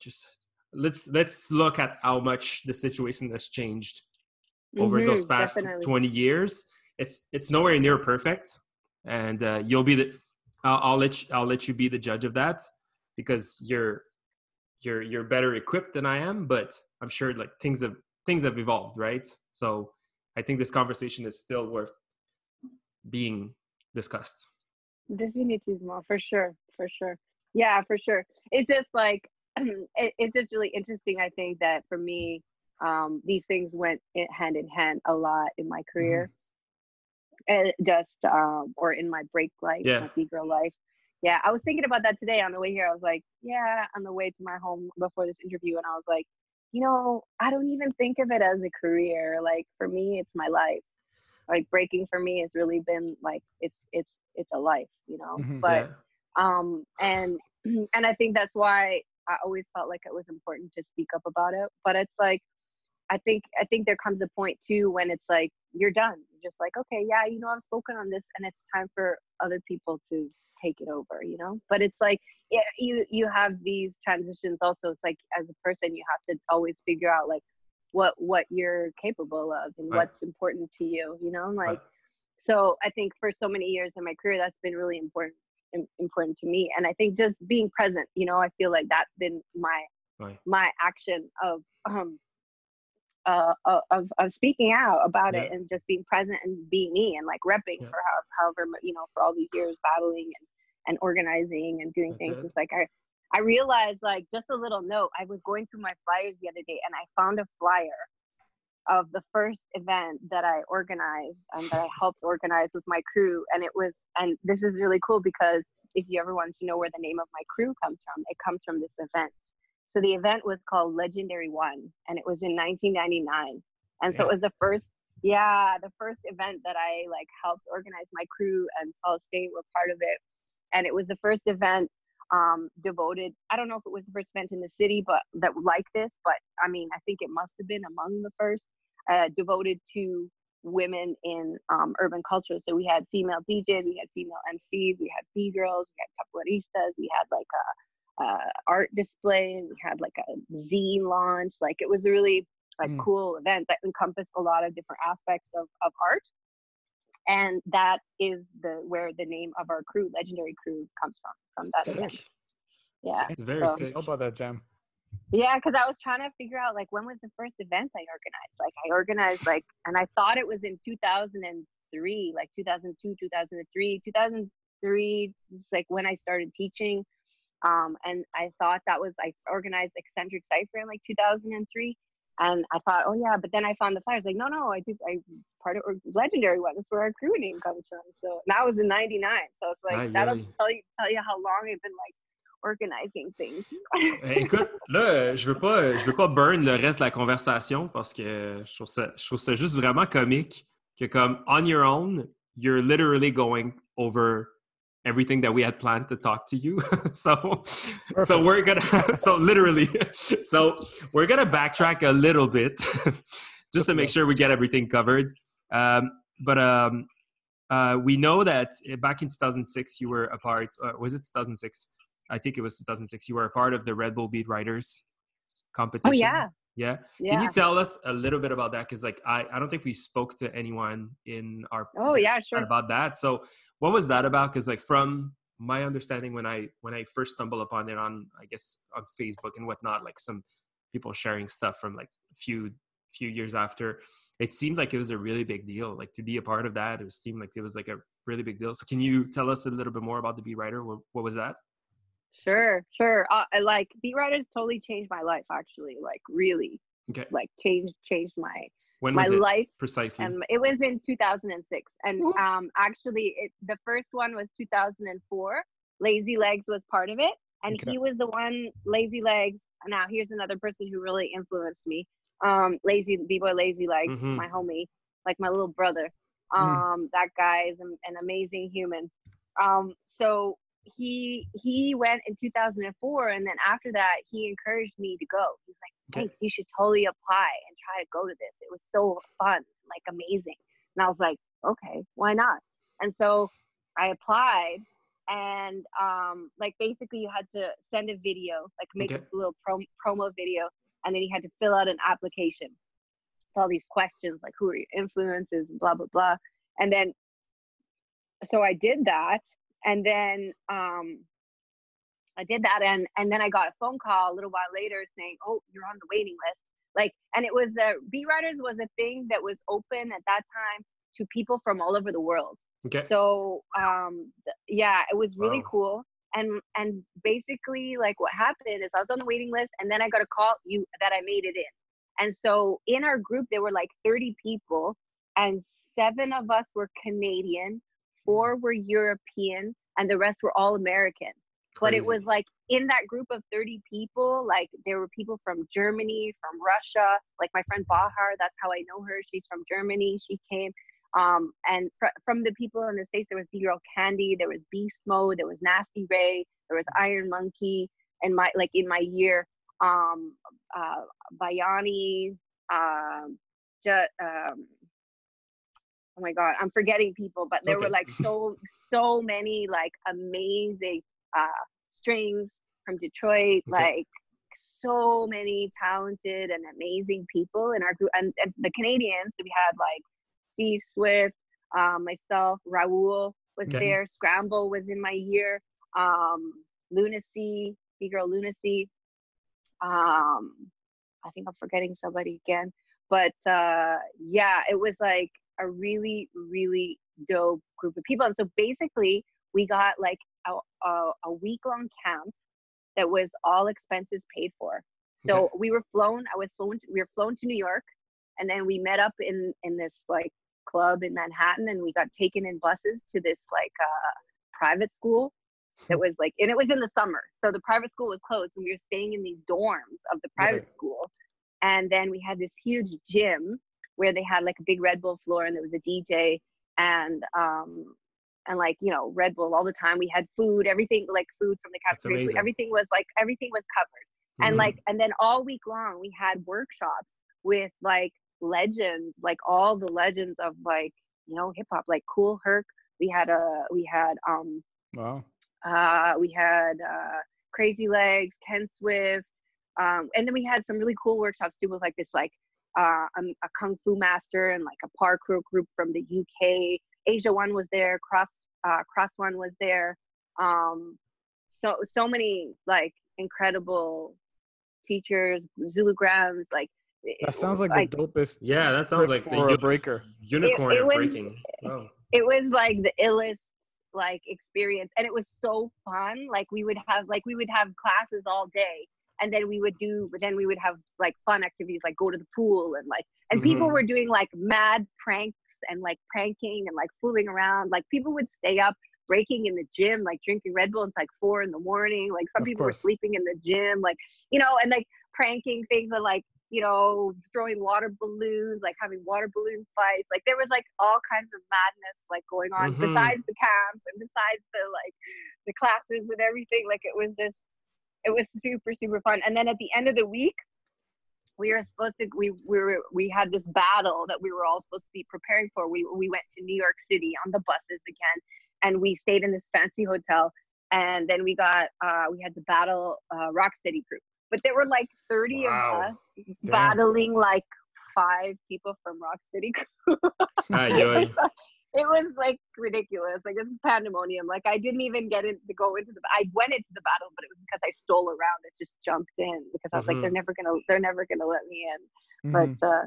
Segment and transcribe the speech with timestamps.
[0.00, 0.38] just
[0.72, 4.02] let's let's look at how much the situation has changed
[4.78, 5.84] over Mhm, those past definitely.
[5.84, 6.64] 20 years
[6.98, 8.58] it's it's nowhere near perfect
[9.06, 10.12] and uh, you'll be the
[10.64, 12.62] I'll, I'll let you, I'll let you be the judge of that
[13.16, 14.02] because you're
[14.80, 17.96] you're you're better equipped than I am but I'm sure like things have
[18.26, 19.92] things have evolved right so
[20.36, 21.92] I think this conversation is still worth
[23.08, 23.54] being
[23.94, 24.48] discussed
[25.14, 27.18] Definitivement, for sure, for sure.
[27.52, 28.24] Yeah, for sure.
[28.50, 29.28] It's just like
[29.96, 31.20] it's just really interesting.
[31.20, 32.42] I think that for me,
[32.80, 34.00] um, these things went
[34.30, 36.30] hand in hand a lot in my career, and
[37.84, 40.00] just um, or in my break life, Yeah.
[40.00, 40.72] my B girl life.
[41.22, 42.86] Yeah, I was thinking about that today on the way here.
[42.86, 45.94] I was like, yeah, on the way to my home before this interview, and I
[45.94, 46.26] was like,
[46.72, 49.40] you know, I don't even think of it as a career.
[49.42, 50.82] Like for me, it's my life.
[51.48, 55.38] Like breaking for me has really been like it's it's it's a life, you know.
[55.38, 55.60] Mhm.
[55.60, 55.86] But yeah
[56.36, 57.38] um and
[57.94, 61.22] and i think that's why i always felt like it was important to speak up
[61.26, 62.40] about it but it's like
[63.10, 66.50] i think i think there comes a point too when it's like you're done you're
[66.50, 69.60] just like okay yeah you know i've spoken on this and it's time for other
[69.66, 70.28] people to
[70.62, 72.20] take it over you know but it's like
[72.50, 76.40] yeah, you you have these transitions also it's like as a person you have to
[76.48, 77.42] always figure out like
[77.92, 79.98] what what you're capable of and Right.
[79.98, 81.80] what's important to you you know like Right.
[82.36, 85.34] so i think for so many years in my career that's been really important
[85.98, 89.12] important to me and i think just being present you know i feel like that's
[89.18, 89.82] been my
[90.20, 90.38] Right.
[90.46, 92.18] my action of um
[93.26, 97.16] uh of of, of speaking out about it and just being present and being me
[97.18, 97.88] and like repping Yeah.
[97.90, 100.46] for how, however you know for all these years battling and
[100.86, 102.46] and organizing and doing That's things it.
[102.46, 102.86] it's like i
[103.36, 106.62] i realized like just a little note i was going through my flyers the other
[106.66, 108.00] day and i found a flyer
[108.88, 113.44] of the first event that I organized and that I helped organize with my crew.
[113.54, 115.62] And it was, and this is really cool because
[115.94, 118.36] if you ever wanted to know where the name of my crew comes from, it
[118.44, 119.32] comes from this event.
[119.94, 123.62] So the event was called Legendary One, and it was in 1999.
[124.02, 124.28] And so Yeah.
[124.28, 124.86] it was the first,
[125.22, 128.06] yeah, the first event that I like helped organize.
[128.12, 130.18] My crew and Solid State were part of it,
[130.72, 131.90] and it was the first event
[132.32, 133.32] um, devoted.
[133.50, 135.86] I don't know if it was the first event in the city, but that like
[135.94, 136.10] this.
[136.24, 138.66] But I mean, I think it must have been among the first
[139.10, 140.28] uh, devoted to
[140.64, 142.56] women in um, urban culture.
[142.66, 146.10] So we had female DJs, we had female MCs, we had B girls, we had
[146.18, 147.64] capoeiristas, we had like a,
[148.20, 148.36] a
[148.68, 151.54] art display, we had like a zine launch.
[151.60, 152.46] Like it was a really
[152.80, 152.98] like Mm.
[152.98, 156.22] cool event that encompassed a lot of different aspects of, of art.
[157.28, 161.32] And that is the where the name of our crew, legendary crew, comes from.
[161.56, 162.22] From that event.
[163.02, 163.28] Yeah.
[163.38, 163.94] Very So- sick.
[163.94, 164.62] How about that, Jam?
[165.30, 168.00] Yeah, because I was trying to figure out like when was the first event I
[168.00, 168.58] organized.
[168.58, 175.32] Like I organized like, and I thought it was in 2003, like 2002, 2003, 2003
[175.54, 177.04] is like when I started teaching.
[177.64, 181.96] Um, and I thought that was I organized eccentric cipher in like 2003.
[182.40, 184.24] And I thought, oh yeah, but then I found the flyers.
[184.24, 184.98] Like, no, no, I did.
[185.08, 185.18] I
[185.62, 186.74] part of or legendary one.
[186.76, 188.00] That's where our crew name comes from.
[188.22, 189.30] So that was in '99.
[189.62, 190.46] So it's like Aye, that'll aye.
[190.58, 192.14] tell you tell you how long I've been like
[192.64, 193.64] organizing things.
[194.24, 197.88] Eh, Écoute, là, je veux pas, je veux pas burn le reste de la conversation
[197.88, 200.66] parce que je trouve ça, je trouve ça juste vraiment comique
[200.98, 204.53] que comme on your own, you're literally going over
[205.04, 206.82] everything that we had planned to talk to you.
[207.12, 207.62] so,
[208.22, 208.80] so we're gonna,
[209.16, 212.80] so literally, so we're gonna backtrack a little bit
[213.74, 215.38] just to make sure we get everything covered.
[215.72, 216.10] Um,
[216.44, 217.06] but um,
[217.70, 220.68] uh, we know that back in 2006 you were a part.
[220.82, 221.88] Uh, was it 2006?
[222.30, 223.28] I think it was 2006.
[223.28, 225.02] You were a part of the Red Bull Beat Riders
[225.74, 226.10] competition.
[226.10, 226.96] Oh yeah, Yeah.
[227.20, 227.34] yeah.
[227.34, 228.88] Can you tell us a little bit about that?
[228.88, 232.62] Because like I, I don't think we spoke to anyone in our oh yeah, sure.
[232.62, 233.16] about that.
[233.16, 233.44] So
[233.78, 234.52] what was that about?
[234.52, 238.46] Because like from my understanding, when I when I first stumbled upon it on I
[238.46, 240.42] guess on Facebook and whatnot, like some
[240.92, 242.70] people sharing stuff from like a few
[243.12, 244.00] few years after,
[244.40, 245.96] it seemed like it was a really big deal.
[245.96, 247.96] Like to be a part of that, it seemed like it was like a
[248.26, 248.74] really big deal.
[248.74, 250.84] So can you tell us a little bit more about the Beat Rider?
[250.84, 251.54] What, what was that?
[252.34, 253.26] Sure, sure.
[253.30, 255.44] Uh, I like beat riders totally changed my life.
[255.50, 256.80] Actually, like really,
[257.10, 257.26] Okay.
[257.30, 258.66] like changed changed my
[259.00, 259.66] When my was it life.
[259.78, 260.24] precisely?
[260.24, 261.92] And it was in 2006.
[262.02, 265.62] And um, actually, it, the first one was 2004.
[266.00, 267.32] Lazy Legs was part of it,
[267.62, 267.92] and Okay.
[267.92, 268.70] he was the one.
[268.84, 269.60] Lazy Legs.
[269.86, 272.06] Now here's another person who really influenced me.
[272.44, 274.34] Um, Lazy B Boy Lazy Legs, Mhm.
[274.36, 274.86] my homie,
[275.24, 276.10] like my little brother.
[276.52, 276.58] Mm.
[276.58, 279.10] Um, that guy is an, an amazing human.
[279.62, 285.26] Um, so he he went in 2004, and then after that, he encouraged me to
[285.26, 285.44] go.
[285.66, 285.92] He's like.
[286.12, 288.54] "Thanks, you should totally apply and try to go to this.
[288.60, 290.54] It was so fun, like amazing."
[290.96, 292.58] And I was like, "Okay, why not?"
[293.00, 293.50] And so
[293.98, 294.78] I applied,
[295.28, 299.24] and um, like basically, you had to send a video, like make Okay.
[299.32, 300.68] a little prom- promo video,
[301.04, 302.68] and then you had to fill out an application.
[302.68, 306.36] with All these questions, like who are your influences, blah blah blah,
[306.78, 307.12] and then
[308.50, 309.40] so I did that,
[309.84, 311.20] and then um,
[312.38, 315.04] I did that, and and then I got a phone call a little while later
[315.16, 316.62] saying, "Oh, you're on the waiting list."
[316.96, 320.42] Like, and it was uh, Beat Riders was a thing that was open at that
[320.52, 320.84] time
[321.16, 322.56] to people from all over the world.
[322.86, 323.04] Okay.
[323.08, 325.70] So um, th- yeah, it was really Wow.
[325.70, 326.02] cool.
[326.34, 330.02] And and basically, like what happened is I was on the waiting list, and then
[330.02, 331.72] I got a call you that I made it in.
[332.26, 334.96] And so in our group, there were like 30 people,
[335.36, 335.62] and
[335.98, 337.80] seven of us were Canadian,
[338.24, 341.32] four were European, and the rest were all American.
[341.80, 345.66] But it was like in that group of 30 people, like there were people from
[345.72, 349.20] Germany, from Russia, like my friend Bahar, that's how I know her.
[349.30, 350.18] She's from Germany.
[350.26, 350.72] She came.
[351.18, 354.48] Um, and fr- from the people in the States, there was B Girl Candy, there
[354.48, 357.88] was Beast Mode, there was Nasty Ray, there was Iron Monkey,
[358.22, 359.46] and my like in my year,
[359.80, 360.32] um,
[360.76, 361.02] uh,
[361.40, 362.36] Bayani,
[362.72, 363.38] um,
[363.84, 364.66] ju- um,
[366.16, 368.56] oh my god, I'm forgetting people, but there were like so
[368.90, 371.02] so many like amazing
[371.36, 371.46] uh,
[371.90, 372.50] strings
[372.84, 373.96] from Detroit, Okay.
[373.96, 374.06] like
[374.80, 379.76] so many talented and amazing people in our group, and, and the Canadians we had
[379.78, 380.02] like
[380.54, 381.34] C Swift,
[381.76, 383.78] um, myself, Raul was Okay.
[383.78, 385.60] there, Scramble was in my year,
[385.98, 386.52] um,
[386.90, 388.88] Lunacy, B Girl Lunacy.
[389.82, 390.54] Um,
[391.24, 392.72] I think I'm forgetting somebody again,
[393.10, 395.30] but uh, yeah, it was like
[395.60, 396.98] a really, really
[397.28, 398.26] dope group of people.
[398.26, 400.52] And so basically, we got like a,
[400.86, 402.32] a, a week long camp
[402.96, 404.82] that was all expenses paid for.
[405.14, 406.24] So we were flown.
[406.34, 406.78] I was flown.
[406.92, 407.84] We were flown to New York,
[408.38, 410.32] and then we met up in in this like
[410.68, 414.12] club in Manhattan, and we got taken in buses to this like uh,
[414.52, 415.32] private school.
[415.88, 418.52] that was like, and it was in the summer, so the private school was closed,
[418.56, 420.70] and we were staying in these dorms of the private Right.
[420.70, 421.10] school,
[421.62, 423.58] and then we had this huge gym
[423.96, 426.40] where they had like a big Red Bull floor, and there was a DJ,
[426.78, 427.94] and um,
[428.48, 429.98] and like you know Red Bull all the time.
[429.98, 432.26] We had food, everything like food from the cafeteria.
[432.38, 434.04] Everything was like everything was covered
[434.42, 434.58] and Mhm.
[434.58, 437.08] like and then all week long we had workshops
[437.44, 440.92] with like legends like all the legends of like
[441.26, 442.66] you know hip hop like Kool Herc
[443.00, 444.62] we had a we had um
[444.94, 445.24] Wow.
[445.66, 447.20] uh we had uh
[447.52, 449.26] crazy legs ken swift
[449.80, 452.32] um and then we had some really cool workshops too with like this like
[452.78, 457.32] uh um, a kung fu master and like a parkour group from the uk asia
[457.32, 459.96] one was there cross uh cross one was there
[460.40, 460.98] um
[461.64, 464.14] so so many like incredible
[464.84, 466.70] teachers zulugrams like
[467.24, 470.02] That sounds like, the dopest Yeah, that sounds like the for breaker.
[470.20, 471.42] unicorn It- it of was- breaking.
[471.62, 471.88] Wow.
[472.12, 473.38] it was like the illest
[473.92, 477.68] like experience and it was so fun like we would have like we would have
[477.76, 478.86] classes all day
[479.24, 482.18] and then we would do then we would have like fun activities like go to
[482.18, 483.72] the pool and like and people Mhm.
[483.72, 485.38] were doing like mad pranks
[485.70, 488.74] and like pranking and like fooling around like people would stay up
[489.08, 492.28] breaking in the gym like drinking red bull until like four in the morning like
[492.30, 492.76] some Of people course.
[492.76, 493.96] were sleeping in the gym like
[494.30, 499.02] you know and like pranking things and like you know throwing water balloons like having
[499.06, 502.80] water balloon fights like there was like all kinds of madness like going on Mhm.
[502.80, 504.94] besides the camp and besides the like
[505.46, 507.53] the classes and everything like it was just
[508.04, 509.20] it was super super fun.
[509.26, 510.34] And then at the end of the week
[511.36, 514.62] we were supposed to we, we were we had this battle that we were all
[514.66, 515.68] supposed to be preparing for.
[515.68, 518.18] We we went to new york city on the buses again
[518.62, 520.32] and we stayed in this fancy hotel.
[520.70, 523.98] And then we got uh we had to battle uh rocksteady crew
[524.30, 525.94] but there were like 30 Wow.
[526.18, 527.44] of us battling like
[527.94, 529.96] five people from rocksteady crew
[530.52, 531.06] Aye,
[531.74, 533.20] it was, like ridiculous.
[533.24, 534.26] Like it's pandemonium.
[534.26, 536.00] Like I didn't even get in to go into the.
[536.16, 539.10] I went into the battle, but it was because I stole around and just jumped
[539.18, 539.88] in because I was Mhm.
[539.88, 542.30] like, they're never gonna, they're never gonna let me in.
[542.30, 542.58] Mhm.
[542.60, 542.84] But uh,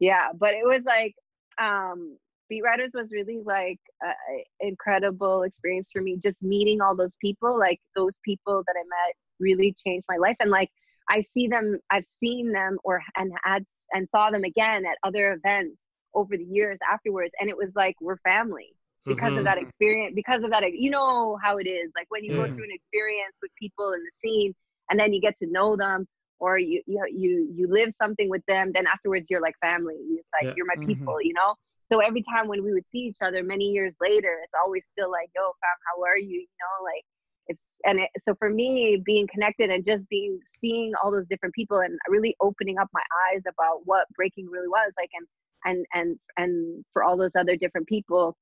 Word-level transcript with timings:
yeah, 0.00 0.28
but 0.36 0.50
it 0.54 0.66
was 0.66 0.82
like, 0.84 1.14
um, 1.58 2.18
Beat 2.48 2.62
Riders 2.62 2.90
was 2.94 3.12
really 3.12 3.42
like 3.44 3.80
an 4.02 4.14
incredible 4.60 5.42
experience 5.42 5.90
for 5.92 6.00
me. 6.02 6.16
Just 6.16 6.42
meeting 6.42 6.80
all 6.80 6.94
those 6.94 7.16
people, 7.20 7.58
like 7.58 7.80
those 7.96 8.14
people 8.24 8.62
that 8.66 8.74
I 8.78 8.82
met, 8.84 9.14
really 9.40 9.74
changed 9.84 10.06
my 10.08 10.16
life. 10.16 10.36
And 10.40 10.50
like 10.50 10.70
I 11.08 11.20
see 11.20 11.46
them, 11.48 11.78
I've 11.90 12.06
seen 12.20 12.52
them 12.52 12.78
or 12.84 13.02
and 13.16 13.32
had 13.44 13.64
and 13.92 14.08
saw 14.08 14.30
them 14.30 14.44
again 14.44 14.84
at 14.86 14.96
other 15.04 15.32
events 15.32 15.76
over 16.16 16.36
the 16.36 16.44
years 16.44 16.78
afterwards, 16.92 17.32
and 17.40 17.50
it 17.50 17.56
was 17.56 17.70
like 17.76 17.96
we're 18.00 18.18
family 18.18 18.74
because 19.08 19.34
Mhm. 19.34 19.38
of 19.38 19.44
that 19.44 19.58
experience. 19.58 20.14
Because 20.16 20.42
of 20.44 20.50
that, 20.50 20.64
you 20.72 20.90
know 20.90 21.38
how 21.42 21.58
it 21.58 21.68
is. 21.68 21.92
Like 21.96 22.06
when 22.10 22.24
you 22.24 22.32
go 22.34 22.46
through 22.54 22.64
an 22.64 22.72
experience 22.72 23.36
with 23.42 23.52
people 23.60 23.92
in 23.92 24.00
the 24.02 24.12
scene, 24.22 24.54
and 24.90 24.98
then 25.00 25.12
you 25.14 25.20
get 25.20 25.38
to 25.42 25.46
know 25.50 25.76
them. 25.76 26.06
Or 26.38 26.58
you 26.58 26.82
you 26.86 27.00
you 27.10 27.52
you 27.56 27.68
live 27.68 27.94
something 28.02 28.28
with 28.28 28.44
them, 28.46 28.72
then 28.74 28.86
afterwards 28.86 29.30
you're 29.30 29.40
like 29.40 29.54
family. 29.60 29.96
It's 30.18 30.28
like 30.38 30.48
Yeah. 30.48 30.54
you're 30.54 30.66
my 30.66 30.76
Mhm. 30.76 30.86
people, 30.86 31.22
you 31.22 31.32
know. 31.34 31.54
So 31.90 32.00
every 32.00 32.22
time 32.22 32.48
when 32.48 32.62
we 32.64 32.72
would 32.74 32.84
see 32.92 32.98
each 33.10 33.22
other 33.22 33.42
many 33.42 33.66
years 33.70 33.94
later, 34.00 34.40
it's 34.44 34.52
always 34.62 34.84
still 34.86 35.10
like, 35.10 35.30
"Yo, 35.36 35.42
fam, 35.62 35.78
how 35.88 36.02
are 36.04 36.18
you?" 36.18 36.40
You 36.40 36.56
know, 36.62 36.84
like 36.84 37.04
it's 37.48 37.62
and 37.86 38.00
it, 38.00 38.10
so 38.24 38.34
for 38.34 38.50
me, 38.50 39.00
being 39.04 39.26
connected 39.32 39.70
and 39.70 39.84
just 39.84 40.08
being 40.08 40.40
seeing 40.60 40.92
all 41.02 41.10
those 41.10 41.26
different 41.28 41.54
people 41.54 41.78
and 41.78 41.98
really 42.08 42.36
opening 42.40 42.78
up 42.78 42.88
my 42.92 43.02
eyes 43.32 43.42
about 43.48 43.86
what 43.86 44.06
breaking 44.14 44.48
really 44.50 44.68
was 44.68 44.92
like, 44.98 45.10
and 45.14 45.26
and 45.64 45.86
and 45.94 46.18
and 46.36 46.84
for 46.92 47.02
all 47.04 47.16
those 47.16 47.34
other 47.36 47.56
different 47.56 47.86
people, 47.86 48.36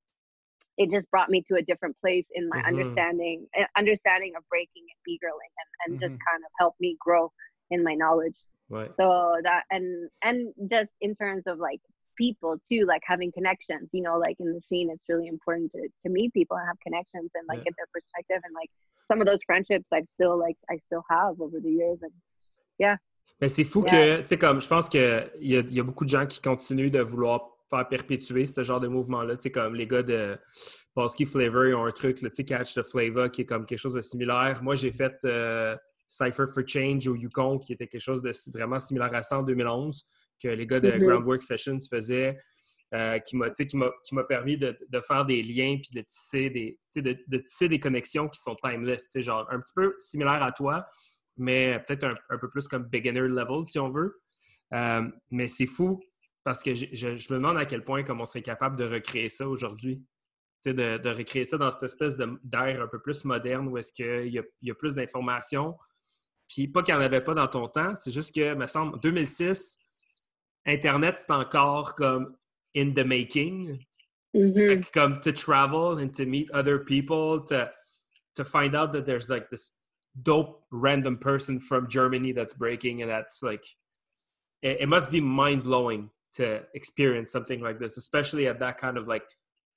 it 0.77 0.91
just 0.91 1.11
brought 1.11 1.31
me 1.31 1.43
to 1.43 1.57
a 1.57 1.63
different 1.63 1.97
place 2.01 2.27
in 2.35 2.49
my 2.49 2.59
Mhm. 2.59 2.69
understanding 2.69 3.47
uh, 3.59 3.65
understanding 3.77 4.35
of 4.37 4.47
breaking 4.49 4.83
and 4.83 5.01
b-girling 5.05 5.53
and, 5.59 5.93
and 5.93 6.01
just 6.01 6.15
Mhm. 6.15 6.27
kind 6.31 6.45
of 6.45 6.51
helped 6.59 6.81
me 6.81 6.97
grow 6.99 7.33
in 7.71 7.83
my 7.83 7.95
knowledge 7.95 8.37
Ouais. 8.69 8.89
so 8.91 9.37
that 9.43 9.65
and 9.71 10.11
and 10.23 10.53
just 10.71 10.91
in 11.01 11.15
terms 11.15 11.45
of 11.47 11.59
like 11.59 11.81
people 12.17 12.59
too 12.69 12.85
like 12.87 13.03
having 13.05 13.33
connections 13.33 13.89
you 13.93 14.03
know 14.03 14.19
like 14.19 14.37
in 14.39 14.53
the 14.53 14.61
scene 14.69 14.91
it's 14.91 15.07
really 15.09 15.27
important 15.27 15.71
to, 15.73 15.89
to 16.03 16.09
meet 16.09 16.33
people 16.33 16.57
and 16.57 16.67
have 16.67 16.79
connections 16.81 17.31
and 17.35 17.47
like 17.49 17.59
Yeah. 17.59 17.65
get 17.65 17.75
their 17.77 17.87
perspective 17.93 18.41
and 18.45 18.55
like 18.55 18.71
some 19.09 19.21
of 19.21 19.27
those 19.27 19.43
friendships 19.45 19.89
i've 19.93 20.07
still 20.07 20.39
like 20.39 20.57
i 20.71 20.77
still 20.77 21.05
have 21.11 21.41
over 21.41 21.59
the 21.61 21.71
years 21.71 21.99
and 22.03 22.13
Mais 23.41 23.49
c'est 23.49 23.65
fou 23.65 23.85
Yeah. 23.87 24.17
que, 24.17 24.21
tu 24.23 24.27
sais, 24.29 24.39
comme 24.39 24.61
je 24.61 24.69
pense 24.69 24.89
qu'il 24.89 25.01
y 25.41 25.57
a, 25.57 25.61
y 25.69 25.81
a 25.81 25.83
beaucoup 25.83 26.05
de 26.05 26.11
gens 26.11 26.27
qui 26.27 26.41
continuent 26.41 26.91
de 26.91 27.01
vouloir 27.01 27.51
faire 27.69 27.89
perpétuer 27.89 28.47
ce 28.47 28.63
genre 28.63 28.81
de 28.81 28.89
mouvement-là. 28.89 29.37
Tu 29.37 29.43
sais, 29.45 29.51
comme 29.51 29.75
les 29.75 29.87
gars 29.87 30.03
de 30.03 30.39
Polsky 30.95 31.25
Flavor, 31.27 31.67
ils 31.67 31.75
ont 31.75 31.85
un 31.87 31.91
truc, 31.93 32.17
tu 32.19 32.29
sais, 32.33 32.45
Catch 32.45 32.75
the 32.75 32.83
Flavor, 32.83 33.31
qui 33.31 33.43
est 33.43 33.47
comme 33.47 33.67
quelque 33.67 33.79
chose 33.79 33.95
de 33.95 34.01
similaire. 34.01 34.63
Moi, 34.63 34.75
j'ai 34.77 34.93
fait 34.93 35.15
euh, 35.25 35.77
Cypher 36.07 36.45
for 36.53 36.63
Change 36.67 37.09
au 37.09 37.17
Yukon, 37.17 37.59
qui 37.59 37.73
était 37.73 37.87
quelque 37.89 38.01
chose 38.03 38.23
de 38.23 38.31
vraiment 38.53 38.79
similaire 38.79 39.13
à 39.15 39.23
ça 39.23 39.39
en 39.41 39.43
2011, 39.43 40.05
que 40.43 40.49
les 40.49 40.67
gars 40.67 40.81
de 40.81 40.91
Mhm. 40.93 41.05
Groundwork 41.07 41.43
Sessions 41.43 41.79
faisaient. 41.91 42.37
euh, 42.93 43.19
qui 43.19 43.37
m'a 43.37 43.51
qui 43.51 43.67
permis 44.29 44.57
de, 44.57 44.77
de 44.89 45.01
faire 45.01 45.25
des 45.25 45.43
liens 45.43 45.79
puis 45.83 45.91
de 45.93 46.03
tisser 46.03 46.49
des 46.51 46.79
de, 46.95 47.17
de 47.27 47.39
tisser 47.39 47.69
des 47.69 47.81
connexions 47.81 48.29
qui 48.29 48.39
sont 48.39 48.55
timeless 48.63 49.07
tu 49.07 49.11
sais, 49.13 49.23
genre 49.23 49.49
un 49.51 49.59
petit 49.59 49.73
peu 49.75 49.97
similaire 49.99 50.41
à 50.45 50.53
toi 50.53 50.85
mais 51.37 51.79
peut-être 51.87 52.05
un, 52.05 52.15
un 52.31 52.39
peu 52.39 52.49
plus 52.49 52.67
comme 52.69 52.85
beginner 52.85 53.21
level 53.29 53.65
si 53.65 53.79
on 53.79 53.91
veut 53.91 54.21
Euh, 54.73 55.03
mais 55.31 55.47
c'est 55.49 55.67
fou 55.67 56.01
parce 56.43 56.63
que 56.63 56.75
je, 56.75 56.87
je- 56.93 57.17
je 57.17 57.33
me 57.33 57.39
demande 57.39 57.59
à 57.59 57.65
quel 57.67 57.85
point 57.85 58.03
comme 58.03 58.21
on 58.21 58.27
serait 58.27 58.43
capable 58.43 58.77
de 58.77 58.85
recréer 58.85 59.29
ça 59.29 59.47
aujourd'hui 59.49 60.05
de, 60.65 60.73
de 60.99 61.11
recréer 61.11 61.45
ça 61.45 61.59
dans 61.59 61.71
cette 61.71 61.83
espèce 61.85 62.17
d'air 62.17 62.81
un 62.83 62.89
peu 62.89 62.99
plus 63.01 63.25
moderne 63.25 63.69
où 63.69 63.77
est-ce 63.79 63.93
qu'il 63.93 64.27
y 64.35 64.41
y 64.63 64.71
a 64.71 64.75
plus 64.75 64.95
d'informations 64.95 65.77
puis 66.49 66.67
pas 66.69 66.83
qu'il 66.83 66.95
n'y 66.95 67.01
en 67.01 67.05
avait 67.05 67.21
pas 67.29 67.35
dans 67.35 67.49
ton 67.49 67.69
temps 67.69 67.95
c'est 67.95 68.11
juste 68.11 68.35
que 68.35 68.55
me 68.55 68.67
semble 68.67 68.99
2006 69.01 69.81
Internet, 70.67 71.19
c'est 71.19 71.31
encore 71.31 71.95
comme 71.95 72.37
in 72.75 72.93
the 72.95 73.05
making. 73.05 73.79
Mhm. 74.33 74.55
Que 74.81 74.91
Comme 74.93 75.21
to 75.21 75.31
travel 75.33 75.99
and 76.03 76.09
to 76.17 76.25
meet 76.25 76.49
other 76.53 76.79
people, 76.85 77.45
to, 77.51 77.69
to 78.35 78.45
find 78.45 78.75
out 78.75 78.91
that 78.93 79.03
there's 79.03 79.29
like 79.29 79.49
this 79.51 79.79
dope 80.23 80.63
random 80.71 81.19
person 81.19 81.59
from 81.61 81.89
Germany 81.89 82.33
that's 82.33 82.53
breaking, 82.55 83.03
and 83.03 83.11
that's 83.11 83.43
like, 83.43 83.65
it, 84.63 84.79
it 84.83 84.89
must 84.89 85.11
be 85.11 85.21
mind 85.21 85.65
blowing 85.65 86.11
to 86.35 86.63
experience 86.75 87.31
something 87.33 87.61
like 87.61 87.79
this, 87.79 87.97
especially 87.97 88.47
at 88.49 88.59
that 88.61 88.79
kind 88.79 88.97
of 88.97 89.07
like 89.09 89.25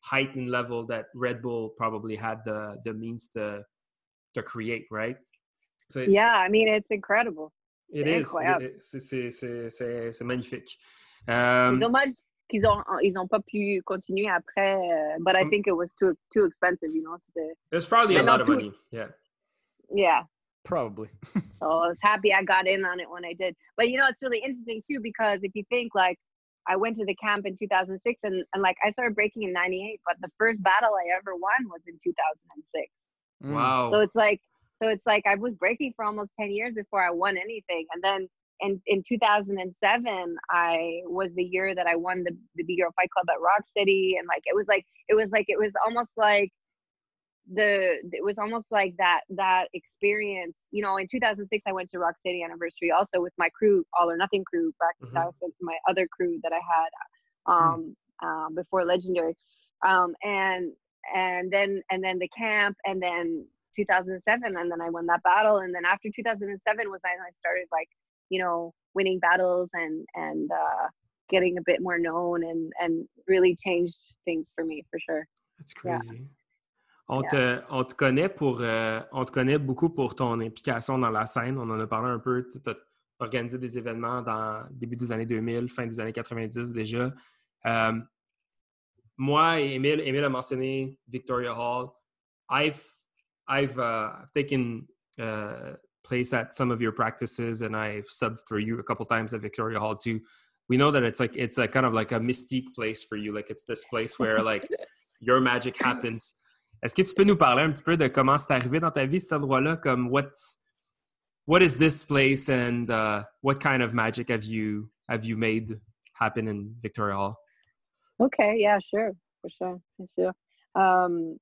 heightened 0.02 0.50
level 0.50 0.86
that 0.88 1.06
Red 1.16 1.42
Bull 1.42 1.70
probably 1.78 2.16
had 2.16 2.40
the, 2.46 2.78
the 2.86 2.94
means 2.94 3.28
to, 3.30 3.64
to 4.36 4.44
create, 4.44 4.86
right? 4.92 5.18
So 5.90 6.00
it- 6.02 6.10
yeah 6.10 6.34
i 6.36 6.50
mean 6.50 6.68
it's 6.68 6.92
incredible 6.92 7.54
it 7.90 8.08
is. 8.10 8.30
It- 8.38 8.84
c'est- 8.84 10.22
magnifique. 10.26 10.70
Um, 11.30 11.80
dommage 11.80 12.12
qu'ils 12.50 12.66
ont 12.66 12.84
ils 13.02 13.18
ont 13.18 13.28
pas 13.30 13.40
pu 13.40 13.82
continuer 13.86 14.28
après 14.30 14.76
euh, 14.76 15.18
but 15.24 15.36
i 15.38 15.44
Mm. 15.46 15.50
think 15.50 15.68
it 15.68 15.72
was 15.76 15.94
too 15.94 16.14
too 16.34 16.44
expensive 16.46 16.92
you 16.94 17.04
know 17.04 17.16
c'était 17.18 17.54
There's 17.72 17.88
probably 17.88 18.18
a 18.18 18.24
lot 18.24 18.42
of 18.42 18.48
money. 18.50 18.74
Yeah. 18.92 19.08
Yeah 19.94 20.22
Probably. 20.68 21.08
So 21.60 21.72
I 21.72 21.88
was 21.88 21.98
happy 22.04 22.32
I 22.32 22.44
got 22.44 22.68
in 22.68 22.86
on 22.86 23.00
it 23.00 23.10
when 23.10 23.26
I 23.26 23.34
did. 23.34 23.56
But 23.78 23.90
you 23.90 23.98
know, 23.98 24.06
it's 24.08 24.22
really 24.22 24.38
interesting 24.38 24.84
too 24.88 25.00
because 25.02 25.40
if 25.42 25.54
you 25.56 25.64
think 25.70 25.96
like 25.96 26.20
I 26.68 26.76
went 26.76 26.98
to 26.98 27.06
the 27.06 27.16
camp 27.16 27.48
in 27.48 27.58
2006 27.58 28.20
and, 28.22 28.44
and 28.54 28.62
like 28.62 28.78
I 28.86 28.92
started 28.92 29.16
breaking 29.16 29.42
in 29.42 29.54
98, 29.54 30.00
but 30.06 30.18
the 30.22 30.30
first 30.38 30.62
battle 30.62 30.92
I 30.94 31.18
ever 31.18 31.34
won 31.36 31.68
was 31.72 31.82
in 31.88 31.98
2006. 32.04 32.92
Mm. 33.44 33.56
Wow. 33.56 33.92
So 33.92 34.02
it's 34.02 34.14
like 34.14 34.40
so 34.82 34.90
it's 34.90 35.06
like 35.08 35.24
I 35.26 35.34
was 35.34 35.56
breaking 35.56 35.94
for 35.96 36.06
almost 36.06 36.30
10 36.40 36.52
years 36.52 36.76
before 36.76 37.02
I 37.02 37.10
won 37.10 37.38
anything. 37.38 37.88
And 37.94 38.04
then 38.04 38.28
in, 38.60 38.80
in 38.86 39.04
2007, 39.08 40.36
I 40.52 41.02
was 41.06 41.32
the 41.36 41.44
year 41.44 41.74
that 41.74 41.88
I 41.88 41.96
won 41.96 42.24
the, 42.24 42.38
the 42.56 42.64
Big 42.64 42.80
Girl 42.80 42.92
Fight 42.96 43.10
Club 43.10 43.26
at 43.30 43.42
Rock 43.42 43.64
City. 43.76 44.16
And 44.20 44.28
like, 44.28 44.44
it 44.46 44.56
was 44.56 44.68
like, 44.68 44.86
it 45.08 45.16
was 45.16 45.30
like, 45.32 45.46
it 45.48 45.58
was 45.58 45.72
almost 45.86 46.12
like 46.18 46.52
the, 47.52 47.98
it 48.12 48.24
was 48.24 48.38
almost 48.38 48.68
like 48.72 48.96
that, 48.98 49.22
that 49.30 49.68
experience, 49.74 50.56
you 50.72 50.82
know, 50.82 50.98
in 50.98 51.08
2006, 51.08 51.64
I 51.68 51.72
went 51.74 51.90
to 51.92 52.00
Rock 52.00 52.16
City 52.18 52.44
anniversary 52.44 52.92
also 52.92 53.22
with 53.22 53.34
my 53.38 53.50
crew, 53.50 53.86
All 53.98 54.10
or 54.10 54.18
Nothing 54.18 54.44
crew 54.46 54.74
back, 54.80 54.96
Mhm. 55.02 55.14
that 55.14 55.26
was 55.42 55.54
my 55.62 55.78
other 55.90 56.08
crew 56.08 56.40
that 56.44 56.54
I 56.54 56.60
had, 56.74 57.54
um, 57.54 57.96
uh, 58.24 58.50
before 58.56 58.86
Legendary. 58.86 59.36
Um, 59.86 60.16
and, 60.24 60.74
and 61.16 61.52
then, 61.52 61.82
and 61.92 62.04
then 62.04 62.20
the 62.20 62.30
camp 62.38 62.78
and 62.86 63.02
then 63.02 63.48
2007 63.76 64.58
and 64.58 64.72
then 64.72 64.82
I 64.82 64.90
won 64.90 65.06
that 65.06 65.24
battle 65.24 65.60
and 65.60 65.74
then 65.74 65.86
after 65.86 66.10
2007 66.14 66.90
was 66.90 67.00
when 67.04 67.14
I 67.26 67.32
started 67.32 67.68
like 67.72 67.88
you 68.30 68.40
know 68.42 68.74
winning 68.96 69.20
battles 69.20 69.70
and 69.74 70.06
and 70.16 70.50
uh 70.52 70.88
getting 71.30 71.58
a 71.58 71.62
bit 71.64 71.82
more 71.82 72.00
known 72.00 72.44
and 72.44 72.74
and 72.82 73.08
really 73.28 73.56
changed 73.56 73.98
things 74.26 74.48
for 74.56 74.66
me 74.66 74.84
for 74.90 75.00
sure 75.00 75.28
That's 75.60 75.74
Yeah. 75.84 76.00
On, 77.10 77.22
Yeah. 77.22 77.30
te, 77.30 77.64
on 77.70 77.84
te 77.86 77.94
connaît 77.94 78.30
pour 78.30 78.60
euh, 78.62 79.00
on 79.14 79.24
te 79.24 79.32
connaît 79.32 79.58
beaucoup 79.58 79.90
pour 79.90 80.14
ton 80.16 80.40
implication 80.42 80.98
dans 80.98 81.10
la 81.10 81.26
scène. 81.26 81.58
On 81.58 81.70
en 81.70 81.80
a 81.80 81.88
parlé 81.88 82.10
un 82.10 82.20
peu. 82.20 82.48
Tu 82.52 82.70
as 82.70 82.76
organisé 83.20 83.58
des 83.58 83.78
événements 83.78 84.22
dans 84.22 84.64
début 84.72 84.96
des 84.98 85.12
années 85.12 85.26
2000, 85.26 85.70
fin 85.70 85.88
des 85.88 86.00
années 86.00 86.12
90 86.14 86.74
déjà. 86.74 87.12
Euh, 87.66 87.94
moi 89.18 89.60
et 89.62 89.76
Emile, 89.76 90.02
Emile 90.02 90.26
a 90.26 90.30
mentionné 90.30 91.00
Victoria 91.08 91.54
Hall. 91.58 91.90
I've 92.50 92.84
I've 93.50 93.78
uh, 93.80 94.12
I've 94.24 94.32
taken 94.34 94.86
uh, 95.20 95.76
place 96.04 96.34
at 96.34 96.54
some 96.54 96.72
of 96.72 96.82
your 96.82 96.92
practices 96.94 97.62
and 97.62 97.76
I've 97.76 98.06
subbed 98.10 98.42
for 98.48 98.60
you 98.60 98.80
a 98.80 98.84
couple 98.84 99.06
times 99.06 99.34
at 99.34 99.42
Victoria 99.42 99.80
Hall 99.80 99.96
too. 99.96 100.20
We 100.70 100.76
know 100.78 100.92
that 100.92 101.04
it's 101.04 101.20
like 101.22 101.36
it's 101.38 101.58
a 101.58 101.68
kind 101.68 101.86
of 101.86 101.94
like 101.94 102.12
a 102.12 102.20
mystique 102.20 102.74
place 102.76 103.02
for 103.04 103.16
you. 103.16 103.34
Like 103.34 103.50
it's 103.50 103.64
this 103.64 103.86
place 103.86 104.20
where 104.20 104.42
like 104.44 104.68
your 105.22 105.40
magic 105.40 105.82
happens. 105.82 106.42
Est-ce 106.82 106.96
que 106.96 107.02
tu 107.02 107.14
peux 107.16 107.24
nous 107.24 107.38
parler 107.38 107.64
un 107.64 107.72
petit 107.72 107.84
peu 107.84 107.98
de 107.98 108.08
comment 108.08 108.38
c'est 108.38 108.54
arrivé 108.54 108.80
dans 108.80 108.92
ta 108.92 109.06
vie 109.06 109.20
cet 109.20 109.34
endroit-là? 109.34 109.78
Comme 109.78 110.10
what's 110.10 110.62
what 111.48 111.62
is 111.62 111.78
this 111.78 112.04
place 112.04 112.50
and 112.50 112.90
uh, 112.90 113.24
what 113.42 113.60
kind 113.60 113.82
of 113.82 113.94
magic 113.94 114.30
have 114.30 114.44
you 114.44 114.90
have 115.10 115.26
you 115.26 115.38
made 115.38 115.80
happen 116.14 116.48
in 116.48 116.76
Victoria 116.82 117.16
Hall? 117.16 117.36
ok 118.20 118.38
yeah 118.58 118.80
sure 118.80 119.12
for 119.42 119.50
sure 119.50 119.80
bien 119.98 120.08
sûr 120.18 120.32
um, 120.76 121.38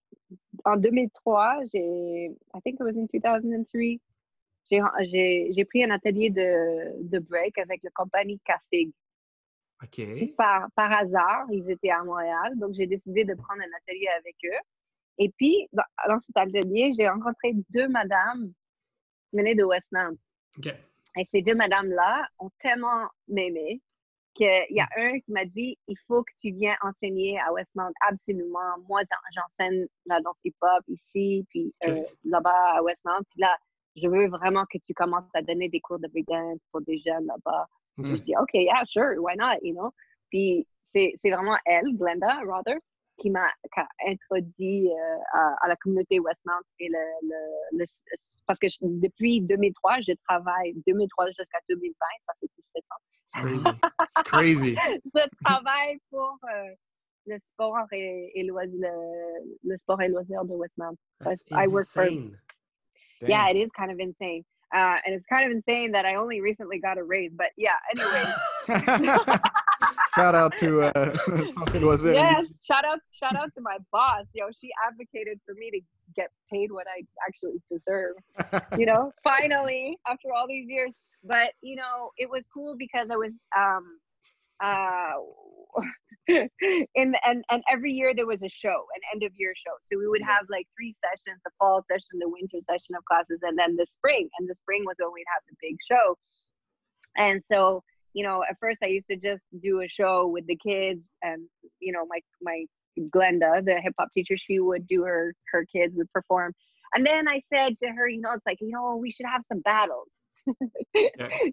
en 0.65 0.77
2003 0.77 1.63
j'ai 1.71 2.31
I 2.53 2.59
think 2.61 2.79
it 2.79 2.83
was 2.83 2.95
in 2.95 3.07
2003 3.07 3.99
j'ai 4.69 5.65
pris 5.65 5.83
un 5.83 5.91
atelier 5.91 6.29
de 6.29 7.09
de 7.09 7.19
break 7.19 7.57
avec 7.57 7.81
la 7.83 7.91
compagnie 7.91 8.39
Castig 8.45 8.91
OK. 9.83 10.17
Juste 10.17 10.37
par, 10.37 10.69
par 10.73 10.89
hasard, 10.97 11.47
ils 11.51 11.69
étaient 11.69 11.89
à 11.89 12.01
Montréal, 12.01 12.53
donc 12.55 12.73
j'ai 12.73 12.87
décidé 12.87 13.25
de 13.25 13.33
prendre 13.33 13.61
un 13.61 13.77
atelier 13.77 14.07
avec 14.17 14.35
eux. 14.45 14.61
Et 15.17 15.29
puis, 15.37 15.67
dans, 15.73 15.83
dans 16.07 16.19
cet 16.21 16.35
atelier, 16.37 16.91
j'ai 16.97 17.07
rencontré 17.07 17.53
deux 17.73 17.87
madames 17.87 18.51
qui 19.29 19.37
venaient 19.37 19.55
de 19.55 19.63
Westmount. 19.63 20.15
OK. 20.57 20.67
Et 21.17 21.25
ces 21.25 21.41
deux 21.41 21.55
madames-là 21.55 22.27
ont 22.39 22.49
tellement 22.59 23.07
m'aimé 23.27 23.81
qu'il 24.33 24.65
y 24.71 24.81
a 24.81 24.87
un 24.97 25.17
qui 25.19 25.31
m'a 25.31 25.45
dit 25.45 25.77
il 25.87 25.95
faut 26.07 26.21
que 26.23 26.31
tu 26.41 26.51
viennes 26.51 26.75
enseigner 26.81 27.39
à 27.39 27.53
Westmount 27.53 27.93
absolument. 28.09 28.75
Moi, 28.89 29.01
j'en- 29.09 29.31
j'enseigne 29.41 29.85
la 30.05 30.19
danse 30.19 30.37
hip-hop 30.43 30.83
ici, 30.89 31.45
puis 31.49 31.73
euh, 31.85 32.01
là-bas 32.25 32.73
à 32.75 32.83
Westmount. 32.83 33.23
Puis 33.31 33.39
là, 33.41 33.55
je 33.95 34.09
veux 34.09 34.27
vraiment 34.27 34.65
que 34.65 34.77
tu 34.77 34.93
commences 34.93 35.29
à 35.33 35.41
donner 35.41 35.69
des 35.69 35.79
cours 35.79 35.99
de 35.99 36.09
breakdance 36.09 36.59
pour 36.71 36.81
des 36.81 36.97
jeunes 36.97 37.25
là-bas. 37.27 37.65
Je 37.97 38.11
dis, 38.17 38.33
OK, 38.37 38.49
yeah, 38.55 38.83
sure, 38.85 39.15
why 39.19 39.37
not, 39.37 39.55
you 39.61 39.73
know? 39.73 39.93
Puis 40.29 40.67
c'est 40.91 41.13
c'est 41.21 41.29
vraiment 41.31 41.55
elle, 41.65 41.95
Glenda 41.95 42.41
Rother, 42.45 42.75
qui 43.17 43.29
m'a 43.29 43.49
introduit 44.07 44.89
euh, 44.91 45.17
à, 45.33 45.55
à 45.63 45.67
la 45.67 45.75
communauté 45.77 46.19
Westmount. 46.19 46.61
Et 46.79 46.87
le, 46.89 46.97
le, 47.29 47.79
le- 47.79 47.85
parce 48.47 48.59
que 48.59 48.67
je- 48.67 48.77
depuis 48.81 49.41
2003, 49.41 49.99
je 50.01 50.13
travaille, 50.27 50.73
2003 50.87 51.27
jusqu'à 51.27 51.59
2020, 51.69 51.93
ça 52.27 52.33
fait 52.39 52.47
17 52.57 52.83
ans. 52.91 53.01
It's 53.27 53.33
crazy. 53.33 53.69
It's 54.01 54.23
crazy. 54.23 54.75
Je 55.15 55.43
travaille 55.43 55.97
pour 56.11 56.37
euh, 56.43 56.69
le 57.25 57.37
sport 57.53 57.87
et, 57.91 58.31
et 58.39 58.43
le, 58.43 58.53
le 59.63 59.77
sport 59.77 60.01
et 60.01 60.09
loisirs 60.09 60.45
de 60.45 60.53
Westmount. 60.53 60.95
That's 61.23 61.41
I 61.51 61.65
work 61.67 61.87
for 61.87 62.03
insane. 62.03 62.37
yeah, 63.21 63.49
it 63.49 63.57
is 63.57 63.69
kind 63.75 63.91
of 63.91 63.99
insane. 63.99 64.43
Uh, 64.73 64.97
and 65.05 65.15
it's 65.15 65.25
kind 65.27 65.45
of 65.45 65.51
insane 65.51 65.91
that 65.93 66.05
I 66.05 66.15
only 66.15 66.41
recently 66.41 66.79
got 66.79 66.97
a 66.97 67.03
raise. 67.03 67.31
But 67.33 67.51
yeah, 67.57 67.77
anyway. 67.91 68.25
Shout 70.15 70.33
out 70.33 70.57
to 70.59 70.83
uh, 70.83 71.15
fucking 71.55 71.85
was 71.85 72.05
it? 72.05 72.13
yes, 72.15 72.45
shout 72.63 72.85
out, 72.85 72.99
shout 73.11 73.35
out 73.35 73.53
to 73.55 73.61
my 73.61 73.77
boss. 73.91 74.25
Yo, 74.33 74.45
she 74.59 74.69
advocated 74.87 75.39
for 75.45 75.53
me 75.55 75.69
to 75.71 75.81
get 76.15 76.29
paid 76.51 76.71
what 76.71 76.87
I 76.87 77.03
actually 77.27 77.61
deserve. 77.69 78.15
You 78.79 78.85
know, 78.85 79.11
finally 79.23 79.97
after 80.07 80.33
all 80.33 80.47
these 80.47 80.67
years. 80.69 80.93
But 81.23 81.51
you 81.61 81.75
know, 81.75 82.11
it 82.17 82.29
was 82.29 82.43
cool 82.53 82.75
because 82.77 83.07
I 83.11 83.15
was 83.15 83.31
um 83.57 83.99
uh 84.63 85.13
in 86.27 87.15
and 87.25 87.43
and 87.49 87.63
every 87.69 87.91
year 87.91 88.13
there 88.15 88.25
was 88.25 88.43
a 88.43 88.49
show, 88.49 88.85
an 88.95 89.01
end 89.13 89.23
of 89.23 89.31
year 89.35 89.53
show. 89.55 89.73
So 89.91 89.99
we 89.99 90.07
would 90.07 90.21
have 90.21 90.45
like 90.49 90.67
three 90.77 90.95
sessions: 91.03 91.41
the 91.43 91.51
fall 91.59 91.83
session, 91.87 92.19
the 92.19 92.29
winter 92.29 92.59
session 92.69 92.95
of 92.95 93.03
classes, 93.05 93.39
and 93.43 93.57
then 93.57 93.75
the 93.75 93.87
spring. 93.91 94.29
And 94.39 94.47
the 94.47 94.55
spring 94.55 94.83
was 94.85 94.95
when 94.99 95.11
we'd 95.13 95.25
have 95.33 95.43
the 95.49 95.55
big 95.61 95.77
show. 95.89 96.17
And 97.17 97.41
so 97.51 97.83
you 98.15 98.23
know, 98.23 98.43
at 98.49 98.57
first 98.59 98.79
I 98.83 98.87
used 98.87 99.09
to 99.09 99.17
just 99.17 99.43
do 99.61 99.81
a 99.81 99.89
show 99.89 100.27
with 100.27 100.47
the 100.47 100.57
kids 100.57 101.01
and, 101.21 101.43
you 101.81 101.91
know, 101.93 102.05
my, 102.07 102.19
my 102.41 102.65
Glenda, 103.15 103.63
the 103.63 103.79
hip 103.81 103.93
hop 103.99 104.09
teacher, 104.13 104.37
she 104.37 104.59
would 104.59 104.87
do 104.87 105.03
her, 105.03 105.35
her 105.51 105.65
kids 105.65 105.95
would 105.97 106.11
perform. 106.13 106.53
And 106.95 107.05
then 107.05 107.27
I 107.27 107.41
said 107.53 107.73
to 107.83 107.89
her, 107.89 108.07
you 108.07 108.21
know, 108.21 108.31
it's 108.31 108.45
like, 108.45 108.59
you 108.61 108.71
know, 108.71 108.95
we 108.95 109.11
should 109.11 109.25
have 109.27 109.43
some 109.51 109.59
battles. 109.61 110.07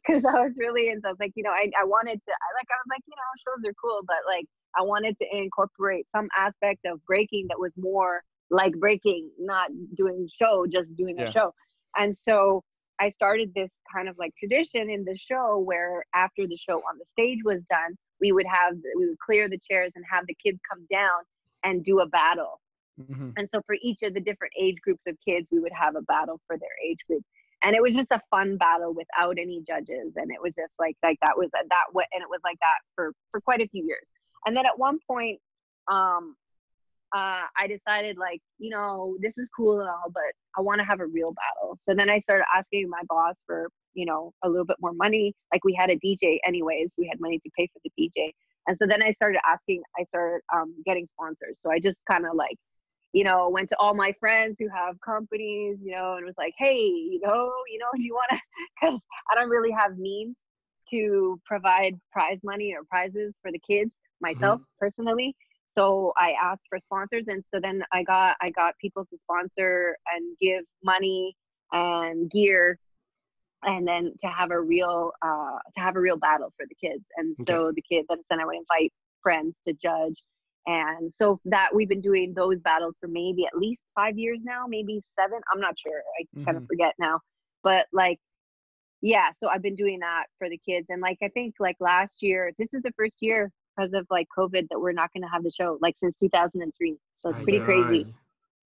Cause 0.06 0.24
I 0.24 0.40
was 0.44 0.54
really 0.58 0.88
into, 0.88 1.08
I 1.08 1.10
was 1.10 1.18
like, 1.20 1.32
you 1.34 1.42
know, 1.42 1.50
I, 1.50 1.68
I 1.80 1.84
wanted 1.84 2.20
to, 2.26 2.32
I 2.32 2.48
like, 2.54 2.68
I 2.70 2.78
was 2.78 2.90
like, 2.90 3.02
you 3.06 3.14
know, 3.16 3.30
shows 3.44 3.68
are 3.70 3.74
cool, 3.82 4.00
but 4.06 4.18
like, 4.26 4.46
I 4.78 4.82
wanted 4.82 5.16
to 5.20 5.36
incorporate 5.36 6.06
some 6.14 6.28
aspect 6.36 6.80
of 6.86 7.04
breaking 7.06 7.46
that 7.48 7.58
was 7.58 7.72
more 7.76 8.22
like 8.50 8.72
breaking, 8.78 9.30
not 9.38 9.70
doing 9.96 10.28
show, 10.32 10.66
just 10.70 10.94
doing 10.96 11.18
Yeah. 11.18 11.28
a 11.28 11.32
show. 11.32 11.54
And 11.96 12.16
so 12.24 12.62
I 13.00 13.08
started 13.10 13.52
this 13.54 13.70
kind 13.94 14.08
of 14.08 14.16
like 14.18 14.32
tradition 14.38 14.90
in 14.90 15.04
the 15.04 15.16
show 15.16 15.58
where 15.58 16.04
after 16.14 16.46
the 16.46 16.56
show 16.56 16.78
on 16.78 16.98
the 16.98 17.04
stage 17.06 17.38
was 17.44 17.60
done, 17.70 17.96
we 18.20 18.32
would 18.32 18.46
have 18.46 18.74
we 18.96 19.08
would 19.08 19.18
clear 19.18 19.48
the 19.48 19.58
chairs 19.58 19.92
and 19.94 20.04
have 20.10 20.24
the 20.26 20.36
kids 20.44 20.58
come 20.70 20.86
down 20.90 21.22
and 21.64 21.84
do 21.84 22.00
a 22.00 22.06
battle. 22.06 22.60
Mhm. 23.00 23.32
And 23.36 23.48
so 23.50 23.62
for 23.66 23.76
each 23.82 24.02
of 24.02 24.14
the 24.14 24.20
different 24.20 24.52
age 24.60 24.76
groups 24.82 25.06
of 25.06 25.16
kids, 25.26 25.48
we 25.50 25.58
would 25.58 25.72
have 25.72 25.96
a 25.96 26.02
battle 26.02 26.40
for 26.46 26.58
their 26.58 26.76
age 26.86 26.98
group. 27.08 27.22
And 27.64 27.74
it 27.74 27.82
was 27.82 27.94
just 27.94 28.10
a 28.10 28.20
fun 28.30 28.56
battle 28.56 28.92
without 28.92 29.38
any 29.38 29.62
judges. 29.66 30.12
And 30.16 30.30
it 30.30 30.42
was 30.42 30.54
just 30.54 30.74
like 30.78 30.96
like 31.02 31.18
that 31.22 31.36
was 31.36 31.50
that 31.52 31.86
what 31.92 32.06
and 32.12 32.22
it 32.22 32.28
was 32.28 32.40
like 32.44 32.58
that 32.60 32.80
for 32.94 33.12
for 33.30 33.40
quite 33.40 33.60
a 33.60 33.68
few 33.68 33.84
years. 33.84 34.06
And 34.46 34.56
then 34.56 34.66
at 34.66 34.78
one 34.78 34.98
point, 35.08 35.40
um, 35.88 36.36
uh, 37.14 37.44
I 37.56 37.66
decided 37.68 38.16
like, 38.18 38.40
you 38.58 38.70
know, 38.70 39.16
this 39.20 39.36
is 39.38 39.48
cool 39.56 39.80
and 39.80 39.88
all, 39.88 40.10
but 40.12 40.32
I 40.56 40.60
want 40.60 40.80
to 40.80 40.84
have 40.84 41.00
a 41.00 41.06
real 41.06 41.32
battle. 41.32 41.78
So 41.82 41.94
then 41.94 42.10
I 42.10 42.18
started 42.18 42.44
asking 42.54 42.88
my 42.88 43.00
boss 43.08 43.36
for, 43.46 43.68
you 43.94 44.06
know, 44.06 44.32
a 44.42 44.48
little 44.48 44.64
bit 44.64 44.76
more 44.80 44.92
money. 44.92 45.34
Like 45.52 45.64
we 45.64 45.74
had 45.74 45.90
a 45.90 45.96
DJ 45.96 46.38
anyways, 46.46 46.92
we 46.98 47.08
had 47.08 47.20
money 47.20 47.38
to 47.38 47.50
pay 47.56 47.68
for 47.72 47.80
the 47.84 47.90
DJ. 47.98 48.32
And 48.66 48.76
so 48.78 48.86
then 48.86 49.02
I 49.02 49.12
started 49.12 49.40
asking, 49.46 49.82
I 49.98 50.04
started 50.04 50.40
um, 50.54 50.74
getting 50.84 51.06
sponsors. 51.06 51.58
So 51.60 51.70
I 51.70 51.80
just 51.80 51.98
kind 52.08 52.26
of 52.26 52.34
like, 52.34 52.56
you 53.12 53.24
know, 53.24 53.48
went 53.48 53.68
to 53.70 53.76
all 53.78 53.94
my 53.94 54.12
friends 54.20 54.56
who 54.58 54.68
have 54.68 55.00
companies, 55.00 55.78
you 55.82 55.92
know, 55.92 56.14
and 56.16 56.24
was 56.24 56.34
like, 56.38 56.54
hey, 56.58 56.78
you 56.78 57.20
know, 57.22 57.52
you 57.70 57.78
know, 57.78 57.86
do 57.96 58.02
you 58.02 58.14
want 58.14 58.30
to? 58.30 58.38
Because 58.80 59.00
I 59.30 59.34
don't 59.34 59.50
really 59.50 59.70
have 59.70 59.98
means 59.98 60.36
to 60.90 61.40
provide 61.44 61.98
prize 62.12 62.38
money 62.42 62.74
or 62.74 62.84
prizes 62.88 63.38
for 63.40 63.50
the 63.50 63.58
kids 63.58 63.90
myself 64.20 64.60
personally. 64.78 65.34
So 65.72 66.12
I 66.18 66.34
asked 66.42 66.62
for 66.68 66.78
sponsors, 66.78 67.28
and 67.28 67.42
so 67.46 67.58
then 67.60 67.82
I 67.92 68.02
got 68.02 68.36
I 68.40 68.50
got 68.50 68.76
people 68.78 69.04
to 69.06 69.18
sponsor 69.18 69.96
and 70.14 70.36
give 70.40 70.64
money 70.84 71.34
and 71.72 72.30
gear, 72.30 72.78
and 73.62 73.86
then 73.86 74.12
to 74.20 74.26
have 74.28 74.50
a 74.50 74.60
real 74.60 75.12
uh, 75.22 75.58
to 75.76 75.80
have 75.80 75.96
a 75.96 76.00
real 76.00 76.16
battle 76.16 76.52
for 76.56 76.66
the 76.68 76.74
kids. 76.74 77.04
And 77.16 77.36
so 77.48 77.72
the 77.74 77.82
kid 77.82 78.06
then 78.08 78.40
I 78.40 78.44
would 78.44 78.56
invite 78.56 78.92
friends 79.22 79.56
to 79.66 79.72
judge, 79.74 80.22
and 80.66 81.12
so 81.14 81.40
that 81.46 81.74
we've 81.74 81.88
been 81.88 82.02
doing 82.02 82.34
those 82.34 82.60
battles 82.60 82.96
for 83.00 83.08
maybe 83.08 83.46
at 83.46 83.56
least 83.56 83.82
five 83.94 84.18
years 84.18 84.42
now, 84.44 84.66
maybe 84.68 85.00
seven. 85.18 85.40
I'm 85.52 85.60
not 85.60 85.74
sure. 85.78 86.02
I 86.20 86.44
kind 86.44 86.56
of 86.58 86.66
forget 86.66 86.94
now, 86.98 87.20
but 87.62 87.86
like 87.92 88.18
yeah 89.02 89.30
so 89.36 89.48
i've 89.48 89.62
been 89.62 89.74
doing 89.74 89.98
that 89.98 90.26
for 90.38 90.48
the 90.48 90.58
kids 90.58 90.86
and 90.88 91.02
like 91.02 91.18
i 91.22 91.28
think 91.28 91.54
like 91.58 91.76
last 91.80 92.22
year 92.22 92.52
this 92.58 92.72
is 92.72 92.82
the 92.82 92.92
first 92.96 93.16
year 93.20 93.50
because 93.76 93.92
of 93.94 94.06
like 94.10 94.26
covid 94.36 94.66
that 94.70 94.78
we're 94.80 94.92
not 94.92 95.10
going 95.12 95.22
to 95.22 95.28
have 95.32 95.42
the 95.42 95.50
show 95.50 95.78
like 95.80 95.96
since 95.96 96.14
2003 96.18 96.96
so 97.20 97.28
it's 97.30 97.40
pretty 97.40 97.60
crazy 97.60 98.06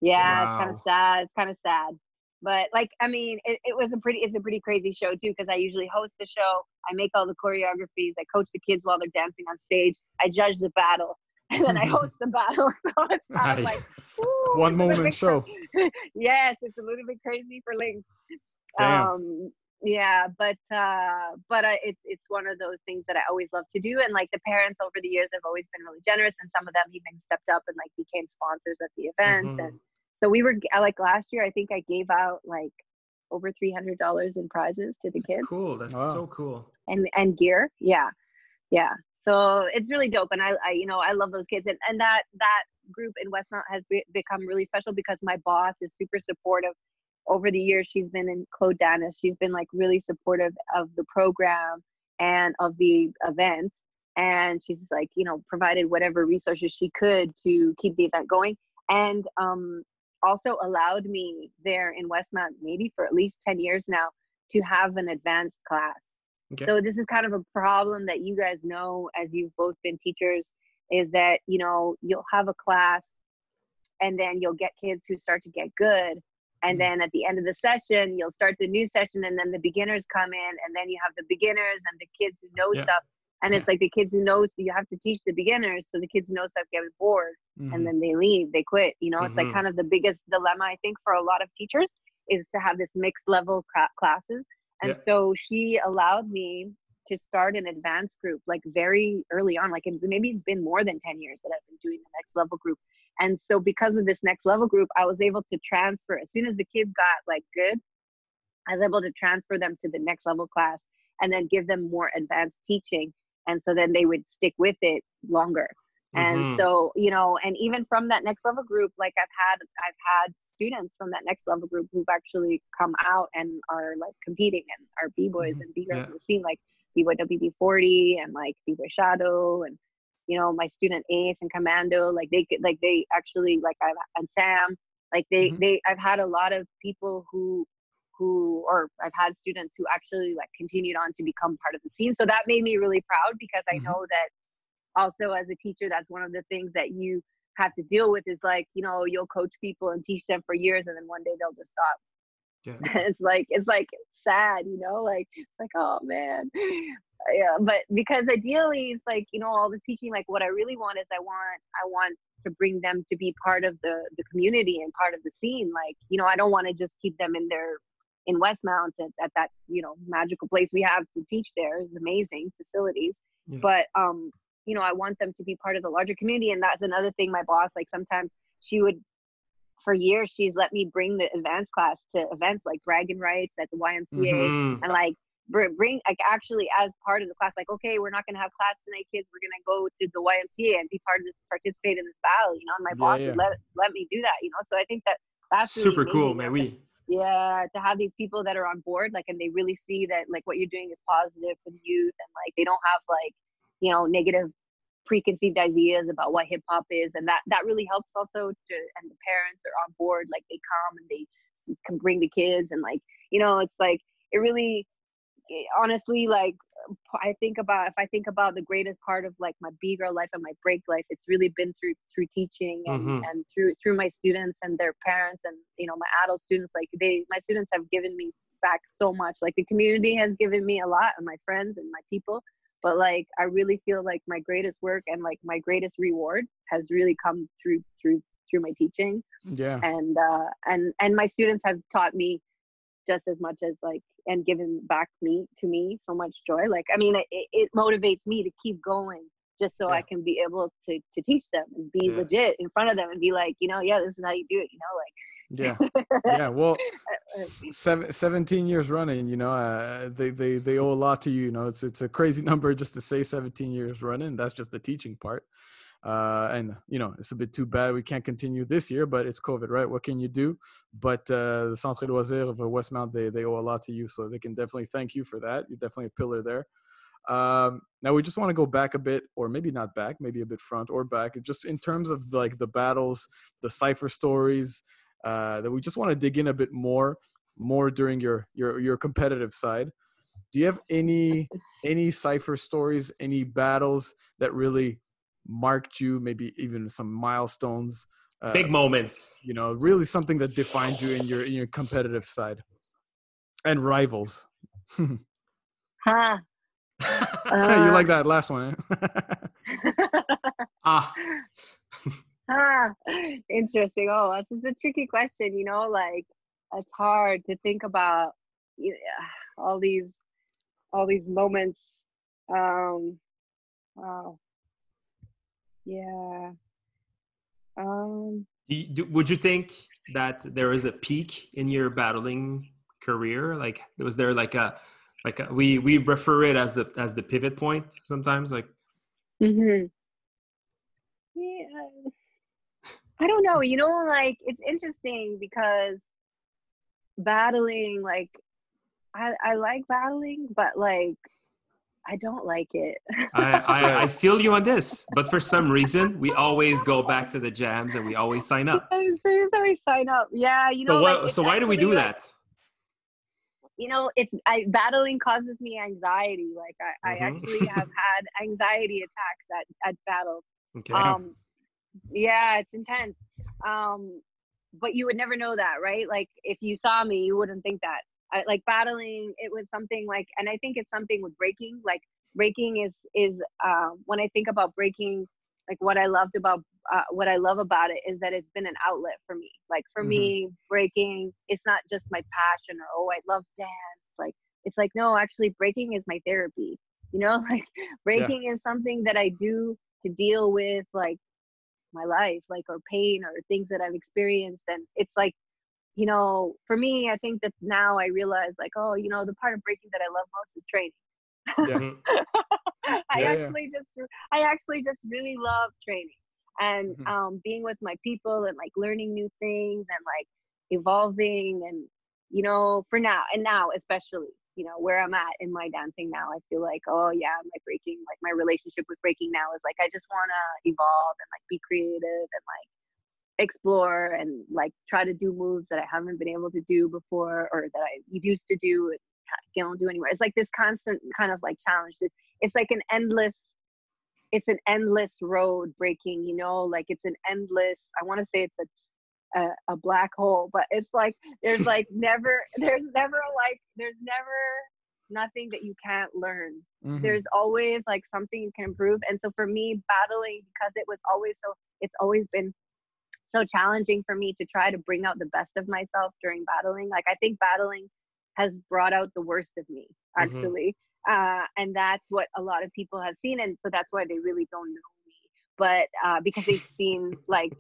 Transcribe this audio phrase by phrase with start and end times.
[0.02, 1.24] Yeah, it's kind of sad.
[1.24, 1.98] It's kind of sad.
[2.42, 5.32] But like, I mean, it, it was a pretty, it's a pretty crazy show too,
[5.38, 6.62] because I usually host the show.
[6.90, 8.14] I make all the choreographies.
[8.20, 9.96] I coach the kids while they're dancing on stage.
[10.20, 11.20] I judge the battle,
[11.52, 12.72] and then I host the battle.
[12.98, 13.84] So it's kind of like
[14.20, 15.46] ooh, one moment show.
[16.16, 18.02] yes, it's a little bit crazy for Lynx.
[18.80, 19.08] Damn.
[19.08, 19.52] Um,
[19.84, 23.66] yeah, but uh, but uh, it's it's one of those things that I always love
[23.76, 26.50] to do, and like the parents over the years have always been really generous, and
[26.56, 29.68] some of them even stepped up and like became sponsors at the event, Mhm.
[29.68, 29.80] and
[30.24, 31.44] so we were like last year.
[31.44, 32.74] I think I gave out like
[33.32, 35.78] over three hundred dollars in prizes to the That's kids cool.
[35.78, 36.14] That's Wow.
[36.14, 36.72] so cool.
[36.88, 37.70] and and gear.
[37.80, 38.10] Yeah,
[38.70, 38.94] yeah.
[39.24, 42.00] So it's really dope, and I, I you know I love those kids, and and
[42.00, 46.20] that that group in Westmount has be, become really special because my boss is super
[46.20, 46.74] supportive.
[47.28, 49.16] Over the years, she's been in Claude Danis.
[49.20, 51.84] She's been like really supportive of the program
[52.20, 53.74] and of the event,
[54.18, 58.58] and she's like you know provided whatever resources she could to keep the event going,
[58.90, 59.84] and um
[60.24, 64.10] also allowed me there in Westmount maybe for at least ten years now
[64.52, 66.00] to have an advanced class.
[66.54, 66.66] Okay.
[66.66, 69.98] So this is kind of a problem that you guys know as you've both been
[69.98, 70.48] teachers
[70.92, 73.04] is that, you know, you'll have a class
[74.02, 76.22] and then you'll get kids who start to get good.
[76.64, 76.82] And Mhm.
[76.82, 79.60] then at the end of the session, you'll start the new session and then the
[79.60, 82.84] beginners come in and then you have the beginners and the kids who know Yeah.
[82.84, 83.04] stuff.
[83.44, 83.56] And Yeah.
[83.56, 85.88] it's like the kids who know, so you have to teach the beginners.
[85.90, 87.72] So the kids who know stuff get bored Mhm.
[87.72, 88.96] and then they leave, they quit.
[89.00, 89.54] You know, it's like Mhm.
[89.54, 91.98] kind of the biggest dilemma I think for a lot of teachers
[92.30, 93.66] is to have this mixed level
[93.98, 94.46] classes.
[94.84, 95.04] And Yeah.
[95.04, 96.72] so she allowed me
[97.12, 99.72] to start an advanced group like very early on.
[99.72, 102.36] Like it's, maybe it's been more than 10 years that I've been doing the next
[102.36, 102.80] level group.
[103.20, 106.46] And so because of this next level group, I was able to transfer as soon
[106.46, 107.80] as the kids got like good,
[108.68, 110.80] I was able to transfer them to the next level class
[111.22, 113.14] and then give them more advanced teaching.
[113.48, 115.68] And so then they would stick with it longer
[116.14, 116.58] and Mhm.
[116.58, 119.56] so you know and even from that next level group like i've had
[119.88, 119.96] i've
[120.26, 124.64] had students from that next level group who've actually come out and are like competing
[124.78, 125.62] and are b-boys Mhm.
[125.62, 126.08] and b-girls Yeah.
[126.08, 126.60] in the scene like
[126.96, 129.78] b-boy wb40 and like b-boy shadow and
[130.28, 133.96] you know my student ace and commando like they could like they actually like i've
[134.18, 134.76] and sam
[135.14, 135.60] like they Mhm.
[135.60, 137.66] they i've had a lot of people who
[138.18, 141.90] who or i've had students who actually like continued on to become part of the
[141.96, 143.84] scene so that made me really proud because i Mhm.
[143.84, 144.30] know that
[144.96, 147.22] also as a teacher that's one of the things that you
[147.58, 150.56] have to deal with is like you know you'll coach people and teach them for
[150.56, 151.98] years and then one day they'll just stop
[152.66, 152.74] Yeah.
[152.96, 153.88] it's like it's like
[154.24, 159.40] sad you know like it's like oh man yeah but because ideally it's like you
[159.40, 162.52] know all this teaching like what i really want is i want i want to
[162.52, 165.96] bring them to be part of the the community and part of the scene like
[166.10, 167.78] you know i don't want to just keep them in their
[168.28, 171.90] in westmount at, at that you know magical place we have to teach there is
[171.98, 173.60] amazing facilities Yeah.
[173.62, 174.32] but um
[174.66, 177.12] you know i want them to be part of the larger community and that's another
[177.12, 179.00] thing my boss like sometimes she would
[179.84, 183.70] for years she's let me bring the advanced class to events like dragon rights at
[183.72, 184.80] the ymca Mhm.
[184.84, 185.16] and like
[185.50, 188.52] bring like actually as part of the class like okay we're not going to have
[188.54, 191.36] class tonight kids we're going to go to the ymca and be part of this
[191.50, 193.28] participate in this battle you know and my boss yeah.
[193.28, 195.18] would let, let me do that you know so i think that
[195.52, 196.52] that's really Super cool, man.
[196.54, 196.80] We.
[197.10, 200.24] yeah to have these people that are on board like and they really see that
[200.30, 203.34] like what you're doing is positive for the youth and like they don't have like
[203.82, 204.48] you know negative
[205.06, 209.10] preconceived ideas about what hip hop is and that that really helps also to and
[209.12, 211.26] the parents are on board like they come and they
[211.86, 213.00] can bring the kids and like
[213.32, 214.00] you know it's like
[214.32, 214.88] it really
[215.52, 216.56] eh, honestly like
[217.24, 220.14] i think about if i think about the greatest part of like my b girl
[220.14, 223.22] life and my break life it's really been through through teaching and Mhm.
[223.32, 226.90] and through through my students and their parents and you know my adult students like
[227.00, 228.32] they my students have given me
[228.62, 231.90] back so much like the community has given me a lot and my friends and
[231.92, 232.42] my people
[232.84, 236.88] but like i really feel like my greatest work and like my greatest reward has
[236.90, 239.80] really come through through through my teaching Yeah.
[239.84, 242.40] and uh and and my students have taught me
[243.08, 246.86] just as much as like and given back me to me so much joy like
[246.94, 249.24] i mean it, it motivates me to keep going
[249.60, 252.18] just so i can be able to to teach them and be Yeah.
[252.18, 254.46] legit in front of them and be like you know yeah this is how you
[254.50, 255.14] do it you know like
[255.54, 255.78] Yeah.
[256.24, 256.50] Yeah.
[256.50, 256.78] Well,
[257.72, 261.46] seven, 17 years running, you know, uh, they, they, they owe a lot to you.
[261.46, 264.36] You know, it's, it's a crazy number just to say 17 years running.
[264.36, 265.44] That's just the teaching part.
[266.04, 269.26] Uh, and you know, it's a bit too bad we can't continue this year, but
[269.26, 269.90] it's COVID, right?
[269.90, 270.58] What can you do?
[271.00, 274.08] But uh, the Centre de Loisirs of Westmount, they, they owe a lot to you.
[274.08, 275.66] So they can definitely thank you for that.
[275.70, 276.68] You're definitely a pillar there.
[277.30, 280.42] Um, now we just want to go back a bit, or maybe not back, maybe
[280.42, 283.28] a bit front or back, just in terms of like the battles,
[283.62, 284.82] the cipher stories,
[285.24, 287.18] uh, that we just want to dig in a bit more,
[287.58, 289.90] more during your your your competitive side.
[290.52, 291.48] Do you have any
[291.86, 295.00] any cipher stories, any battles that really
[295.48, 296.20] marked you?
[296.20, 298.06] Maybe even some milestones
[298.42, 299.36] uh, Big moments.
[299.44, 302.64] you know, really something that defined you in your in your competitive side,
[303.66, 304.48] and rivals.
[304.98, 306.38] Huh.
[307.52, 308.76] you like that last one?
[308.92, 310.08] Eh?
[310.86, 311.14] ah,
[312.50, 312.90] ah,
[313.50, 314.10] interesting.
[314.12, 315.58] Oh, this is a tricky question.
[315.58, 316.26] You know, like
[316.74, 318.34] it's hard to think about
[319.58, 320.06] all these
[320.94, 321.80] all these moments.
[322.54, 323.18] Um,
[323.96, 324.40] wow.
[325.86, 326.52] Yeah.
[327.78, 328.46] Um.
[328.70, 329.72] do you- do- would you think
[330.14, 332.70] that there is a peak in your battling
[333.02, 333.56] career?
[333.56, 334.78] Like, was there like a
[335.26, 338.52] like a, we we refer it as the as the pivot point sometimes?
[338.52, 338.68] Like,
[339.40, 339.86] hmm
[341.36, 342.01] Yeah.
[343.22, 343.62] I don't know.
[343.62, 345.98] You know, like it's interesting because
[347.18, 348.30] battling, like
[349.14, 351.18] I I like battling, but like
[352.08, 352.98] I don't like it.
[353.34, 357.30] I, I I feel you on this, but for some reason we always go back
[357.32, 358.88] to the jams and we always sign up.
[358.92, 359.10] I
[359.54, 360.30] always sign up.
[360.32, 360.98] Yeah, you know.
[360.98, 361.26] So what?
[361.26, 362.32] it's So why do we do like, that?
[363.78, 367.22] you know it's I, battling causes me anxiety like i, I Mhm.
[367.28, 370.44] actually have had anxiety attacks at, at battles
[370.78, 370.94] Okay.
[370.94, 371.36] um
[372.12, 373.16] yeah it's intense.
[373.66, 374.22] Um
[374.80, 376.08] but you would never know that right?
[376.08, 378.02] Like if you saw me you wouldn't think that.
[378.34, 382.02] I, like battling it was something like and i think it's something with breaking like
[382.36, 385.28] breaking is is um when i think about breaking
[385.70, 386.62] like what i loved about
[386.94, 389.52] uh, what i love about it is that it's been an outlet for me.
[389.70, 390.04] Like for Mhm.
[390.04, 393.70] me breaking it's not just my passion or oh i love dance.
[394.18, 394.34] Like
[394.66, 396.78] it's like no actually breaking is my therapy.
[397.12, 397.66] You know like
[398.04, 401.18] breaking is something that i do to deal with like
[401.94, 405.34] my life like or pain or things that i've experienced and it's like
[405.96, 409.34] you know for me i think that now i realize like oh you know the
[409.36, 410.92] part of breaking that i love most is training
[411.60, 412.04] Mhm.
[413.10, 413.52] I Yeah, yeah.
[413.52, 413.88] actually just
[414.32, 416.18] I actually just really love training
[416.60, 417.08] and Mhm.
[417.08, 420.28] um, being with my people and like learning new things and like
[420.72, 421.88] evolving and
[422.30, 426.10] you know for now and now especially you know where I'm at in my dancing
[426.10, 429.62] now I feel like oh yeah my breaking like my relationship with breaking now is
[429.64, 432.68] like I just want to evolve and like be creative and like
[433.40, 437.50] explore and like try to do moves that I haven't been able to do before
[437.52, 439.00] or that I used to do and
[439.56, 440.10] don't do anymore.
[440.10, 441.96] It's like this constant kind of like challenge.
[442.02, 443.36] It's, it's like an endless,
[444.32, 448.44] it's an endless road breaking, you know, like it's an endless, I want to say
[448.44, 448.66] it's a,
[449.36, 454.40] a, a black hole, but it's like, there's like never, there's never like, there's never
[455.10, 456.54] nothing that you can't learn
[456.86, 457.02] Mhm.
[457.04, 460.98] there's always like something you can improve and so for me battling because it was
[461.14, 462.54] always so it's always been
[463.34, 466.90] so challenging for me to try to bring out the best of myself during battling
[466.90, 467.88] like i think battling
[468.36, 470.20] has brought out the worst of me Mhm.
[470.20, 470.76] actually
[471.10, 474.20] uh, and that's what a lot of people have seen and so that's why they
[474.20, 475.14] really don't know me
[475.58, 477.52] but uh, because they've seen like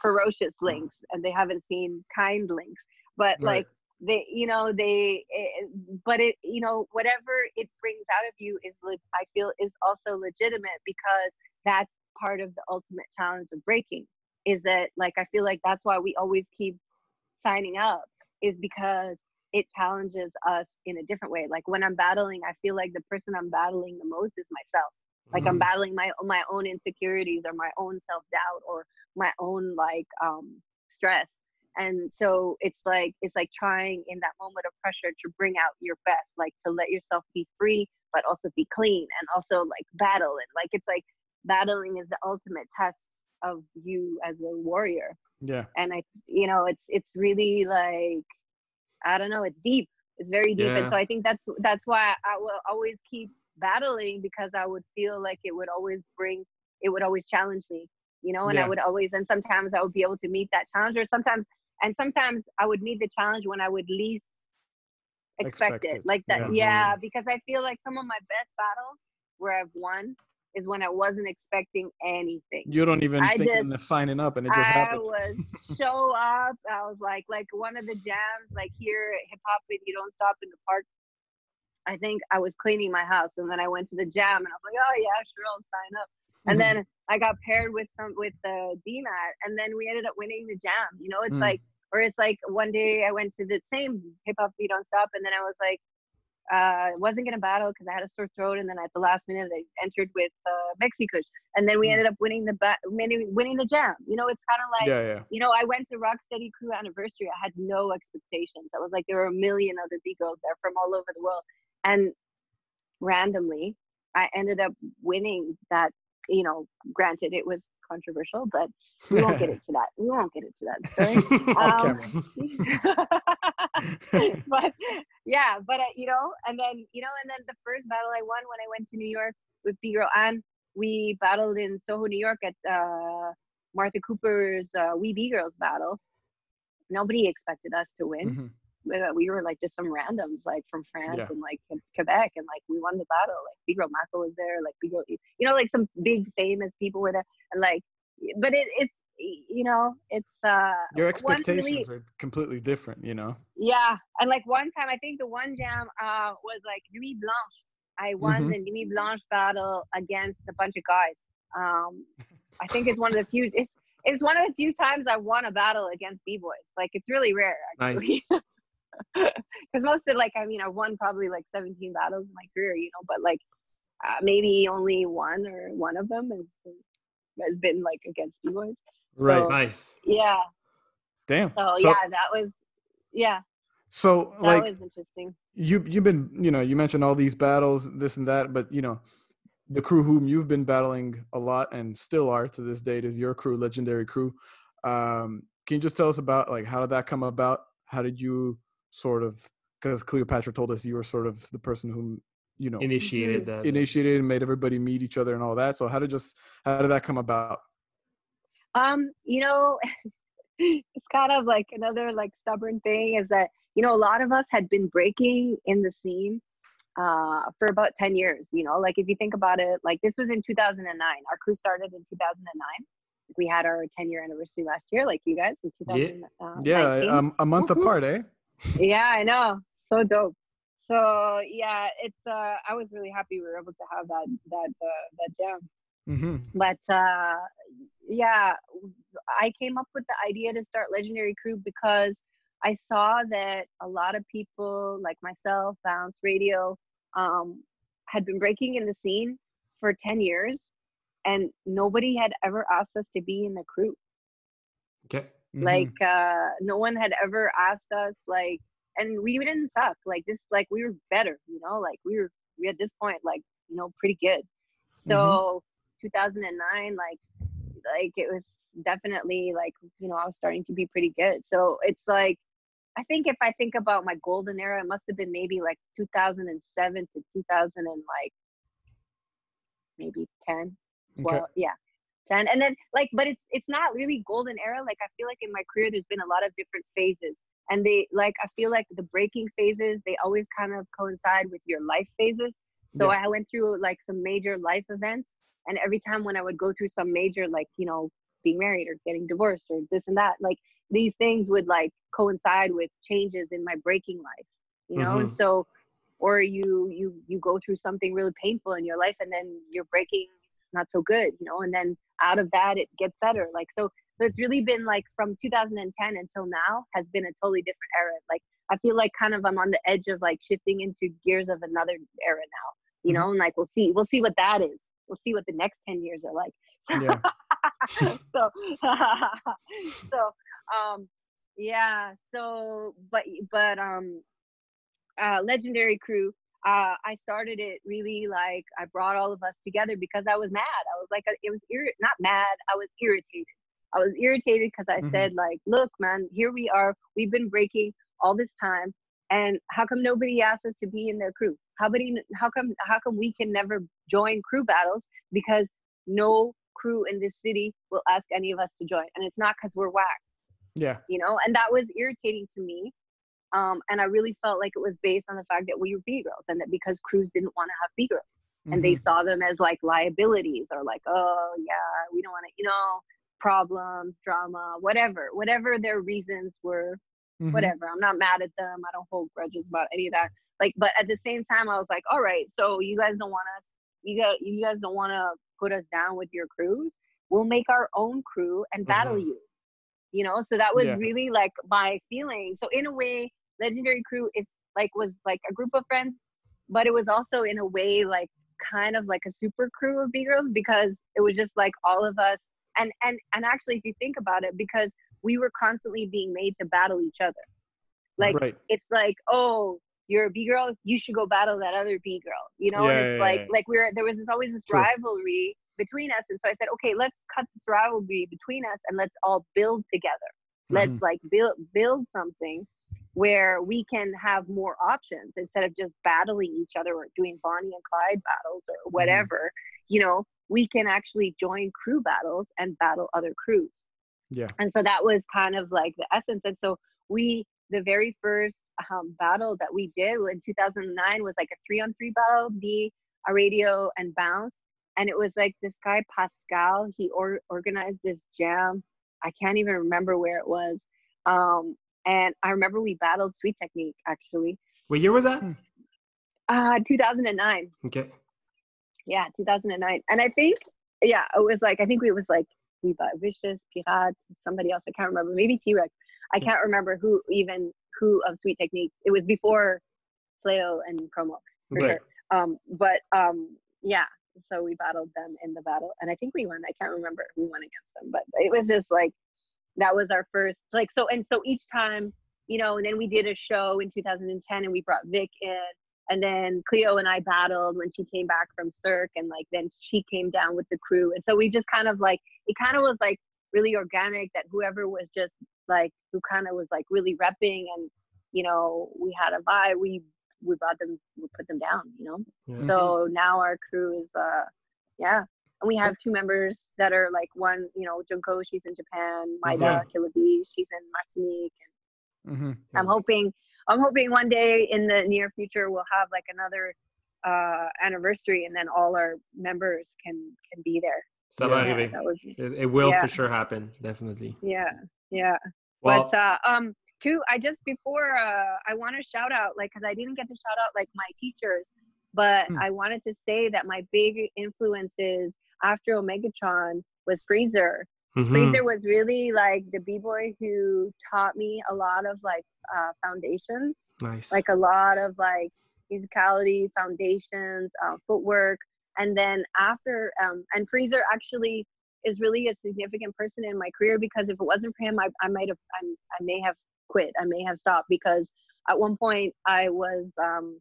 [0.00, 2.72] ferocious Lynx and they haven't seen kind Lynx
[3.16, 3.56] but Right.
[3.56, 3.66] like
[4.00, 5.66] they you know they eh,
[6.04, 8.74] but it you know whatever it brings out of you is
[9.14, 11.32] i feel is also legitimate because
[11.64, 14.06] that's part of the ultimate challenge of breaking
[14.46, 16.76] is that like i feel like that's why we always keep
[17.44, 18.04] signing up
[18.42, 19.16] is because
[19.52, 21.46] it challenges us in a different way.
[21.50, 24.92] Like when i'm battling i feel like the person i'm battling the most is myself
[25.32, 25.58] like i'm Mhm.
[25.58, 28.84] battling my my own insecurities or my own self-doubt or
[29.16, 31.26] my own like um stress.
[31.76, 35.72] And so it's like it's like trying in that moment of pressure to bring out
[35.80, 39.86] your best like to let yourself be free but also be clean and also like
[39.94, 41.04] battle and like it's like
[41.44, 42.98] battling is the ultimate test
[43.42, 45.14] of you as a warrior.
[45.40, 45.66] Yeah.
[45.76, 48.24] and i you know it's it's really like
[49.04, 49.88] i don't know it's deep.
[50.18, 50.74] It's very deep.
[50.76, 53.30] And so i think that's that's why i will always keep
[53.60, 56.44] battling because i would feel like it would always bring
[56.80, 57.86] it would always challenge me
[58.22, 58.64] you know and Yeah.
[58.64, 61.44] i would always and sometimes i would be able to meet that challenge or sometimes
[61.82, 64.28] and sometimes i would meet the challenge when i would least
[65.40, 66.64] expect, Expect it it, like that yeah.
[66.64, 67.00] yeah mm-hmm.
[67.00, 68.98] because i feel like some of my best battles
[69.38, 70.16] where i've won
[70.54, 74.46] is when i wasn't expecting anything You don't even I think of signing up, and
[74.46, 75.02] it just happened.
[75.16, 75.46] I happened.
[75.48, 76.56] was show up.
[76.70, 79.94] I was like, like one of the jams, like here at Hip Hop and You
[79.94, 80.84] Don't Stop in the Park.
[81.88, 84.48] I think I was cleaning my house, and then I went to the jam, and
[84.48, 86.08] I was like, oh yeah, sure, I'll sign up.
[86.48, 86.62] And Mhm.
[86.64, 90.46] then I got paired with some with the DMAT, and then we ended up winning
[90.46, 90.88] the jam.
[91.00, 91.40] You know, it's Mm.
[91.48, 91.60] like,
[91.92, 93.92] or it's like one day I went to the same
[94.26, 95.80] Hip Hop beat Don't Stop, and then I was like.
[96.50, 99.20] Uh, wasn't gonna battle because I had a sore throat, and then at the last
[99.28, 101.92] minute I entered with uh, Mexicush, and then we Mm.
[101.92, 103.94] ended up winning the ba- winning, winning the jam.
[104.06, 105.22] You know, it's kind of like yeah, yeah.
[105.28, 107.28] you know, I went to Rocksteady Crew anniversary.
[107.28, 108.70] I had no expectations.
[108.74, 111.22] I was like, there were a million other B girls there from all over the
[111.22, 111.42] world.
[111.88, 112.12] And
[113.00, 113.74] randomly,
[114.14, 114.72] I ended up
[115.02, 115.90] winning that,
[116.28, 117.60] you know, granted, it was
[117.90, 118.68] controversial, but
[119.10, 119.88] we won't get into that.
[119.96, 121.16] We won't get into that story.
[121.58, 121.98] Um,
[124.48, 124.72] but
[125.24, 128.22] yeah, but uh, you know, and then you know, and then the first battle I
[128.22, 129.34] won when I went to New York
[129.64, 130.42] with B Girl Ann,
[130.74, 133.32] we battled in Soho, New York at uh,
[133.74, 135.98] Martha Cooper's uh, We B Girls battle.
[136.90, 138.36] Nobody expected us to win.
[138.36, 138.50] Mhm.
[138.92, 141.26] Uh, We were like just some randoms, like from France Yeah.
[141.30, 141.60] and like
[141.94, 143.36] Quebec, and like we won the battle.
[143.48, 146.72] Like B Girl Mako was there, like B Girl, you know, like some big famous
[146.80, 147.82] people were there, and like,
[148.40, 153.14] but it, it's you know, it's uh Your one really- expectations are completely different, you
[153.14, 153.36] know.
[153.56, 157.58] yeah, and like one time, I think the one jam uh was like Nuit Blanche.
[157.98, 158.64] I won Mhm.
[158.64, 161.16] the Nuit Blanche battle against a bunch of guys.
[161.56, 162.04] Um,
[162.60, 163.50] I think it's one of the few.
[163.52, 163.72] It's
[164.04, 166.66] it's one of the few times I won a battle against b boys.
[166.76, 168.24] Like it's really rare, actually.
[169.14, 172.74] Because most of like, I mean, I won probably like 17 battles in my career,
[172.74, 173.40] you know, but like
[174.06, 176.46] uh, maybe only one or one of them has
[177.46, 178.74] has been like against b boys.
[179.16, 179.42] Right.
[179.42, 179.94] So- Nice.
[180.04, 180.38] Yeah.
[181.26, 181.52] Damn.
[181.56, 182.48] So, So- yeah, that was
[183.12, 183.40] yeah,
[183.90, 185.34] So that like was interesting.
[185.54, 188.82] you you've been you know you mentioned all these battles this and that but you
[188.82, 189.00] know
[189.70, 193.18] the crew whom you've been battling a lot and still are to this date is
[193.18, 194.32] your crew legendary crew
[194.84, 198.20] um can you just tell us about like how did that come about how did
[198.20, 198.58] you
[198.90, 199.44] sort of
[199.80, 202.20] because cleopatra told us you were sort of the person who
[202.58, 203.64] you know Initiated that.
[203.66, 206.34] initiated and made everybody meet each other and all that so how did just
[206.64, 207.60] how did that come about
[208.74, 209.78] Um, you know,
[210.58, 214.32] it's kind of like another like stubborn thing is that you know a lot of
[214.32, 216.40] us had been breaking in the scene
[217.00, 220.14] uh for about 10 years you know like if you think about it like this
[220.18, 220.98] was in 2009
[221.30, 222.86] our crew started in 2009
[223.36, 226.08] we had our 10 year anniversary last year like you guys in uh, Yeah.
[226.64, 227.82] 2019 yeah um, a month Woo-hoo.
[227.82, 228.22] apart eh
[228.78, 230.34] yeah i know so dope
[230.86, 234.70] so yeah it's uh i was really happy we were able to have that that
[234.82, 235.58] uh, that jam
[236.08, 236.36] mm-hmm.
[236.54, 237.36] but uh
[238.08, 238.54] yeah
[239.40, 242.16] i came up with the idea to start legendary crew because
[242.64, 246.76] i saw that a lot of people like myself bounce radio
[247.16, 247.62] um
[248.06, 249.38] had been breaking in the scene
[249.80, 250.58] for 10 years
[251.24, 253.94] and nobody had ever asked us to be in the crew
[255.06, 255.26] Okay.
[255.56, 255.64] Mm-hmm.
[255.64, 258.60] like uh no one had ever asked us like
[258.98, 262.30] and we didn't suck like this like we were better you know like we were
[262.58, 263.40] we at this point like
[263.70, 264.42] you know pretty good
[264.94, 265.62] so
[266.02, 267.18] 2009 like
[267.98, 268.42] like it was
[268.84, 272.36] definitely like you know i was starting to be pretty good so it's like
[272.98, 275.78] i think if i think about my golden era it must have been maybe like
[275.96, 278.32] 2007 to 2000 and like
[279.98, 280.72] maybe 10 okay.
[281.16, 281.72] well yeah
[282.30, 284.80] 10 and then like but it's it's not really golden era.
[284.84, 287.34] Like i feel like in my career there's been a lot of different phases.
[287.70, 291.62] And they like i feel like the breaking phases they always kind of coincide with
[291.66, 292.52] your life phases.
[292.98, 293.22] So Yeah.
[293.24, 295.28] i went through like some major life events.
[295.66, 298.10] And every time when i would go through some major like you know
[298.44, 300.58] being married or getting divorced or this and that like
[300.90, 304.46] these things would like coincide with changes in my breaking life
[304.88, 305.18] you know?
[305.18, 305.36] And mm-hmm.
[305.36, 305.66] so
[306.18, 309.84] or you you you go through something really painful in your life and then you're
[309.84, 310.26] breaking
[310.72, 313.88] not so good you know and then out of that it gets better like so
[314.18, 318.12] so it's really been like from 2010 until now has been a totally different era
[318.30, 321.48] like i feel like kind of i'm on the edge of like shifting into gears
[321.48, 321.92] of another
[322.26, 322.68] era now
[323.04, 325.52] you know and like we'll see we'll see what that is we'll see what the
[325.54, 326.52] next 10 years are like.
[326.90, 327.12] Yeah.
[328.34, 328.50] So
[330.10, 330.30] so
[330.76, 331.08] um
[331.56, 334.20] yeah so but but um
[335.20, 336.32] uh legendary crew
[336.66, 340.50] uh i started it really like i brought all of us together because i was
[340.50, 340.62] mad.
[340.94, 343.46] I was like it was ir- not mad i was irritated.
[343.94, 345.10] I was irritated because i Mhm.
[345.12, 346.94] said like look man here we are.
[347.16, 348.92] We've been breaking all this time
[349.30, 351.56] and how come nobody asked us to be in their crew?
[351.78, 353.80] How many how come how come we can never
[354.10, 355.02] join crew battles
[355.32, 355.68] because
[356.06, 359.54] no crew in this city will ask any of us to join and it's not
[359.60, 360.20] because we're whack.
[360.74, 360.96] Yeah.
[361.08, 362.92] You know and that was irritating to me
[363.52, 366.02] um, and i really felt like it was based on the fact that we were
[366.06, 368.98] b girls and that because crews didn't want to have b girls and they Mhm.
[368.98, 371.74] saw them as like liabilities or like oh yeah
[372.12, 373.00] we don't want to you know
[373.40, 376.98] problems drama whatever whatever their reasons were
[377.40, 377.52] Mhm.
[377.52, 380.28] whatever i'm not mad at them i don't hold grudges about any of that
[380.60, 383.30] like but at the same time i was like all right so you guys don't
[383.30, 383.64] want us
[384.02, 386.92] you got you guys don't want to put us down with your crews
[387.30, 389.20] we'll make our own crew and battle Mhm.
[389.20, 389.38] you
[390.12, 390.96] you know so that was Yeah.
[390.96, 393.30] really like my feeling so in a way
[393.60, 396.14] legendary crew is like was like a group of friends
[396.68, 398.28] but it was also in a way like
[398.72, 402.04] kind of like a super crew of b girls because it was just like all
[402.04, 402.38] of us
[402.78, 404.90] and and and actually if you think about it because
[405.22, 407.34] we were constantly being made to battle each other
[408.18, 409.78] like right it's like oh
[410.08, 412.90] you're a b girl you should go battle that other b girl you know Yeah,
[412.90, 413.46] and it's yeah, like yeah.
[413.48, 414.80] like we are there was this always this True.
[414.80, 416.24] rivalry between us.
[416.28, 419.84] And so I said, okay, let's cut this rivalry between us and let's all build
[419.92, 420.30] together.
[420.70, 421.02] Let's Mhm.
[421.02, 422.66] like build build something
[423.14, 427.72] where we can have more options instead of just battling each other or doing Bonnie
[427.72, 429.50] and Clyde battles or whatever.
[429.88, 433.86] You know, we can actually join crew battles and battle other crews.
[434.30, 434.50] Yeah.
[434.58, 436.42] And so that was kind of like the essence.
[436.44, 436.78] And so
[437.08, 438.60] we, the very first
[438.90, 442.92] um, battle that we did in 2009 was like a three on three battle, me,
[443.26, 444.54] a radio, and bounce.
[444.98, 448.82] And it was like this guy, Pascal, he or- organized this jam.
[449.24, 450.84] I can't even remember where it was.
[451.26, 451.76] Um,
[452.06, 454.58] and I remember we battled Sweet Technique actually.
[454.88, 455.40] What year was that?
[455.40, 455.52] Hmm.
[456.48, 458.06] Uh, 2009 Okay.
[459.06, 460.56] yeah 2009 and i think
[461.02, 462.46] yeah it was like i think it was like
[462.82, 464.14] Viva vicious pirate
[464.44, 465.90] somebody else i can't remember maybe t-rex
[466.34, 467.70] i can't remember who even
[468.00, 469.82] who of sweet technique it was before
[470.42, 471.36] Fleo and promo
[471.68, 471.86] for Okay.
[471.86, 472.00] sure
[472.30, 474.04] um but um yeah
[474.50, 477.24] so we battled them in the battle and i think we won i can't remember
[477.36, 479.12] we won against them but it was just like
[479.76, 482.12] that was our first like so and so each time
[482.46, 485.56] you know and then we did a show in 2010 and we brought vic in
[486.10, 489.70] and then Cleo and I battled when she came back from Cirque, and like then
[489.80, 492.76] she came down with the crew, and so we just kind of like it kind
[492.76, 493.18] of was like
[493.52, 495.34] really organic that whoever was just
[495.68, 497.90] like who kind of was like really repping, and
[498.32, 500.02] you know we had a vibe, we
[500.44, 502.18] we brought them, we put them down, you know.
[502.46, 502.66] Yeah.
[502.66, 504.44] So now our crew is uh
[504.98, 505.18] yeah,
[505.60, 509.38] and we have two members that are like one, you know, Junko, she's in Japan,
[509.42, 509.82] Maida Yeah.
[509.94, 511.52] Kilabi, she's in Martinique,
[512.26, 513.32] and hmm I'm hoping
[513.68, 516.74] I'm hoping one day in the near future we'll have like another
[517.26, 520.14] uh anniversary and then all our members can
[520.52, 521.02] can be there.
[521.30, 521.88] Ça va Yeah.
[521.88, 523.00] That would be, It, it will Yeah.
[523.02, 523.70] for sure happen.
[523.82, 524.36] Definitely.
[524.40, 524.72] yeah,
[525.10, 525.36] yeah.
[525.82, 529.72] Well, but uh um too I just before uh I want to shout out like
[529.72, 531.66] cuz I didn't get to shout out like my teachers,
[532.14, 532.58] but Hmm.
[532.60, 537.84] I wanted to say that my big influences after Omegatron was Freezer.
[538.16, 538.30] mhm.
[538.30, 542.44] Freezer was really like the b-boy who taught me a lot of like
[542.76, 544.30] uh foundations nice.
[544.32, 545.50] like a lot of like
[545.92, 548.58] musicality foundations uh, footwork
[548.98, 551.64] and then after um, and freezer actually
[552.04, 555.08] is really a significant person in my career because if it wasn't for him i,
[555.24, 556.56] I might have I'm, i may have
[556.88, 558.28] quit i may have stopped because
[558.68, 560.58] at one point i was um,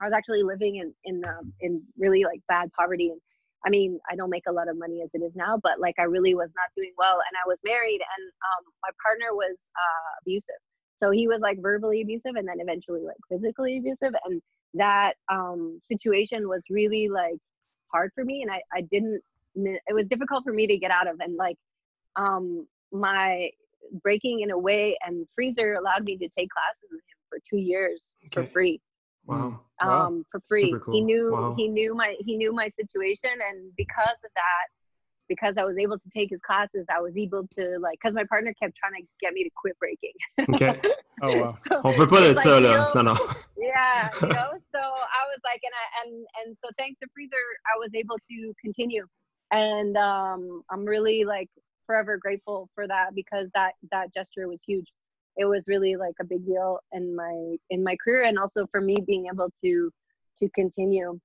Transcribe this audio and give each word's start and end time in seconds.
i 0.00 0.04
was 0.04 0.12
actually 0.14 0.42
living 0.42 0.76
in 0.76 0.92
in 1.04 1.22
um, 1.24 1.52
in 1.60 1.82
really 1.98 2.24
like 2.24 2.40
bad 2.48 2.70
poverty 2.78 3.10
and 3.10 3.20
i 3.66 3.70
mean 3.70 3.98
i 4.10 4.16
don't 4.16 4.30
make 4.30 4.46
a 4.48 4.52
lot 4.52 4.68
of 4.68 4.78
money 4.78 5.02
as 5.02 5.10
it 5.14 5.24
is 5.24 5.34
now 5.34 5.58
but 5.62 5.80
like 5.80 5.94
i 5.98 6.04
really 6.04 6.34
was 6.34 6.50
not 6.56 6.68
doing 6.76 6.92
well 6.98 7.18
and 7.28 7.36
i 7.44 7.48
was 7.48 7.58
married 7.64 8.00
and 8.00 8.24
um, 8.28 8.64
my 8.82 8.90
partner 9.04 9.34
was 9.34 9.56
uh, 9.76 10.10
abusive 10.22 10.60
so 11.02 11.10
he 11.10 11.26
was 11.26 11.40
like 11.40 11.60
verbally 11.60 12.00
abusive 12.02 12.36
and 12.36 12.46
then 12.46 12.60
eventually 12.60 13.02
like 13.04 13.16
physically 13.28 13.78
abusive. 13.78 14.14
And 14.24 14.40
that 14.74 15.14
um, 15.30 15.80
situation 15.90 16.48
was 16.48 16.62
really 16.70 17.08
like 17.08 17.38
hard 17.92 18.12
for 18.14 18.24
me. 18.24 18.42
And 18.42 18.50
I, 18.52 18.62
I 18.72 18.82
didn't, 18.82 19.20
it 19.56 19.94
was 19.94 20.06
difficult 20.06 20.44
for 20.44 20.52
me 20.52 20.68
to 20.68 20.78
get 20.78 20.92
out 20.92 21.08
of. 21.08 21.18
And 21.18 21.36
like 21.36 21.56
um, 22.14 22.68
my 22.92 23.50
breaking 24.02 24.40
in 24.40 24.50
a 24.50 24.58
way 24.58 24.96
and 25.06 25.26
Freezer 25.34 25.74
allowed 25.74 26.04
me 26.04 26.16
to 26.16 26.28
take 26.28 26.48
classes 26.50 26.88
with 26.90 27.00
him 27.00 27.18
for 27.28 27.38
two 27.48 27.58
years 27.60 28.02
for 28.32 28.44
free 28.46 28.80
wow. 29.26 29.60
Wow. 29.82 30.06
um 30.06 30.24
for 30.30 30.40
free 30.48 30.70
Super 30.70 30.80
cool. 30.80 30.94
he 30.94 31.00
knew 31.02 31.32
Wow. 31.32 31.54
he 31.56 31.68
knew 31.68 31.94
my 31.94 32.14
he 32.20 32.36
knew 32.36 32.52
my 32.52 32.70
situation 32.80 33.30
and 33.48 33.70
because 33.76 34.18
of 34.24 34.30
that 34.34 34.66
because 35.28 35.54
i 35.58 35.64
was 35.64 35.76
able 35.78 35.98
to 35.98 36.10
take 36.16 36.30
his 36.30 36.40
classes 36.44 36.84
i 36.94 37.00
was 37.00 37.14
able 37.16 37.46
to 37.58 37.78
like 37.80 37.98
because 38.00 38.14
my 38.14 38.24
partner 38.24 38.52
kept 38.60 38.74
trying 38.76 39.00
to 39.00 39.06
get 39.20 39.32
me 39.32 39.44
to 39.44 39.50
quit 39.56 39.76
breaking 39.78 40.12
Okay. 40.54 40.74
Oh 41.24 41.38
wow. 41.38 41.56
So 41.68 41.76
On 41.84 41.92
veut 41.92 42.08
pas 42.08 42.20
de 42.20 42.30
it's 42.32 42.42
ça, 42.44 42.54
like, 42.54 42.62
you 42.62 42.68
là. 42.68 42.74
know, 42.94 43.02
Non, 43.02 43.04
non. 43.14 43.16
yeah 43.56 44.10
you 44.22 44.28
know 44.28 44.50
so 44.74 44.80
i 44.80 45.22
was 45.30 45.40
like 45.44 45.60
and 45.62 45.74
i 45.82 45.84
and 46.00 46.12
and 46.38 46.56
so 46.64 46.68
thanks 46.78 46.98
to 47.00 47.06
freezer 47.14 47.44
i 47.72 47.78
was 47.78 47.90
able 47.94 48.18
to 48.30 48.52
continue 48.60 49.04
and 49.52 49.96
um 49.96 50.62
i'm 50.70 50.84
really 50.84 51.24
like 51.24 51.48
forever 51.86 52.16
grateful 52.16 52.68
for 52.74 52.86
that 52.86 53.14
because 53.14 53.48
that 53.54 53.72
that 53.90 54.12
gesture 54.14 54.48
was 54.48 54.60
huge. 54.66 54.86
It 55.36 55.46
was 55.46 55.64
really 55.66 55.96
like 55.96 56.14
a 56.20 56.24
big 56.24 56.44
deal 56.46 56.78
in 56.92 57.14
my 57.16 57.56
in 57.70 57.82
my 57.82 57.96
career 58.02 58.24
and 58.24 58.38
also 58.38 58.66
for 58.70 58.80
me 58.80 58.96
being 59.06 59.26
able 59.32 59.50
to 59.62 59.90
to 60.38 60.48
continue 60.50 61.18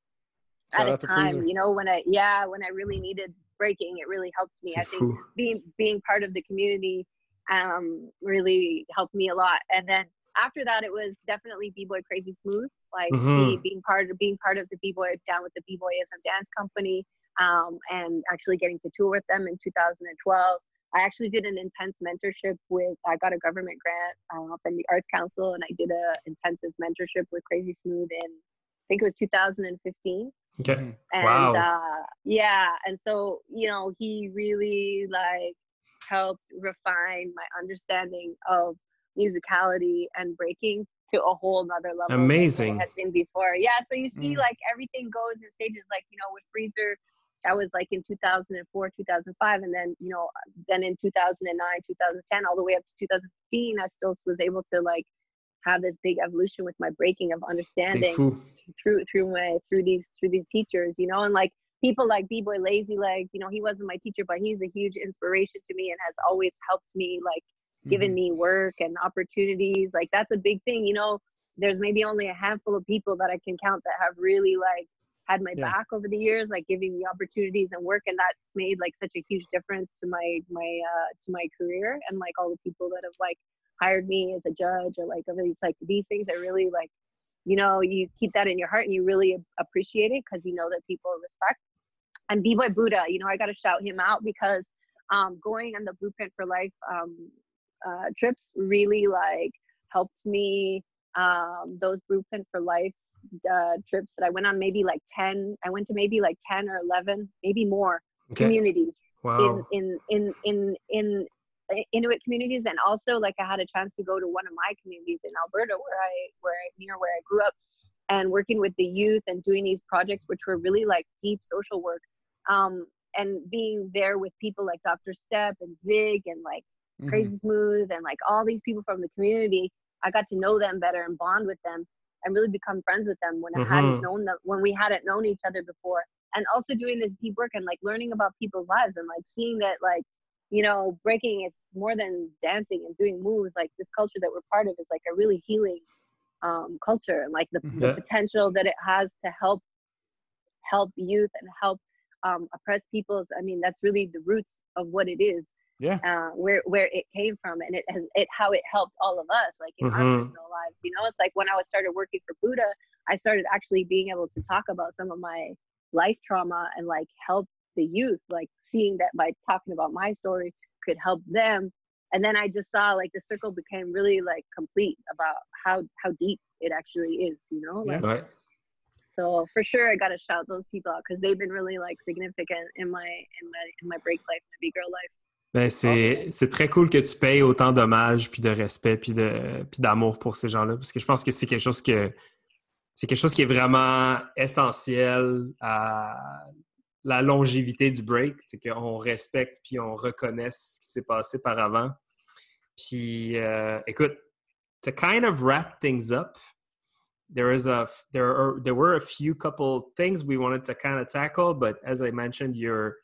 Shout 0.74 0.88
at 0.90 1.04
a 1.04 1.08
time 1.08 1.26
Freezer. 1.34 1.46
you 1.46 1.54
know 1.54 1.72
when 1.72 1.88
i 1.88 2.04
yeah 2.06 2.46
when 2.46 2.62
i 2.64 2.68
really 2.68 3.00
needed 3.00 3.34
breaking 3.58 3.96
it 4.00 4.08
really 4.08 4.32
helped 4.36 4.54
me. 4.64 4.76
I 4.78 4.84
think 4.84 5.16
being 5.36 5.62
being 5.78 6.02
part 6.02 6.24
of 6.24 6.34
the 6.34 6.42
community 6.44 7.06
um 7.52 8.10
really 8.22 8.86
helped 8.96 9.16
me 9.16 9.30
a 9.30 9.36
lot. 9.36 9.60
And 9.72 9.88
then 9.88 10.06
after 10.38 10.64
that 10.66 10.84
it 10.84 10.92
was 10.92 11.14
definitely 11.26 11.72
b-boy 11.76 12.02
crazy 12.04 12.36
smooth 12.44 12.70
like 12.94 13.12
be, 13.12 13.18
Mhm. 13.18 13.62
being 13.64 13.82
part 13.82 14.10
of 14.12 14.18
being 14.20 14.38
part 14.38 14.58
of 14.58 14.68
the 14.70 14.78
b-boy 14.82 15.16
down 15.28 15.42
with 15.44 15.54
the 15.56 15.62
b-boyism 15.68 16.20
dance 16.24 16.48
company 16.56 17.06
um 17.42 17.78
and 17.92 18.24
actually 18.32 18.58
getting 18.58 18.80
to 18.80 18.90
tour 18.96 19.10
with 19.10 19.24
them 19.30 19.48
in 19.48 19.58
2012 19.64 20.60
i 20.96 21.00
actually 21.02 21.30
did 21.30 21.46
an 21.46 21.58
intense 21.58 21.96
mentorship 22.04 22.56
with 22.70 22.98
i 23.08 23.16
got 23.18 23.34
a 23.34 23.38
government 23.38 23.78
grant 23.84 24.16
uh, 24.52 24.56
from 24.64 24.76
the 24.76 24.86
arts 24.90 25.08
council 25.14 25.54
and 25.54 25.64
i 25.64 25.74
did 25.78 25.90
an 25.90 26.16
intensive 26.26 26.72
mentorship 26.82 27.26
with 27.32 27.44
crazy 27.46 27.74
smooth 27.74 28.08
in 28.12 28.30
i 28.32 28.86
think 28.88 29.02
it 29.02 29.06
was 29.06 29.14
2015 29.16 30.32
Okay. 30.60 30.74
Mhm. 30.74 30.96
and 31.14 31.24
Wow. 31.24 31.56
uh 31.56 32.04
yeah 32.26 32.70
and 32.86 32.98
so 33.02 33.42
you 33.50 33.68
know 33.68 33.94
he 33.98 34.30
really 34.34 35.08
like 35.10 35.56
helped 36.10 36.44
refine 36.60 37.32
my 37.36 37.46
understanding 37.60 38.36
of 38.50 38.76
musicality 39.18 40.06
and 40.16 40.36
breaking 40.38 40.86
to 41.14 41.24
a 41.24 41.34
whole 41.36 41.66
nother 41.66 41.90
level 41.90 42.08
than 42.10 42.22
it 42.22 42.24
Amazing. 42.26 42.80
had 42.80 42.90
been 42.96 43.12
before 43.12 43.56
yeah 43.56 43.80
so 43.92 43.96
you 43.98 44.10
see 44.10 44.36
Mm. 44.36 44.38
like 44.38 44.58
everything 44.72 45.10
goes 45.10 45.36
in 45.42 45.50
stages 45.56 45.84
like 45.90 46.04
you 46.12 46.18
know 46.18 46.30
with 46.34 46.44
freezer 46.52 46.98
that 47.46 47.56
was 47.56 47.70
like 47.74 47.88
in 47.92 48.04
2004 48.08 48.92
2005 48.98 49.62
and 49.64 49.74
then 49.74 49.96
you 50.00 50.10
know 50.10 50.30
then 50.68 50.84
in 50.84 50.96
2009 51.02 51.58
2010 51.88 52.46
all 52.46 52.56
the 52.56 52.64
way 52.64 52.76
up 52.76 52.84
to 52.86 52.92
2015 53.00 53.80
i 53.80 53.88
still 53.88 54.16
was 54.26 54.40
able 54.40 54.64
to 54.74 54.82
like 54.82 55.06
have 55.66 55.82
this 55.82 55.96
big 56.04 56.18
evolution 56.24 56.66
with 56.66 56.76
my 56.80 56.90
breaking 56.92 57.34
of 57.34 57.44
understanding 57.50 58.16
through 58.82 59.04
through 59.12 59.32
my 59.32 59.58
through 59.70 59.84
these 59.84 60.04
through 60.20 60.30
these 60.30 60.46
teachers 60.52 60.96
you 60.98 61.08
know 61.08 61.24
and 61.24 61.34
like 61.34 61.52
people 61.82 62.08
like 62.08 62.28
b-boy 62.28 62.58
lazy 62.58 62.98
legs 62.98 63.30
you 63.34 63.40
know 63.40 63.50
he 63.50 63.62
wasn't 63.62 63.86
my 63.88 63.98
teacher 64.04 64.24
but 64.28 64.38
he's 64.38 64.62
a 64.62 64.68
huge 64.74 64.96
inspiration 64.96 65.60
to 65.68 65.76
me 65.76 65.92
and 65.92 65.98
has 66.06 66.16
always 66.28 66.54
helped 66.70 66.90
me 66.96 67.20
like 67.24 67.44
given 67.90 68.12
Mhm. 68.12 68.16
me 68.16 68.32
work 68.34 68.76
and 68.80 68.98
opportunities 69.04 69.90
like 69.94 70.10
that's 70.12 70.32
a 70.32 70.38
big 70.38 70.62
thing 70.64 70.86
you 70.86 70.94
know 70.94 71.20
there's 71.58 71.80
maybe 71.80 72.04
only 72.04 72.28
a 72.28 72.34
handful 72.34 72.76
of 72.76 72.86
people 72.86 73.16
that 73.18 73.30
i 73.30 73.40
can 73.46 73.56
count 73.64 73.82
that 73.86 73.94
have 74.02 74.14
really 74.18 74.56
like 74.58 74.88
had 75.28 75.42
my 75.42 75.54
Yeah. 75.54 75.72
back 75.72 75.86
over 75.92 76.08
the 76.08 76.18
years 76.18 76.50
like 76.50 76.66
giving 76.68 76.98
me 76.98 77.06
opportunities 77.12 77.70
and 77.72 77.84
work 77.84 78.04
and 78.08 78.18
that's 78.18 78.52
made 78.56 78.80
like 78.80 78.94
such 79.02 79.12
a 79.16 79.24
huge 79.28 79.44
difference 79.54 79.92
to 80.02 80.08
my 80.10 80.40
my 80.50 80.80
uh 80.94 81.08
to 81.26 81.32
my 81.32 81.48
career 81.60 82.00
and 82.10 82.20
like 82.20 82.34
all 82.40 82.50
the 82.50 82.58
people 82.64 82.90
that 82.90 83.02
have 83.04 83.14
like 83.20 83.38
hired 83.82 84.08
me 84.08 84.34
as 84.36 84.42
a 84.46 84.54
judge 84.54 84.96
or 84.98 85.06
like 85.06 85.24
over 85.30 85.42
these 85.44 85.58
like 85.62 85.76
these 85.82 86.06
things 86.08 86.28
are 86.34 86.40
really 86.40 86.70
like 86.72 86.90
you 87.46 87.56
know 87.56 87.82
you 87.82 88.08
keep 88.20 88.32
that 88.34 88.48
in 88.48 88.58
your 88.58 88.68
heart 88.68 88.86
and 88.86 88.94
you 88.94 89.04
really 89.04 89.38
appreciate 89.60 90.12
it 90.12 90.24
because 90.30 90.46
you 90.46 90.54
know 90.56 90.70
that 90.70 90.82
people 90.88 91.12
respect 91.22 91.60
and 92.30 92.44
b-boy 92.44 92.70
buddha 92.70 93.04
you 93.08 93.20
know 93.20 93.28
i 93.28 93.38
gotta 93.38 93.54
shout 93.54 93.82
him 93.82 94.00
out 94.00 94.24
because 94.24 94.64
um, 95.10 95.40
going 95.42 95.74
on 95.78 95.86
the 95.86 95.94
blueprint 96.02 96.34
for 96.36 96.46
life 96.46 96.74
um, 96.92 97.16
uh, 97.88 98.06
trips 98.18 98.52
really 98.56 99.08
like 99.08 99.52
helped 99.90 100.20
me 100.26 100.84
um, 101.18 101.78
those 101.82 102.00
blueprint 102.08 102.48
for 102.52 102.62
life 102.62 102.94
uh, 103.52 103.74
trips 103.90 104.12
that 104.18 104.26
i 104.26 104.30
went 104.30 104.46
on 104.46 104.58
maybe 104.60 104.84
like 104.84 105.02
10 105.16 105.56
i 105.66 105.70
went 105.70 105.88
to 105.88 105.94
maybe 105.94 106.22
like 106.22 106.38
10 106.50 106.70
or 106.70 106.80
11 106.84 107.28
maybe 107.44 107.66
more 107.66 108.02
okay. 108.32 108.44
communities 108.44 109.02
wow. 109.24 109.66
in, 109.72 110.00
in 110.10 110.10
in 110.10 110.34
in 110.46 110.76
in 110.90 111.28
Inuit 111.92 112.24
communities, 112.24 112.64
and 112.66 112.78
also 112.86 113.18
like 113.18 113.36
I 113.40 113.46
had 113.46 113.60
a 113.60 113.66
chance 113.66 113.94
to 113.98 114.04
go 114.04 114.20
to 114.20 114.28
one 114.28 114.48
of 114.48 114.54
my 114.56 114.74
communities 114.82 115.20
in 115.24 115.32
Alberta, 115.44 115.74
where 115.74 116.00
I 116.02 116.30
where 116.42 116.54
I, 116.54 116.70
near 116.80 116.98
where 116.98 117.12
I 117.12 117.20
grew 117.26 117.42
up, 117.42 117.54
and 118.10 118.32
working 118.32 118.60
with 118.60 118.74
the 118.78 118.86
youth 118.86 119.24
and 119.28 119.44
doing 119.44 119.64
these 119.64 119.82
projects, 119.88 120.24
which 120.28 120.40
were 120.48 120.58
really 120.58 120.86
like 120.86 121.06
deep 121.22 121.42
social 121.44 121.82
work, 121.82 122.02
um, 122.50 122.86
and 123.18 123.50
being 123.50 123.92
there 123.94 124.18
with 124.18 124.32
people 124.40 124.66
like 124.66 124.82
Dr. 124.84 125.14
Step 125.14 125.58
and 125.60 125.76
Zig 125.86 126.24
and 126.26 126.42
like 126.44 126.64
mm-hmm. 127.02 127.10
Crazy 127.10 127.36
Smooth 127.36 127.92
and 127.92 128.04
like 128.04 128.20
all 128.30 128.46
these 128.46 128.62
people 128.62 128.84
from 128.84 129.02
the 129.02 129.10
community. 129.16 129.72
I 130.04 130.12
got 130.12 130.28
to 130.30 130.38
know 130.38 130.60
them 130.60 130.80
better 130.80 131.04
and 131.04 131.18
bond 131.18 131.48
with 131.48 131.60
them 131.64 131.86
and 132.24 132.36
really 132.36 132.50
become 132.50 132.82
friends 132.84 133.08
with 133.08 133.18
them 133.22 133.42
when 133.42 133.54
mm-hmm. 133.54 133.72
I 133.72 133.76
hadn't 133.76 133.92
mm-hmm. 133.92 134.02
known 134.04 134.26
them 134.26 134.38
when 134.44 134.62
we 134.62 134.72
hadn't 134.72 135.06
known 135.06 135.26
each 135.26 135.42
other 135.46 135.64
before. 135.64 136.04
And 136.36 136.46
also 136.54 136.76
doing 136.76 137.00
this 137.00 137.12
deep 137.22 137.36
work 137.38 137.52
and 137.54 137.66
like 137.66 137.80
learning 137.82 138.12
about 138.12 138.34
people's 138.40 138.68
lives 138.68 138.98
and 138.98 139.08
like 139.08 139.24
seeing 139.34 139.58
that 139.60 139.78
like 139.82 140.04
you 140.50 140.64
know, 140.64 140.98
breaking 141.04 141.46
is 141.46 141.54
more 141.76 141.96
than 141.96 142.30
dancing 142.42 142.84
and 142.88 142.96
doing 142.98 143.22
moves. 143.22 143.52
Like 143.56 143.72
this 143.78 143.90
culture 143.96 144.20
that 144.22 144.30
we're 144.34 144.42
part 144.52 144.68
of 144.68 144.76
is 144.80 144.88
like 144.90 145.02
a 145.12 145.16
really 145.16 145.44
healing 145.46 145.80
um, 146.42 146.78
culture 146.84 147.24
and 147.24 147.34
like 147.34 147.48
the, 147.52 147.60
mm-hmm. 147.60 147.80
the 147.80 147.94
potential 147.94 148.52
that 148.54 148.66
it 148.66 148.76
has 148.86 149.10
to 149.26 149.32
help 149.40 149.62
help 150.64 150.92
youth 150.96 151.32
and 151.42 151.50
help 151.62 151.80
um, 152.24 152.48
oppressed 152.54 152.86
peoples. 152.92 153.28
I 153.38 153.42
mean, 153.42 153.60
that's 153.62 153.84
really 153.84 154.10
the 154.12 154.22
roots 154.26 154.56
of 154.76 154.88
what 154.88 155.08
it 155.08 155.22
is. 155.22 155.46
Yeah. 155.80 156.00
Uh, 156.04 156.36
where 156.36 156.64
where 156.66 156.90
it 156.92 157.06
came 157.16 157.38
from 157.42 157.62
and 157.62 157.76
it 157.76 157.86
has 157.90 158.04
it 158.16 158.28
how 158.36 158.52
it 158.52 158.62
helped 158.72 158.94
all 159.00 159.20
of 159.20 159.28
us 159.30 159.54
like 159.60 159.74
in 159.78 159.90
mm-hmm. 159.90 159.96
our 159.96 160.18
personal 160.18 160.48
lives. 160.50 160.82
You 160.84 160.92
know, 160.92 161.06
it's 161.06 161.20
like 161.20 161.32
when 161.36 161.50
I 161.50 161.56
was 161.56 161.68
started 161.68 161.92
working 161.96 162.20
for 162.26 162.36
Buddha, 162.42 162.66
I 163.08 163.16
started 163.16 163.46
actually 163.54 163.84
being 163.84 164.10
able 164.10 164.28
to 164.30 164.42
talk 164.42 164.64
about 164.70 164.96
some 164.96 165.12
of 165.12 165.20
my 165.20 165.54
life 165.94 166.18
trauma 166.26 166.70
and 166.78 166.88
like 166.88 167.08
help 167.26 167.48
the 167.76 167.86
youth 167.86 168.20
like 168.30 168.50
seeing 168.70 168.98
that 168.98 169.12
by 169.16 169.32
talking 169.50 169.72
about 169.72 169.94
my 169.94 170.12
story 170.12 170.54
could 170.84 170.98
help 171.02 171.22
them 171.28 171.72
and 172.12 172.24
then 172.24 172.36
i 172.36 172.48
just 172.48 172.72
saw 172.72 172.92
like 172.92 173.12
the 173.14 173.22
circle 173.22 173.52
became 173.52 173.94
really 173.94 174.20
like 174.20 174.44
complete 174.56 174.98
about 175.14 175.36
how 175.64 175.82
how 176.04 176.12
deep 176.20 176.40
it 176.60 176.72
actually 176.76 177.16
is 177.30 177.38
you 177.50 177.62
know 177.62 177.84
like, 177.84 178.02
yeah. 178.02 178.08
right. 178.08 178.24
so 179.16 179.46
for 179.54 179.64
sure 179.64 179.92
i 179.92 179.96
gotta 179.96 180.18
shout 180.18 180.46
those 180.48 180.66
people 180.72 180.92
out 180.92 181.04
because 181.08 181.22
they've 181.22 181.40
been 181.40 181.52
really 181.52 181.78
like 181.78 181.98
significant 182.04 182.68
in 182.76 182.90
my 182.90 183.06
in 183.06 183.48
my 183.52 183.66
in 183.82 183.88
my 183.88 183.98
break 184.04 184.20
life 184.30 184.42
my 184.52 184.58
b 184.60 184.72
girl 184.72 184.92
life 184.92 185.12
Ben, 185.54 185.70
c'est, 185.70 186.28
c'est 186.32 186.50
très 186.50 186.68
cool 186.68 186.90
que 186.90 186.98
tu 186.98 187.18
payes 187.18 187.42
autant 187.42 187.72
d'hommages, 187.72 188.30
puis 188.30 188.42
de 188.42 188.50
respect, 188.50 188.98
puis 188.98 189.14
d'amour 189.80 190.20
pour 190.20 190.36
ces 190.36 190.50
gens-là, 190.50 190.76
parce 190.76 190.92
que 190.92 191.00
je 191.00 191.06
pense 191.06 191.24
que 191.24 191.32
c'est 191.32 191.46
quelque 191.46 191.62
chose 191.62 191.82
que 191.82 192.12
c'est 192.94 193.06
quelque 193.06 193.20
chose 193.20 193.34
qui 193.34 193.44
est 193.44 193.46
vraiment 193.46 194.18
essentiel 194.36 195.46
à 195.62 196.16
la 197.04 197.22
longévité 197.22 197.92
du 197.92 198.02
break, 198.02 198.42
c'est 198.42 198.58
qu'on 198.58 198.98
respecte 198.98 199.62
puis 199.64 199.80
on 199.80 199.94
reconnaît 199.94 200.50
ce 200.50 200.80
qui 200.80 200.88
s'est 200.88 201.04
passé 201.04 201.40
par 201.40 201.60
avant. 201.60 201.92
Puis, 202.76 203.38
euh, 203.38 203.80
écoute, 203.88 204.18
to 204.82 204.92
kind 204.92 205.26
of 205.26 205.42
wrap 205.44 205.80
things 205.80 206.12
up, 206.12 206.38
there 207.34 207.54
is 207.54 207.68
a 207.68 207.86
there 208.14 208.36
are 208.36 208.60
there 208.64 208.76
were 208.76 208.96
a 208.96 209.02
few 209.02 209.36
couple 209.36 209.92
things 209.96 210.24
we 210.24 210.38
wanted 210.38 210.64
to 210.64 210.74
kind 210.74 211.00
of 211.00 211.08
tackle, 211.08 211.54
but 211.54 211.78
as 211.84 212.02
I 212.02 212.12
mentioned, 212.12 212.56
you're 212.56 212.96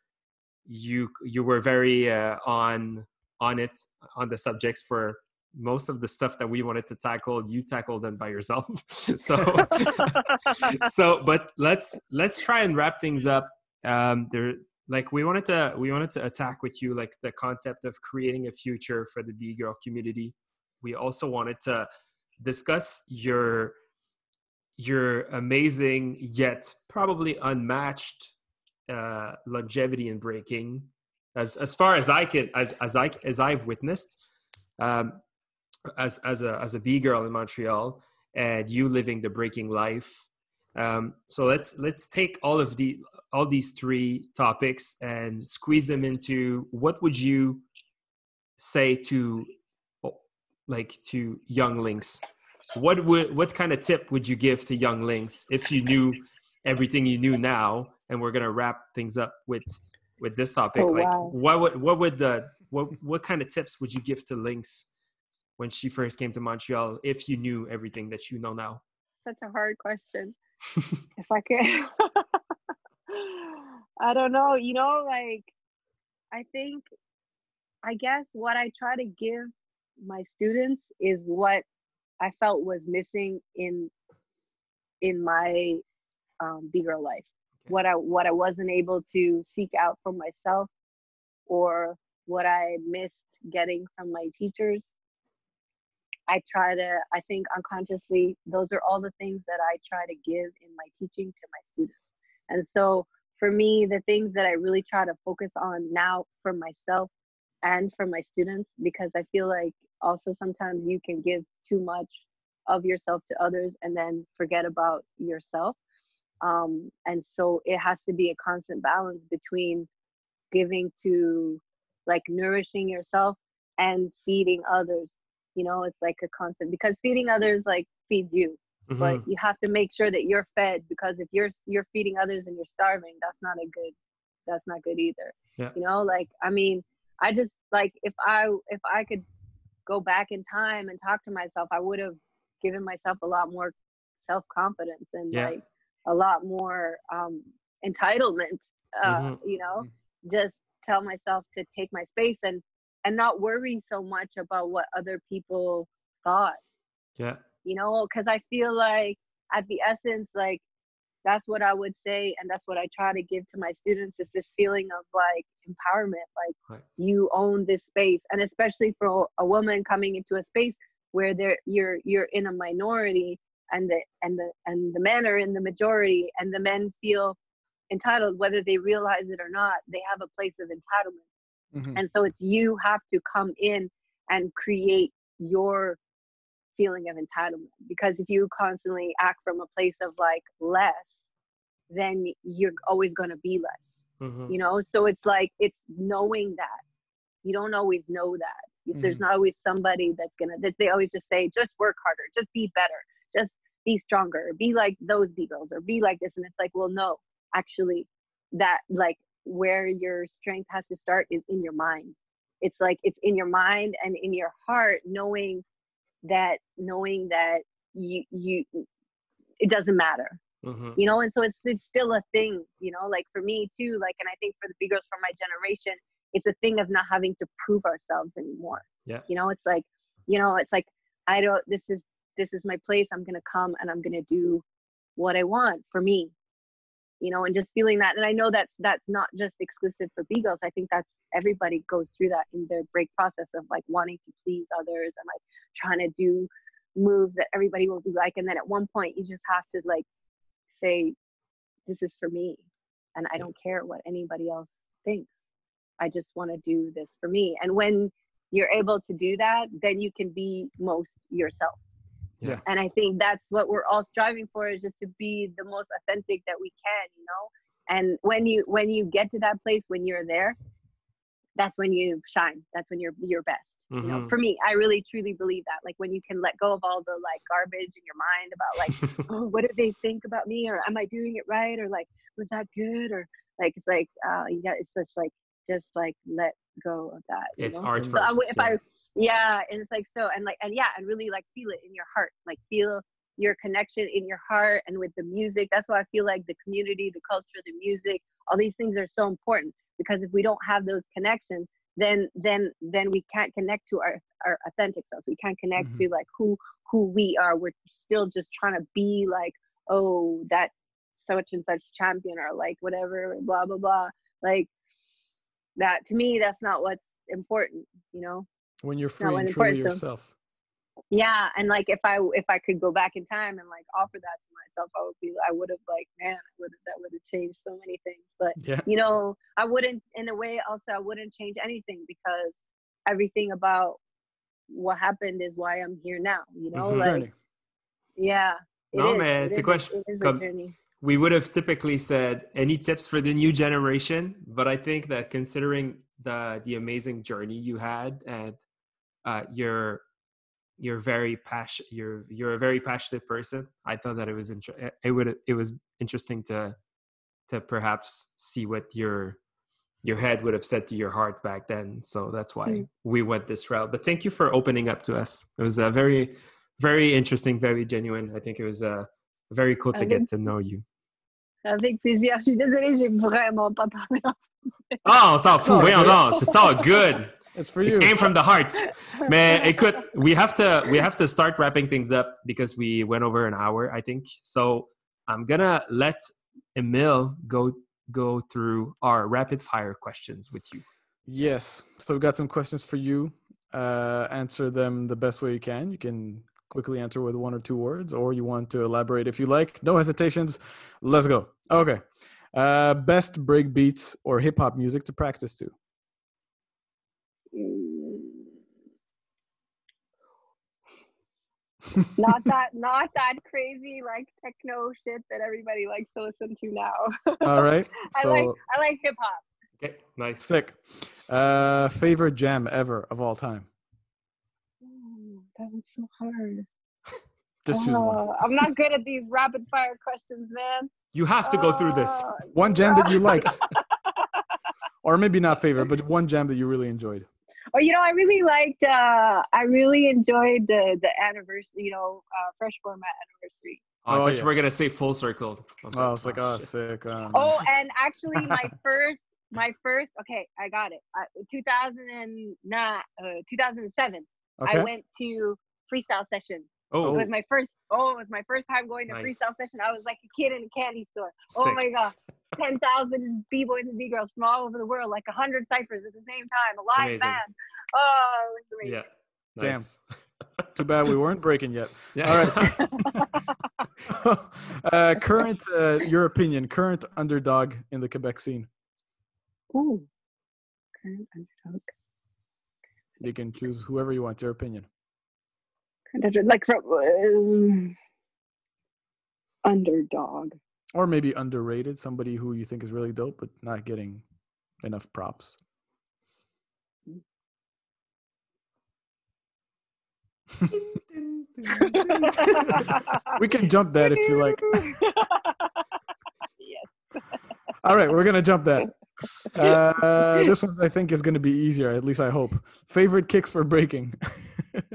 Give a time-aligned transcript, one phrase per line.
[0.67, 3.05] you you were very uh, on
[3.39, 3.79] on it
[4.15, 5.17] on the subjects for
[5.55, 7.47] most of the stuff that we wanted to tackle.
[7.49, 8.65] You tackled them by yourself.
[9.17, 9.37] So
[10.87, 13.49] so but let's let's try and wrap things up.
[13.83, 14.53] Um, there
[14.87, 18.47] like we wanted to we wanted to attack with you like the concept of creating
[18.47, 20.33] a future for the b girl community.
[20.81, 21.87] We also wanted to
[22.41, 23.73] discuss your
[24.77, 28.32] your amazing yet probably unmatched
[28.89, 30.83] uh, longevity in breaking.
[31.35, 34.17] As as far as i can as as i as i've witnessed
[34.79, 35.13] um,
[35.97, 38.03] as as a as a b girl in montreal
[38.35, 40.27] and you living the breaking life
[40.75, 42.99] um, so let's let's take all of the
[43.31, 47.61] all these three topics and squeeze them into what would you
[48.57, 49.45] say to
[50.67, 52.19] like to younglings?
[52.75, 56.13] What would what kind of tip would you give to younglings if you knew
[56.65, 59.63] everything you knew now and we're gonna wrap things up with
[60.19, 61.29] with this topic oh, like wow.
[61.31, 64.85] what would what would the what what kind of tips would you give to Lynx
[65.57, 68.81] when she first came to Montreal if you knew everything that you know now?
[69.27, 70.33] Such a hard question.
[71.17, 71.59] if I could
[74.01, 74.55] I don't know.
[74.55, 75.43] You know, like
[76.31, 76.83] I think
[77.83, 79.45] I guess what I try to give
[80.05, 81.63] my students is what
[82.21, 83.89] I felt was missing in
[85.01, 85.75] in my
[86.39, 87.25] um, B girl life.
[87.67, 90.69] What I what I wasn't able to seek out for myself,
[91.47, 91.95] or
[92.25, 93.13] what I missed
[93.51, 94.83] getting from my teachers.
[96.29, 96.97] I try to.
[97.13, 100.85] I think unconsciously, those are all the things that I try to give in my
[100.97, 102.13] teaching to my students.
[102.49, 103.05] And so
[103.39, 107.09] for me, the things that I really try to focus on now for myself
[107.63, 112.09] and for my students, because I feel like also sometimes you can give too much
[112.67, 115.75] of yourself to others and then forget about yourself.
[116.43, 119.87] Um, and so it has to be a constant balance between
[120.51, 121.59] giving to
[122.05, 123.37] like nourishing yourself
[123.77, 125.11] and feeding others.
[125.55, 128.57] You know, it's like a constant because feeding others like feeds you
[128.89, 128.99] mm-hmm.
[128.99, 132.47] but you have to make sure that you're fed because if you're you're feeding others
[132.47, 133.93] and you're starving that's not a good
[134.47, 135.69] that's not good either yeah.
[135.75, 136.83] you know like i mean
[137.21, 139.23] i just like if i if i could
[139.85, 142.15] go back in time and talk to myself i would have
[142.61, 143.73] given myself a lot more
[144.25, 145.49] self-confidence and yeah.
[145.49, 145.61] like
[146.07, 147.41] a lot more um
[147.85, 148.59] entitlement
[149.03, 149.49] uh mm-hmm.
[149.49, 150.29] you know mm-hmm.
[150.29, 150.53] just
[150.83, 152.61] tell myself to take my space and
[153.05, 155.87] and not worry so much about what other people
[156.23, 156.53] thought
[157.17, 159.17] yeah you know, because I feel like
[159.53, 160.61] at the essence, like
[161.25, 164.19] that's what I would say, and that's what I try to give to my students
[164.19, 166.81] is this feeling of like empowerment, like right.
[166.97, 170.75] you own this space, and especially for a woman coming into a space
[171.11, 173.39] where there you're you're in a minority
[173.73, 177.35] and the and the and the men are in the majority and the men feel
[177.91, 181.29] entitled whether they realize it or not they have a place of entitlement.
[181.75, 181.99] Mhm.
[181.99, 183.89] and so it's you have to come in
[184.29, 185.97] and create your
[186.77, 187.69] feeling of entitlement.
[187.87, 191.31] Because if you constantly act from a place of like less
[191.89, 194.49] then you're always going to be less Mhm.
[194.51, 194.81] you know?
[194.81, 196.81] So it's like it's knowing that.
[197.43, 198.63] You don't always know that.
[198.87, 202.23] If there's not always somebody that's gonna that they always just say just work harder.
[202.35, 203.01] Just be better.
[203.37, 203.53] Just
[203.85, 207.17] be stronger be like those b-girls or be like this and it's like well no
[207.55, 208.07] actually
[208.51, 212.13] that like where your strength has to start is in your mind
[212.61, 215.63] it's like it's in your mind and in your heart knowing
[216.23, 217.59] that knowing that
[217.93, 218.63] you you
[219.59, 220.93] it doesn't matter Mhm.
[220.97, 223.97] you know and so it's it's still a thing you know like for me too
[223.99, 225.93] like and i think for the b girls from my generation
[226.33, 229.19] it's a thing of not having to prove ourselves anymore Yeah.
[229.27, 229.83] you know it's like
[230.25, 230.87] you know it's like
[231.27, 232.01] i don't this is
[232.37, 234.61] this is my place i'm gonna come and i'm gonna do
[235.15, 236.29] what i want for me
[237.23, 240.25] you know and just feeling that and i know that's that's not just exclusive for
[240.25, 244.17] b-girls i think that's everybody goes through that in their break process of like wanting
[244.25, 245.41] to please others and like
[245.75, 246.47] trying to do
[246.95, 249.81] moves that everybody will be like and then at one point you just have to
[249.85, 250.05] like
[250.81, 251.13] say
[251.87, 252.57] this is for me
[253.15, 254.71] and i don't care what anybody else
[255.05, 255.29] thinks.
[255.99, 258.11] I just want to do this for me and when
[258.51, 261.79] you're able to do that then you can be most yourself
[262.43, 262.59] Yeah.
[262.67, 265.87] and i think that's what we're all striving for is just to be the most
[265.97, 269.85] authentic that we can you know and when you when you get to that place
[269.87, 270.55] when you're there
[271.55, 274.29] that's when you shine that's when you're your best you know Mhm.
[274.29, 277.03] for me i really truly believe that like when you can let go of all
[277.05, 280.67] the like garbage in your mind about like oh, what do they think about me
[280.69, 282.07] or am I doing it right or like
[282.37, 283.27] was that good or
[283.59, 285.31] like it's like uh yeah it's just like
[285.67, 286.53] just like let
[286.83, 287.85] go of that it's know?
[287.85, 288.63] art So so I, if yeah.
[288.63, 288.77] I
[289.15, 291.93] yeah and it's like so and like and yeah and really like feel it in
[291.93, 293.01] your heart like feel
[293.37, 295.67] your connection in your heart and with the music.
[295.71, 299.07] That's why I feel like the community the culture the music all these things are
[299.07, 301.67] so important because if we don't have those connections
[301.97, 305.25] then then then we can't connect to our our authentic selves.
[305.27, 305.97] We can't connect Mhm.
[305.99, 306.57] to like who
[306.91, 307.55] who we are.
[307.57, 309.53] We're still just trying to be like
[309.89, 310.71] oh that
[311.15, 314.09] such and such champion or like whatever blah blah blah.
[314.41, 314.67] Like
[315.77, 318.45] that to me that's not what's important you know
[318.83, 320.35] when you're free and the truly yourself.
[321.09, 324.19] yeah and like if i if i could go back in time and like offer
[324.25, 327.11] that to myself i would be i would have like man I would that would
[327.17, 328.79] have changed so many things but Yeah.
[328.85, 332.53] you know i wouldn't in a way also i wouldn't change anything because
[333.09, 333.95] everything about
[334.67, 336.97] what happened is why i'm here now you know Mhm.
[336.99, 337.31] like Journey.
[338.15, 338.53] yeah
[338.91, 340.69] it No, is, man, it it's a is question- it is a journey
[341.01, 345.29] we would have typically said any tips for the new generation but i think that
[345.37, 345.87] considering
[346.27, 348.53] the the amazing journey you had and
[349.25, 350.01] uh, you're
[350.77, 354.91] you're very passion you're you're a very passionate person i thought that it was inter-
[355.03, 356.75] it would it was interesting to
[357.47, 359.37] to perhaps see what your
[360.03, 362.87] your head would have said to your heart back then so that's why Mm.
[363.03, 365.89] we went this route but thank you for opening up to us it was a
[365.91, 366.35] very
[366.81, 369.05] very interesting very genuine i think it was uh,
[369.51, 370.81] very cool to get to know you
[371.65, 372.35] Avec plaisir.
[372.39, 374.33] Je suis désolée, j'ai vraiment pas parlé en
[375.05, 375.79] Oh, on s'en fout.
[375.79, 376.03] Voyons.
[376.41, 377.29] It's all good.
[377.55, 377.99] It's for It you.
[377.99, 378.73] came from the heart.
[379.29, 383.23] Mais écoute, we have to we have to start wrapping things up because we went
[383.23, 384.25] over an hour, I think.
[384.41, 384.87] So
[385.27, 386.15] I'm gonna let
[386.77, 387.71] Émile go
[388.11, 390.81] go through our rapid fire questions with you.
[391.25, 391.83] Yes.
[391.99, 393.31] So we've got some questions for you.
[393.73, 395.91] Uh, answer them the best way you can.
[395.91, 399.39] You can quickly answer with one or two words, or you want to elaborate if
[399.39, 399.81] you like.
[399.83, 400.59] No hesitations.
[401.01, 401.47] Let's go.
[401.71, 401.99] Okay.
[402.55, 405.71] Uh, best break beats or hip hop music to practice to.
[412.17, 416.93] Not that not that crazy like techno shit that everybody likes to listen to now.
[417.41, 417.87] All right.
[418.15, 419.43] I like I like hip hop.
[419.83, 420.43] Okay, nice.
[420.43, 420.73] sick.
[421.29, 423.65] Uh, favorite jam ever of all time.
[424.83, 426.65] Ooh, that was so hard.
[427.65, 428.29] Just choose one.
[428.29, 430.89] Uh, I'm not good at these rapid fire questions, man.
[431.13, 432.23] You have to go through this.
[432.53, 433.47] One jam that you liked,
[435.03, 437.25] or maybe not favorite, but one jam that you really enjoyed.
[437.75, 438.83] Oh, you know, I really liked.
[438.83, 441.83] Uh, I really enjoyed the the anniversary.
[441.85, 443.81] You know, uh, fresh format anniversary.
[444.05, 444.39] Oh, I Oh, thought yeah.
[444.41, 445.65] you were gonna say full circle.
[445.83, 446.67] I was Oh, it's like, oh, shit.
[446.69, 447.05] sick.
[447.05, 449.21] Um, Oh, and actually, my first,
[449.51, 450.11] my first.
[450.21, 450.99] Okay, I got it.
[451.17, 452.55] Uh, 2009,
[453.19, 454.25] uh, 2007.
[454.61, 454.79] okay.
[454.79, 455.55] I went to
[455.91, 456.63] freestyle session.
[456.91, 457.69] Oh, It oh, was my first.
[457.95, 459.23] Oh, it was my first time going to Nice.
[459.23, 459.79] freestyle session.
[459.85, 461.31] I was like a kid in a candy store.
[461.55, 462.13] Oh my god,
[462.57, 465.67] ten thousand b boys and b girls from all over the world, like a hundred
[465.71, 467.19] ciphers at the same time, a live Amazing.
[467.19, 467.55] band.
[467.95, 469.03] Oh, it was amazing.
[469.57, 469.73] Yeah.
[469.73, 469.81] Damn.
[470.75, 471.89] Too bad we weren't breaking yet.
[472.15, 472.29] Yeah.
[472.31, 472.37] All
[474.25, 474.39] right.
[474.93, 478.67] uh, current, uh, your opinion, current underdog in the Quebec scene.
[479.75, 480.03] Ooh.
[481.01, 481.81] Current underdog.
[483.19, 484.41] You can choose whoever you want.
[484.41, 484.85] Your opinion.
[486.13, 487.97] Like from um,
[489.63, 490.53] underdog.
[490.93, 494.21] Or maybe underrated, somebody who you think is really dope but not getting
[494.83, 495.55] enough props.
[503.39, 504.59] we can jump that if you like.
[506.59, 507.23] yes.
[507.83, 508.89] All right, we're gonna jump that.
[509.55, 511.91] Uh, this one I think is gonna be easier.
[511.91, 512.53] At least I hope.
[512.89, 514.15] Favorite kicks for breaking.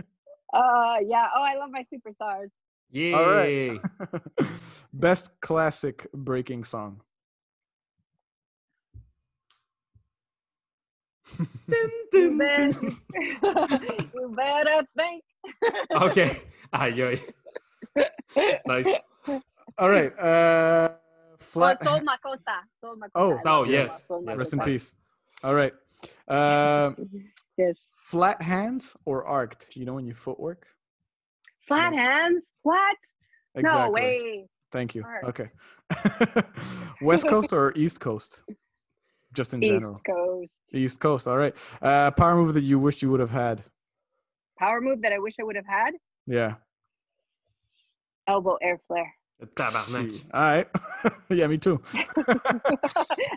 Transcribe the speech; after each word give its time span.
Uh 0.58 0.96
yeah. 1.06 1.26
Oh, 1.36 1.42
I 1.42 1.54
love 1.56 1.70
my 1.70 1.84
superstars. 1.92 2.50
Yay! 2.90 3.14
All 3.14 3.30
right. 3.30 3.80
Best 4.92 5.30
classic 5.40 6.06
breaking 6.12 6.64
song. 6.64 7.00
You 12.12 12.38
bet- 12.38 12.74
you 14.14 14.34
better 14.36 14.86
think. 14.98 15.22
okay. 16.02 16.40
Aye, 16.72 17.18
aye. 17.96 18.58
Nice. 18.66 18.94
All 19.78 19.90
right. 19.90 20.12
Uh, 20.18 20.88
Oh, 21.40 21.44
flat. 21.60 21.82
Soul 21.84 22.00
Makossa. 22.00 22.56
Soul 22.80 22.96
Makossa. 22.96 23.10
Oh, 23.14 23.40
Oh, 23.46 23.64
yes. 23.64 24.06
Sol 24.06 24.22
yes. 24.26 24.38
Rest 24.38 24.52
in 24.52 24.60
peace. 24.60 24.92
All 25.42 25.54
right. 25.54 25.72
Uh, 26.26 26.92
Yes. 27.56 27.76
Flat 28.08 28.40
hands 28.40 28.96
or 29.04 29.26
arced? 29.26 29.76
You 29.76 29.84
know 29.84 29.94
when 29.94 30.06
you 30.06 30.14
footwork. 30.14 30.66
Flat 31.66 31.92
hands? 31.92 32.50
What? 32.62 32.96
Exactly. 33.54 33.84
No 33.84 33.90
way. 33.90 34.46
Thank 34.72 34.94
you. 34.94 35.04
Arced. 35.04 35.28
Okay. 35.28 35.50
West 37.02 37.28
Coast 37.28 37.52
or 37.52 37.72
East 37.76 38.00
Coast? 38.00 38.40
Just 39.34 39.52
in 39.52 39.62
East 39.62 39.72
general. 39.72 39.94
East 39.94 40.04
Coast. 40.06 40.50
East 40.72 41.00
Coast. 41.00 41.28
All 41.28 41.36
right. 41.36 41.54
Uh, 41.82 42.10
power 42.12 42.34
move 42.34 42.54
that 42.54 42.64
you 42.64 42.78
wish 42.78 43.02
you 43.02 43.10
would 43.10 43.20
have 43.20 43.30
had. 43.30 43.62
Power 44.58 44.80
move 44.80 45.02
that 45.02 45.12
I 45.12 45.18
wish 45.18 45.34
I 45.38 45.44
would 45.44 45.56
have 45.56 45.66
had. 45.66 45.92
Yeah. 46.26 46.54
Elbow 48.26 48.56
air 48.62 48.80
flare. 48.88 49.14
Tabarnak. 49.46 50.10
Shit. 50.10 50.22
All 50.34 50.40
right. 50.40 50.68
yeah, 51.30 51.46
me 51.46 51.58
too. 51.58 51.80
and 52.16 52.40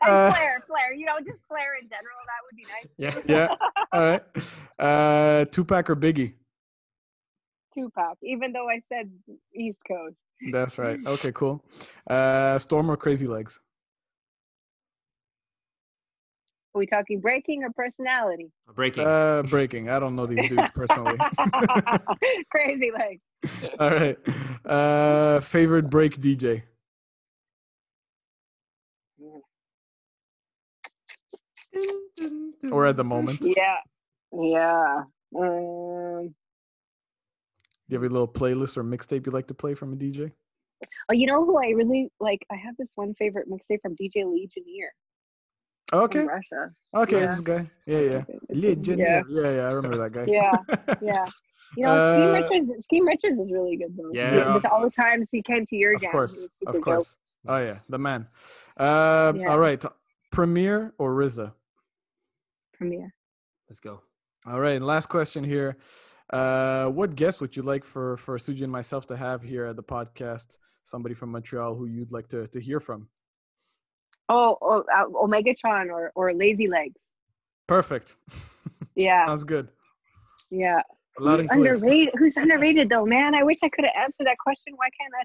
Uh, 0.02 0.32
flare, 0.32 0.64
flare. 0.68 0.94
You 0.94 1.06
know, 1.06 1.18
just 1.20 1.46
flare 1.48 1.76
in 1.82 1.88
general. 1.88 2.18
That 2.26 2.42
would 2.46 2.56
be 2.58 2.66
nice. 2.66 2.90
Yeah. 2.98 3.22
yeah. 3.28 3.56
All 3.92 4.02
right. 4.02 4.24
Uh, 4.80 5.46
Tupac 5.46 5.90
or 5.90 5.96
Biggie? 5.96 6.34
Tupac. 7.76 8.18
Even 8.24 8.52
though 8.52 8.68
I 8.70 8.82
said 8.90 9.12
East 9.56 9.80
Coast. 9.88 10.16
That's 10.52 10.78
right. 10.80 11.00
Okay, 11.06 11.32
cool. 11.34 11.64
Uh, 12.10 12.58
Storm 12.58 12.90
or 12.90 12.98
Crazy 12.98 13.28
Legs? 13.28 13.60
Are 16.74 16.80
we 16.80 16.86
talking 16.86 17.20
breaking 17.20 17.64
or 17.64 17.72
personality? 17.72 18.50
Breaking. 18.74 19.06
Uh, 19.06 19.44
breaking. 19.44 19.90
I 19.90 20.00
don't 20.00 20.16
know 20.16 20.26
these 20.26 20.48
dudes 20.48 20.70
personally. 20.74 21.18
Crazy 22.52 22.92
legs. 22.98 23.66
All 23.80 23.90
right. 23.90 24.18
Uh, 24.66 25.42
favorite 25.42 25.90
break 25.90 26.22
DJ? 26.22 26.64
Or 32.72 32.86
at 32.86 32.96
the 32.96 33.04
moment? 33.04 33.40
Yeah. 33.42 33.78
Yeah. 34.32 35.04
Um, 35.38 36.34
you 37.90 37.96
have 37.98 38.04
a 38.04 38.08
little 38.08 38.28
playlist 38.28 38.78
or 38.78 38.84
mixtape 38.86 39.26
you 39.26 39.34
like 39.34 39.48
to 39.48 39.54
play 39.54 39.74
from 39.74 39.92
a 39.92 39.96
DJ? 39.98 40.32
oh, 41.10 41.14
you 41.14 41.28
know 41.28 41.44
who 41.46 41.58
I 41.58 41.72
really 41.72 42.10
like? 42.22 42.46
I 42.50 42.56
have 42.56 42.78
this 42.78 42.92
one 42.96 43.14
favorite 43.16 43.50
mixtape 43.50 43.82
from 43.82 43.96
DJ 43.96 44.24
Legionnaire 44.26 44.94
Okay. 45.94 46.20
Russia. 46.26 46.72
Okay, 46.96 47.20
Yeah. 47.22 47.26
this 47.28 47.40
guy. 47.42 47.70
Yeah, 47.88 48.00
yeah. 48.00 48.24
Legionnaire. 48.50 49.24
Yeah, 49.30 49.42
yeah, 49.42 49.56
yeah. 49.56 49.68
I 49.70 49.72
remember 49.74 49.98
that 49.98 50.12
guy. 50.12 50.26
Yeah, 50.28 50.96
Yeah. 51.02 51.26
You 51.78 51.86
know, 51.86 51.96
Scheme 52.16 52.28
Uh, 52.28 52.32
Richards. 52.34 52.84
Scheme 52.86 53.08
Richards 53.08 53.40
is 53.40 53.52
really 53.52 53.78
good 53.78 53.96
though. 53.98 54.12
Yes. 54.14 54.54
With 54.54 54.66
all 54.72 54.82
the 54.84 54.92
times 54.92 55.28
he 55.32 55.42
came 55.42 55.66
to 55.68 55.76
your 55.76 55.96
of 55.96 56.02
jam, 56.02 56.12
course, 56.12 56.36
he 56.36 56.42
was 56.44 56.54
super 56.54 56.78
of 56.78 56.84
course. 56.84 57.06
dope. 57.06 57.52
Oh 57.54 57.58
yeah, 57.58 57.76
the 57.90 57.98
man. 57.98 58.28
Um, 58.78 59.38
Yeah. 59.38 59.50
All 59.52 59.60
right, 59.60 59.84
Premier 60.32 60.94
or 60.98 61.14
RZA? 61.16 61.54
Premier. 62.74 63.14
Let's 63.70 63.80
go. 63.80 64.02
All 64.46 64.60
right, 64.60 64.76
and 64.76 64.86
last 64.86 65.08
question 65.08 65.44
here. 65.44 65.78
Uh, 66.32 66.88
what 66.88 67.16
guest 67.16 67.42
would 67.42 67.56
you 67.56 67.64
like 67.64 67.84
for 67.86 68.18
for 68.18 68.38
Suji 68.38 68.64
and 68.64 68.72
myself 68.72 69.06
to 69.08 69.18
have 69.18 69.42
here 69.42 69.66
at 69.66 69.76
the 69.76 69.84
podcast? 69.84 70.58
Somebody 70.84 71.16
from 71.16 71.32
Montreal 71.32 71.76
who 71.76 71.86
you'd 71.86 72.12
like 72.12 72.28
to 72.30 72.48
to 72.48 72.60
hear 72.60 72.80
from. 72.80 73.08
Oh, 74.34 74.58
oh 74.62 74.84
uh, 74.98 75.06
Omegatron 75.26 75.86
or 75.92 76.12
or 76.16 76.34
Lazy 76.34 76.68
Legs. 76.68 77.02
Perfect. 77.68 78.16
Yeah, 78.96 79.26
Sounds 79.26 79.46
good. 79.46 79.70
yeah. 80.52 80.82
Loud 81.18 81.40
Who's 81.40 81.50
and 81.52 81.60
clear. 81.62 81.74
underrated? 81.76 82.14
Who's 82.20 82.36
underrated 82.36 82.90
though, 82.90 83.06
man? 83.06 83.34
I 83.36 83.44
wish 83.44 83.60
I 83.64 83.70
could 83.70 83.86
have 83.86 83.94
answered 84.04 84.26
that 84.28 84.38
question. 84.38 84.74
Why 84.76 84.90
can't 85.00 85.14
I? 85.20 85.24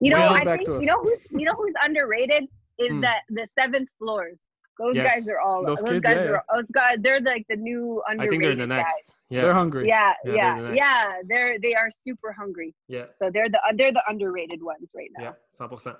You 0.00 0.10
know, 0.10 0.18
Wheel 0.18 0.50
I 0.50 0.56
think 0.56 0.68
you 0.82 0.86
know 0.90 1.00
who's 1.00 1.20
you 1.30 1.44
know 1.46 1.54
who's 1.54 1.72
underrated 1.82 2.44
is 2.78 2.90
Hmm. 2.90 3.00
that 3.02 3.20
the 3.28 3.46
seventh 3.58 3.88
floors. 3.98 4.36
Those 4.80 4.96
Yes. 4.96 5.14
guys 5.14 5.28
are 5.28 5.38
all 5.38 5.64
Those 5.64 5.78
those, 5.78 5.90
kids, 5.90 6.00
guys 6.02 6.16
yeah, 6.16 6.30
are 6.32 6.44
those 6.52 6.66
guys. 6.74 6.96
They're 7.04 7.20
like 7.20 7.46
the 7.48 7.54
new 7.56 8.02
underrated. 8.08 8.26
I 8.26 8.30
think 8.30 8.42
they're 8.42 8.66
the 8.66 8.74
guys. 8.74 8.82
next. 8.82 9.14
Yeah. 9.30 9.42
They're 9.42 9.54
hungry. 9.54 9.86
Yeah, 9.86 10.12
Yeah, 10.24 10.32
yeah, 10.34 10.60
they're 10.62 10.74
yeah. 10.74 11.06
the 11.06 11.12
next. 11.14 11.28
They're 11.28 11.58
they 11.60 11.74
are 11.74 11.90
super 11.92 12.32
hungry. 12.32 12.74
Yeah. 12.88 13.04
So 13.20 13.30
they're 13.32 13.48
the 13.48 13.60
they're 13.78 13.92
the 13.92 14.02
underrated 14.08 14.60
ones 14.60 14.88
right 14.98 15.10
now. 15.16 15.22
Yeah. 15.24 15.32
100%. 15.68 15.96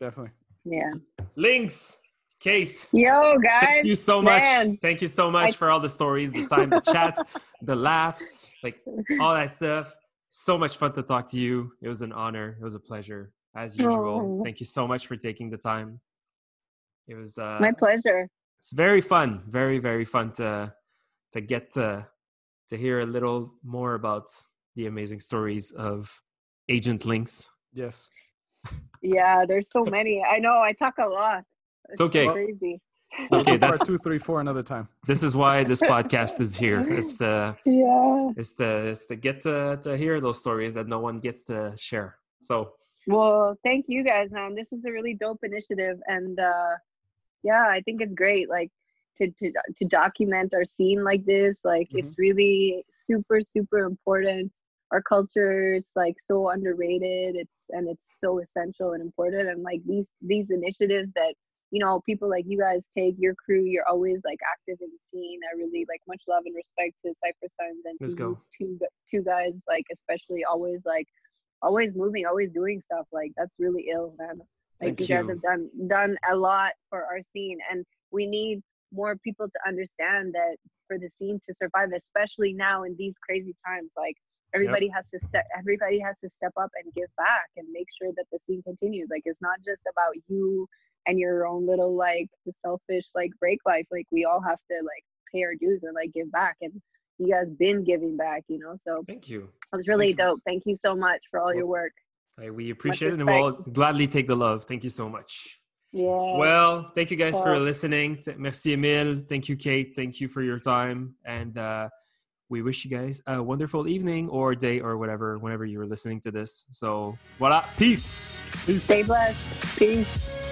Definitely. 0.00 0.32
Yeah. 0.70 0.92
Lynx. 1.36 2.00
Kate. 2.40 2.88
Yo, 2.92 3.36
guys. 3.38 3.62
Thank 3.64 3.86
you 3.86 3.94
so 3.96 4.22
much. 4.22 4.40
man. 4.40 4.76
Thank 4.80 5.02
you 5.02 5.08
so 5.08 5.28
much 5.30 5.50
I- 5.50 5.52
for 5.52 5.70
all 5.70 5.80
the 5.80 5.88
stories, 5.88 6.32
the 6.32 6.46
time, 6.46 6.70
the 6.70 6.80
chats, 6.80 7.20
the 7.62 7.74
laughs, 7.74 8.24
like 8.62 8.80
all 9.20 9.34
that 9.34 9.50
stuff. 9.50 9.92
So 10.30 10.56
much 10.56 10.76
fun 10.76 10.92
to 10.92 11.02
talk 11.02 11.26
to 11.30 11.38
you. 11.38 11.72
It 11.82 11.88
was 11.88 12.00
an 12.00 12.12
honor. 12.12 12.56
It 12.60 12.62
was 12.62 12.74
a 12.74 12.78
pleasure, 12.80 13.32
as 13.56 13.76
usual. 13.76 14.38
Oh. 14.40 14.44
Thank 14.44 14.60
you 14.60 14.66
so 14.66 14.86
much 14.86 15.08
for 15.08 15.16
taking 15.16 15.50
the 15.50 15.56
time. 15.56 16.00
It 17.08 17.16
was 17.16 17.38
uh, 17.38 17.58
My 17.60 17.72
pleasure. 17.72 18.28
it's 18.60 18.72
very 18.72 19.00
fun, 19.00 19.42
very 19.48 19.78
very 19.78 20.04
fun 20.04 20.30
to 20.34 20.72
to 21.32 21.40
get 21.40 21.72
to 21.72 22.06
to 22.68 22.76
hear 22.76 23.00
a 23.00 23.06
little 23.06 23.54
more 23.64 23.94
about 23.94 24.26
the 24.76 24.86
amazing 24.86 25.20
stories 25.20 25.72
of 25.72 26.08
Agent 26.68 27.04
Lynx. 27.04 27.48
Yes. 27.72 28.06
Yeah, 29.02 29.44
there's 29.46 29.68
so 29.70 29.84
many. 29.84 30.22
I 30.24 30.38
know. 30.38 30.60
I 30.60 30.72
talk 30.72 30.94
a 30.98 31.06
lot. 31.06 31.44
It's 31.88 32.00
okay. 32.00 32.26
Crazy. 32.28 32.80
Okay, 33.32 33.56
that's 33.56 33.84
two, 33.86 33.98
three, 33.98 34.18
four 34.18 34.40
another 34.40 34.62
time. 34.62 34.88
this 35.06 35.22
is 35.22 35.34
why 35.34 35.64
this 35.64 35.80
podcast 35.80 36.40
is 36.40 36.56
here. 36.56 36.80
It's 36.92 37.16
the 37.16 37.56
Yeah. 37.64 38.30
it's 38.36 38.54
to 38.54 38.88
it's 38.88 39.06
to 39.06 39.16
get 39.16 39.40
to 39.42 39.78
to 39.82 39.96
hear 39.96 40.20
those 40.20 40.38
stories 40.40 40.74
that 40.74 40.86
no 40.88 41.00
one 41.00 41.18
gets 41.18 41.44
to 41.44 41.74
share. 41.76 42.16
So 42.42 42.74
Well, 43.06 43.56
thank 43.64 43.86
you 43.88 44.04
guys. 44.04 44.28
Um, 44.34 44.54
this 44.54 44.70
is 44.72 44.84
a 44.84 44.92
really 44.92 45.14
dope 45.14 45.40
initiative, 45.42 45.98
and 46.06 46.38
uh, 46.38 46.74
yeah, 47.42 47.66
I 47.68 47.80
think 47.80 48.02
it's 48.02 48.14
great. 48.14 48.48
Like 48.50 48.70
to 49.18 49.30
to 49.40 49.52
to 49.78 49.84
document 49.86 50.52
our 50.54 50.64
scene 50.64 51.02
like 51.02 51.24
this. 51.24 51.56
Like 51.64 51.88
it's 51.92 52.18
really 52.18 52.84
super 52.92 53.40
super 53.40 53.78
important. 53.78 54.52
Our 54.90 55.02
culture 55.02 55.74
is 55.74 55.90
like 55.94 56.16
so 56.18 56.48
underrated. 56.48 57.36
It's 57.36 57.60
and 57.70 57.88
it's 57.88 58.18
so 58.20 58.38
essential 58.40 58.92
and 58.92 59.02
important. 59.02 59.48
And 59.48 59.62
like 59.62 59.82
these 59.86 60.08
these 60.22 60.50
initiatives 60.50 61.12
that 61.14 61.34
you 61.70 61.84
know 61.84 62.00
people 62.06 62.28
like 62.30 62.44
you 62.46 62.58
guys 62.58 62.86
take 62.96 63.14
your 63.18 63.34
crew. 63.34 63.64
You're 63.64 63.88
always 63.88 64.20
like 64.24 64.38
active 64.50 64.78
in 64.80 64.88
the 64.90 64.98
scene. 65.10 65.40
I 65.52 65.56
really 65.56 65.84
like 65.88 66.00
much 66.08 66.22
love 66.26 66.44
and 66.46 66.54
respect 66.56 66.94
to 67.04 67.12
Cypress 67.22 67.54
Sons 67.54 67.82
and 67.84 67.98
Let's 68.00 68.14
to 68.14 68.18
go. 68.18 68.40
two 68.56 68.78
two 69.10 69.22
guys 69.22 69.52
like 69.66 69.84
especially 69.92 70.44
always 70.44 70.80
like 70.84 71.06
always 71.62 71.94
moving, 71.94 72.26
always 72.26 72.50
doing 72.50 72.80
stuff. 72.80 73.06
Like 73.12 73.32
that's 73.36 73.56
really 73.58 73.88
ill, 73.92 74.14
man. 74.18 74.38
Like 74.80 74.96
Thank 74.96 75.00
you 75.00 75.06
guys 75.06 75.24
you. 75.24 75.30
have 75.30 75.42
done 75.42 75.70
done 75.88 76.16
a 76.30 76.36
lot 76.36 76.72
for 76.88 77.04
our 77.04 77.20
scene, 77.32 77.58
and 77.70 77.84
we 78.10 78.26
need 78.26 78.62
more 78.92 79.16
people 79.16 79.46
to 79.46 79.68
understand 79.68 80.32
that 80.34 80.56
for 80.86 80.98
the 80.98 81.10
scene 81.18 81.38
to 81.46 81.54
survive, 81.54 81.90
especially 81.94 82.52
now 82.52 82.84
in 82.84 82.94
these 82.96 83.14
crazy 83.22 83.54
times. 83.66 83.92
Like 83.96 84.16
everybody 84.54 84.88
has 84.88 85.04
to 85.10 85.18
step, 85.28 85.46
everybody 85.58 85.98
has 85.98 86.16
to 86.20 86.28
step 86.28 86.52
up 86.60 86.70
and 86.82 86.92
give 86.94 87.08
back 87.16 87.48
and 87.56 87.66
make 87.72 87.86
sure 88.00 88.12
that 88.16 88.26
the 88.32 88.38
scene 88.44 88.62
continues. 88.62 89.08
Like 89.10 89.22
it's 89.24 89.40
not 89.40 89.58
just 89.64 89.82
about 89.90 90.14
you 90.28 90.66
and 91.06 91.18
your 91.18 91.46
own 91.46 91.66
little 91.66 91.94
like 91.96 92.28
the 92.46 92.52
selfish 92.64 93.06
like 93.14 93.30
break 93.40 93.58
life. 93.66 93.86
Like 93.90 94.06
we 94.10 94.24
all 94.24 94.40
have 94.40 94.58
to 94.70 94.76
like 94.82 95.04
pay 95.32 95.42
our 95.44 95.54
dues 95.54 95.80
and 95.82 95.94
like 95.94 96.12
give 96.12 96.30
back 96.32 96.56
and. 96.62 96.72
You 97.20 97.32
guys 97.32 97.50
been 97.50 97.82
giving 97.82 98.16
back, 98.16 98.44
you 98.46 98.60
know. 98.60 98.76
So 98.80 99.02
thank 99.08 99.28
you. 99.28 99.48
it 99.72 99.76
was 99.76 99.88
really 99.88 100.10
Thank 100.10 100.18
you. 100.20 100.24
dope. 100.24 100.40
Thank 100.46 100.62
you 100.66 100.76
so 100.76 100.94
much 100.94 101.20
for 101.32 101.40
all 101.40 101.52
your 101.52 101.66
work. 101.66 101.90
Hey, 102.40 102.50
we 102.50 102.70
appreciate 102.70 103.12
it 103.12 103.18
and 103.18 103.26
we'll 103.26 103.50
gladly 103.72 104.06
take 104.06 104.28
the 104.28 104.36
love. 104.36 104.66
Thank 104.66 104.84
you 104.84 104.90
so 104.90 105.08
much. 105.08 105.58
Yeah. 105.90 106.36
Well, 106.36 106.92
thank 106.94 107.10
you 107.10 107.16
guys 107.16 107.34
Well- 107.34 107.42
for 107.42 107.58
listening. 107.58 108.22
Merci, 108.36 108.76
Émile. 108.76 109.28
Thank 109.28 109.48
you, 109.48 109.56
Kate. 109.56 109.96
Thank 109.96 110.20
you 110.20 110.28
for 110.28 110.42
your 110.42 110.60
time. 110.60 111.16
And 111.24 111.58
uh, 111.58 111.88
we 112.48 112.62
wish 112.62 112.84
you 112.84 112.90
guys 112.90 113.22
a 113.26 113.42
wonderful 113.42 113.86
evening 113.88 114.28
or 114.28 114.54
day 114.54 114.80
or 114.80 114.96
whatever, 114.96 115.38
whenever 115.38 115.64
you 115.64 115.80
are 115.80 115.86
listening 115.86 116.20
to 116.22 116.30
this. 116.30 116.66
So, 116.70 117.16
voila. 117.38 117.64
Peace. 117.76 118.42
Stay 118.78 119.02
blessed. 119.02 119.78
Peace. 119.78 120.47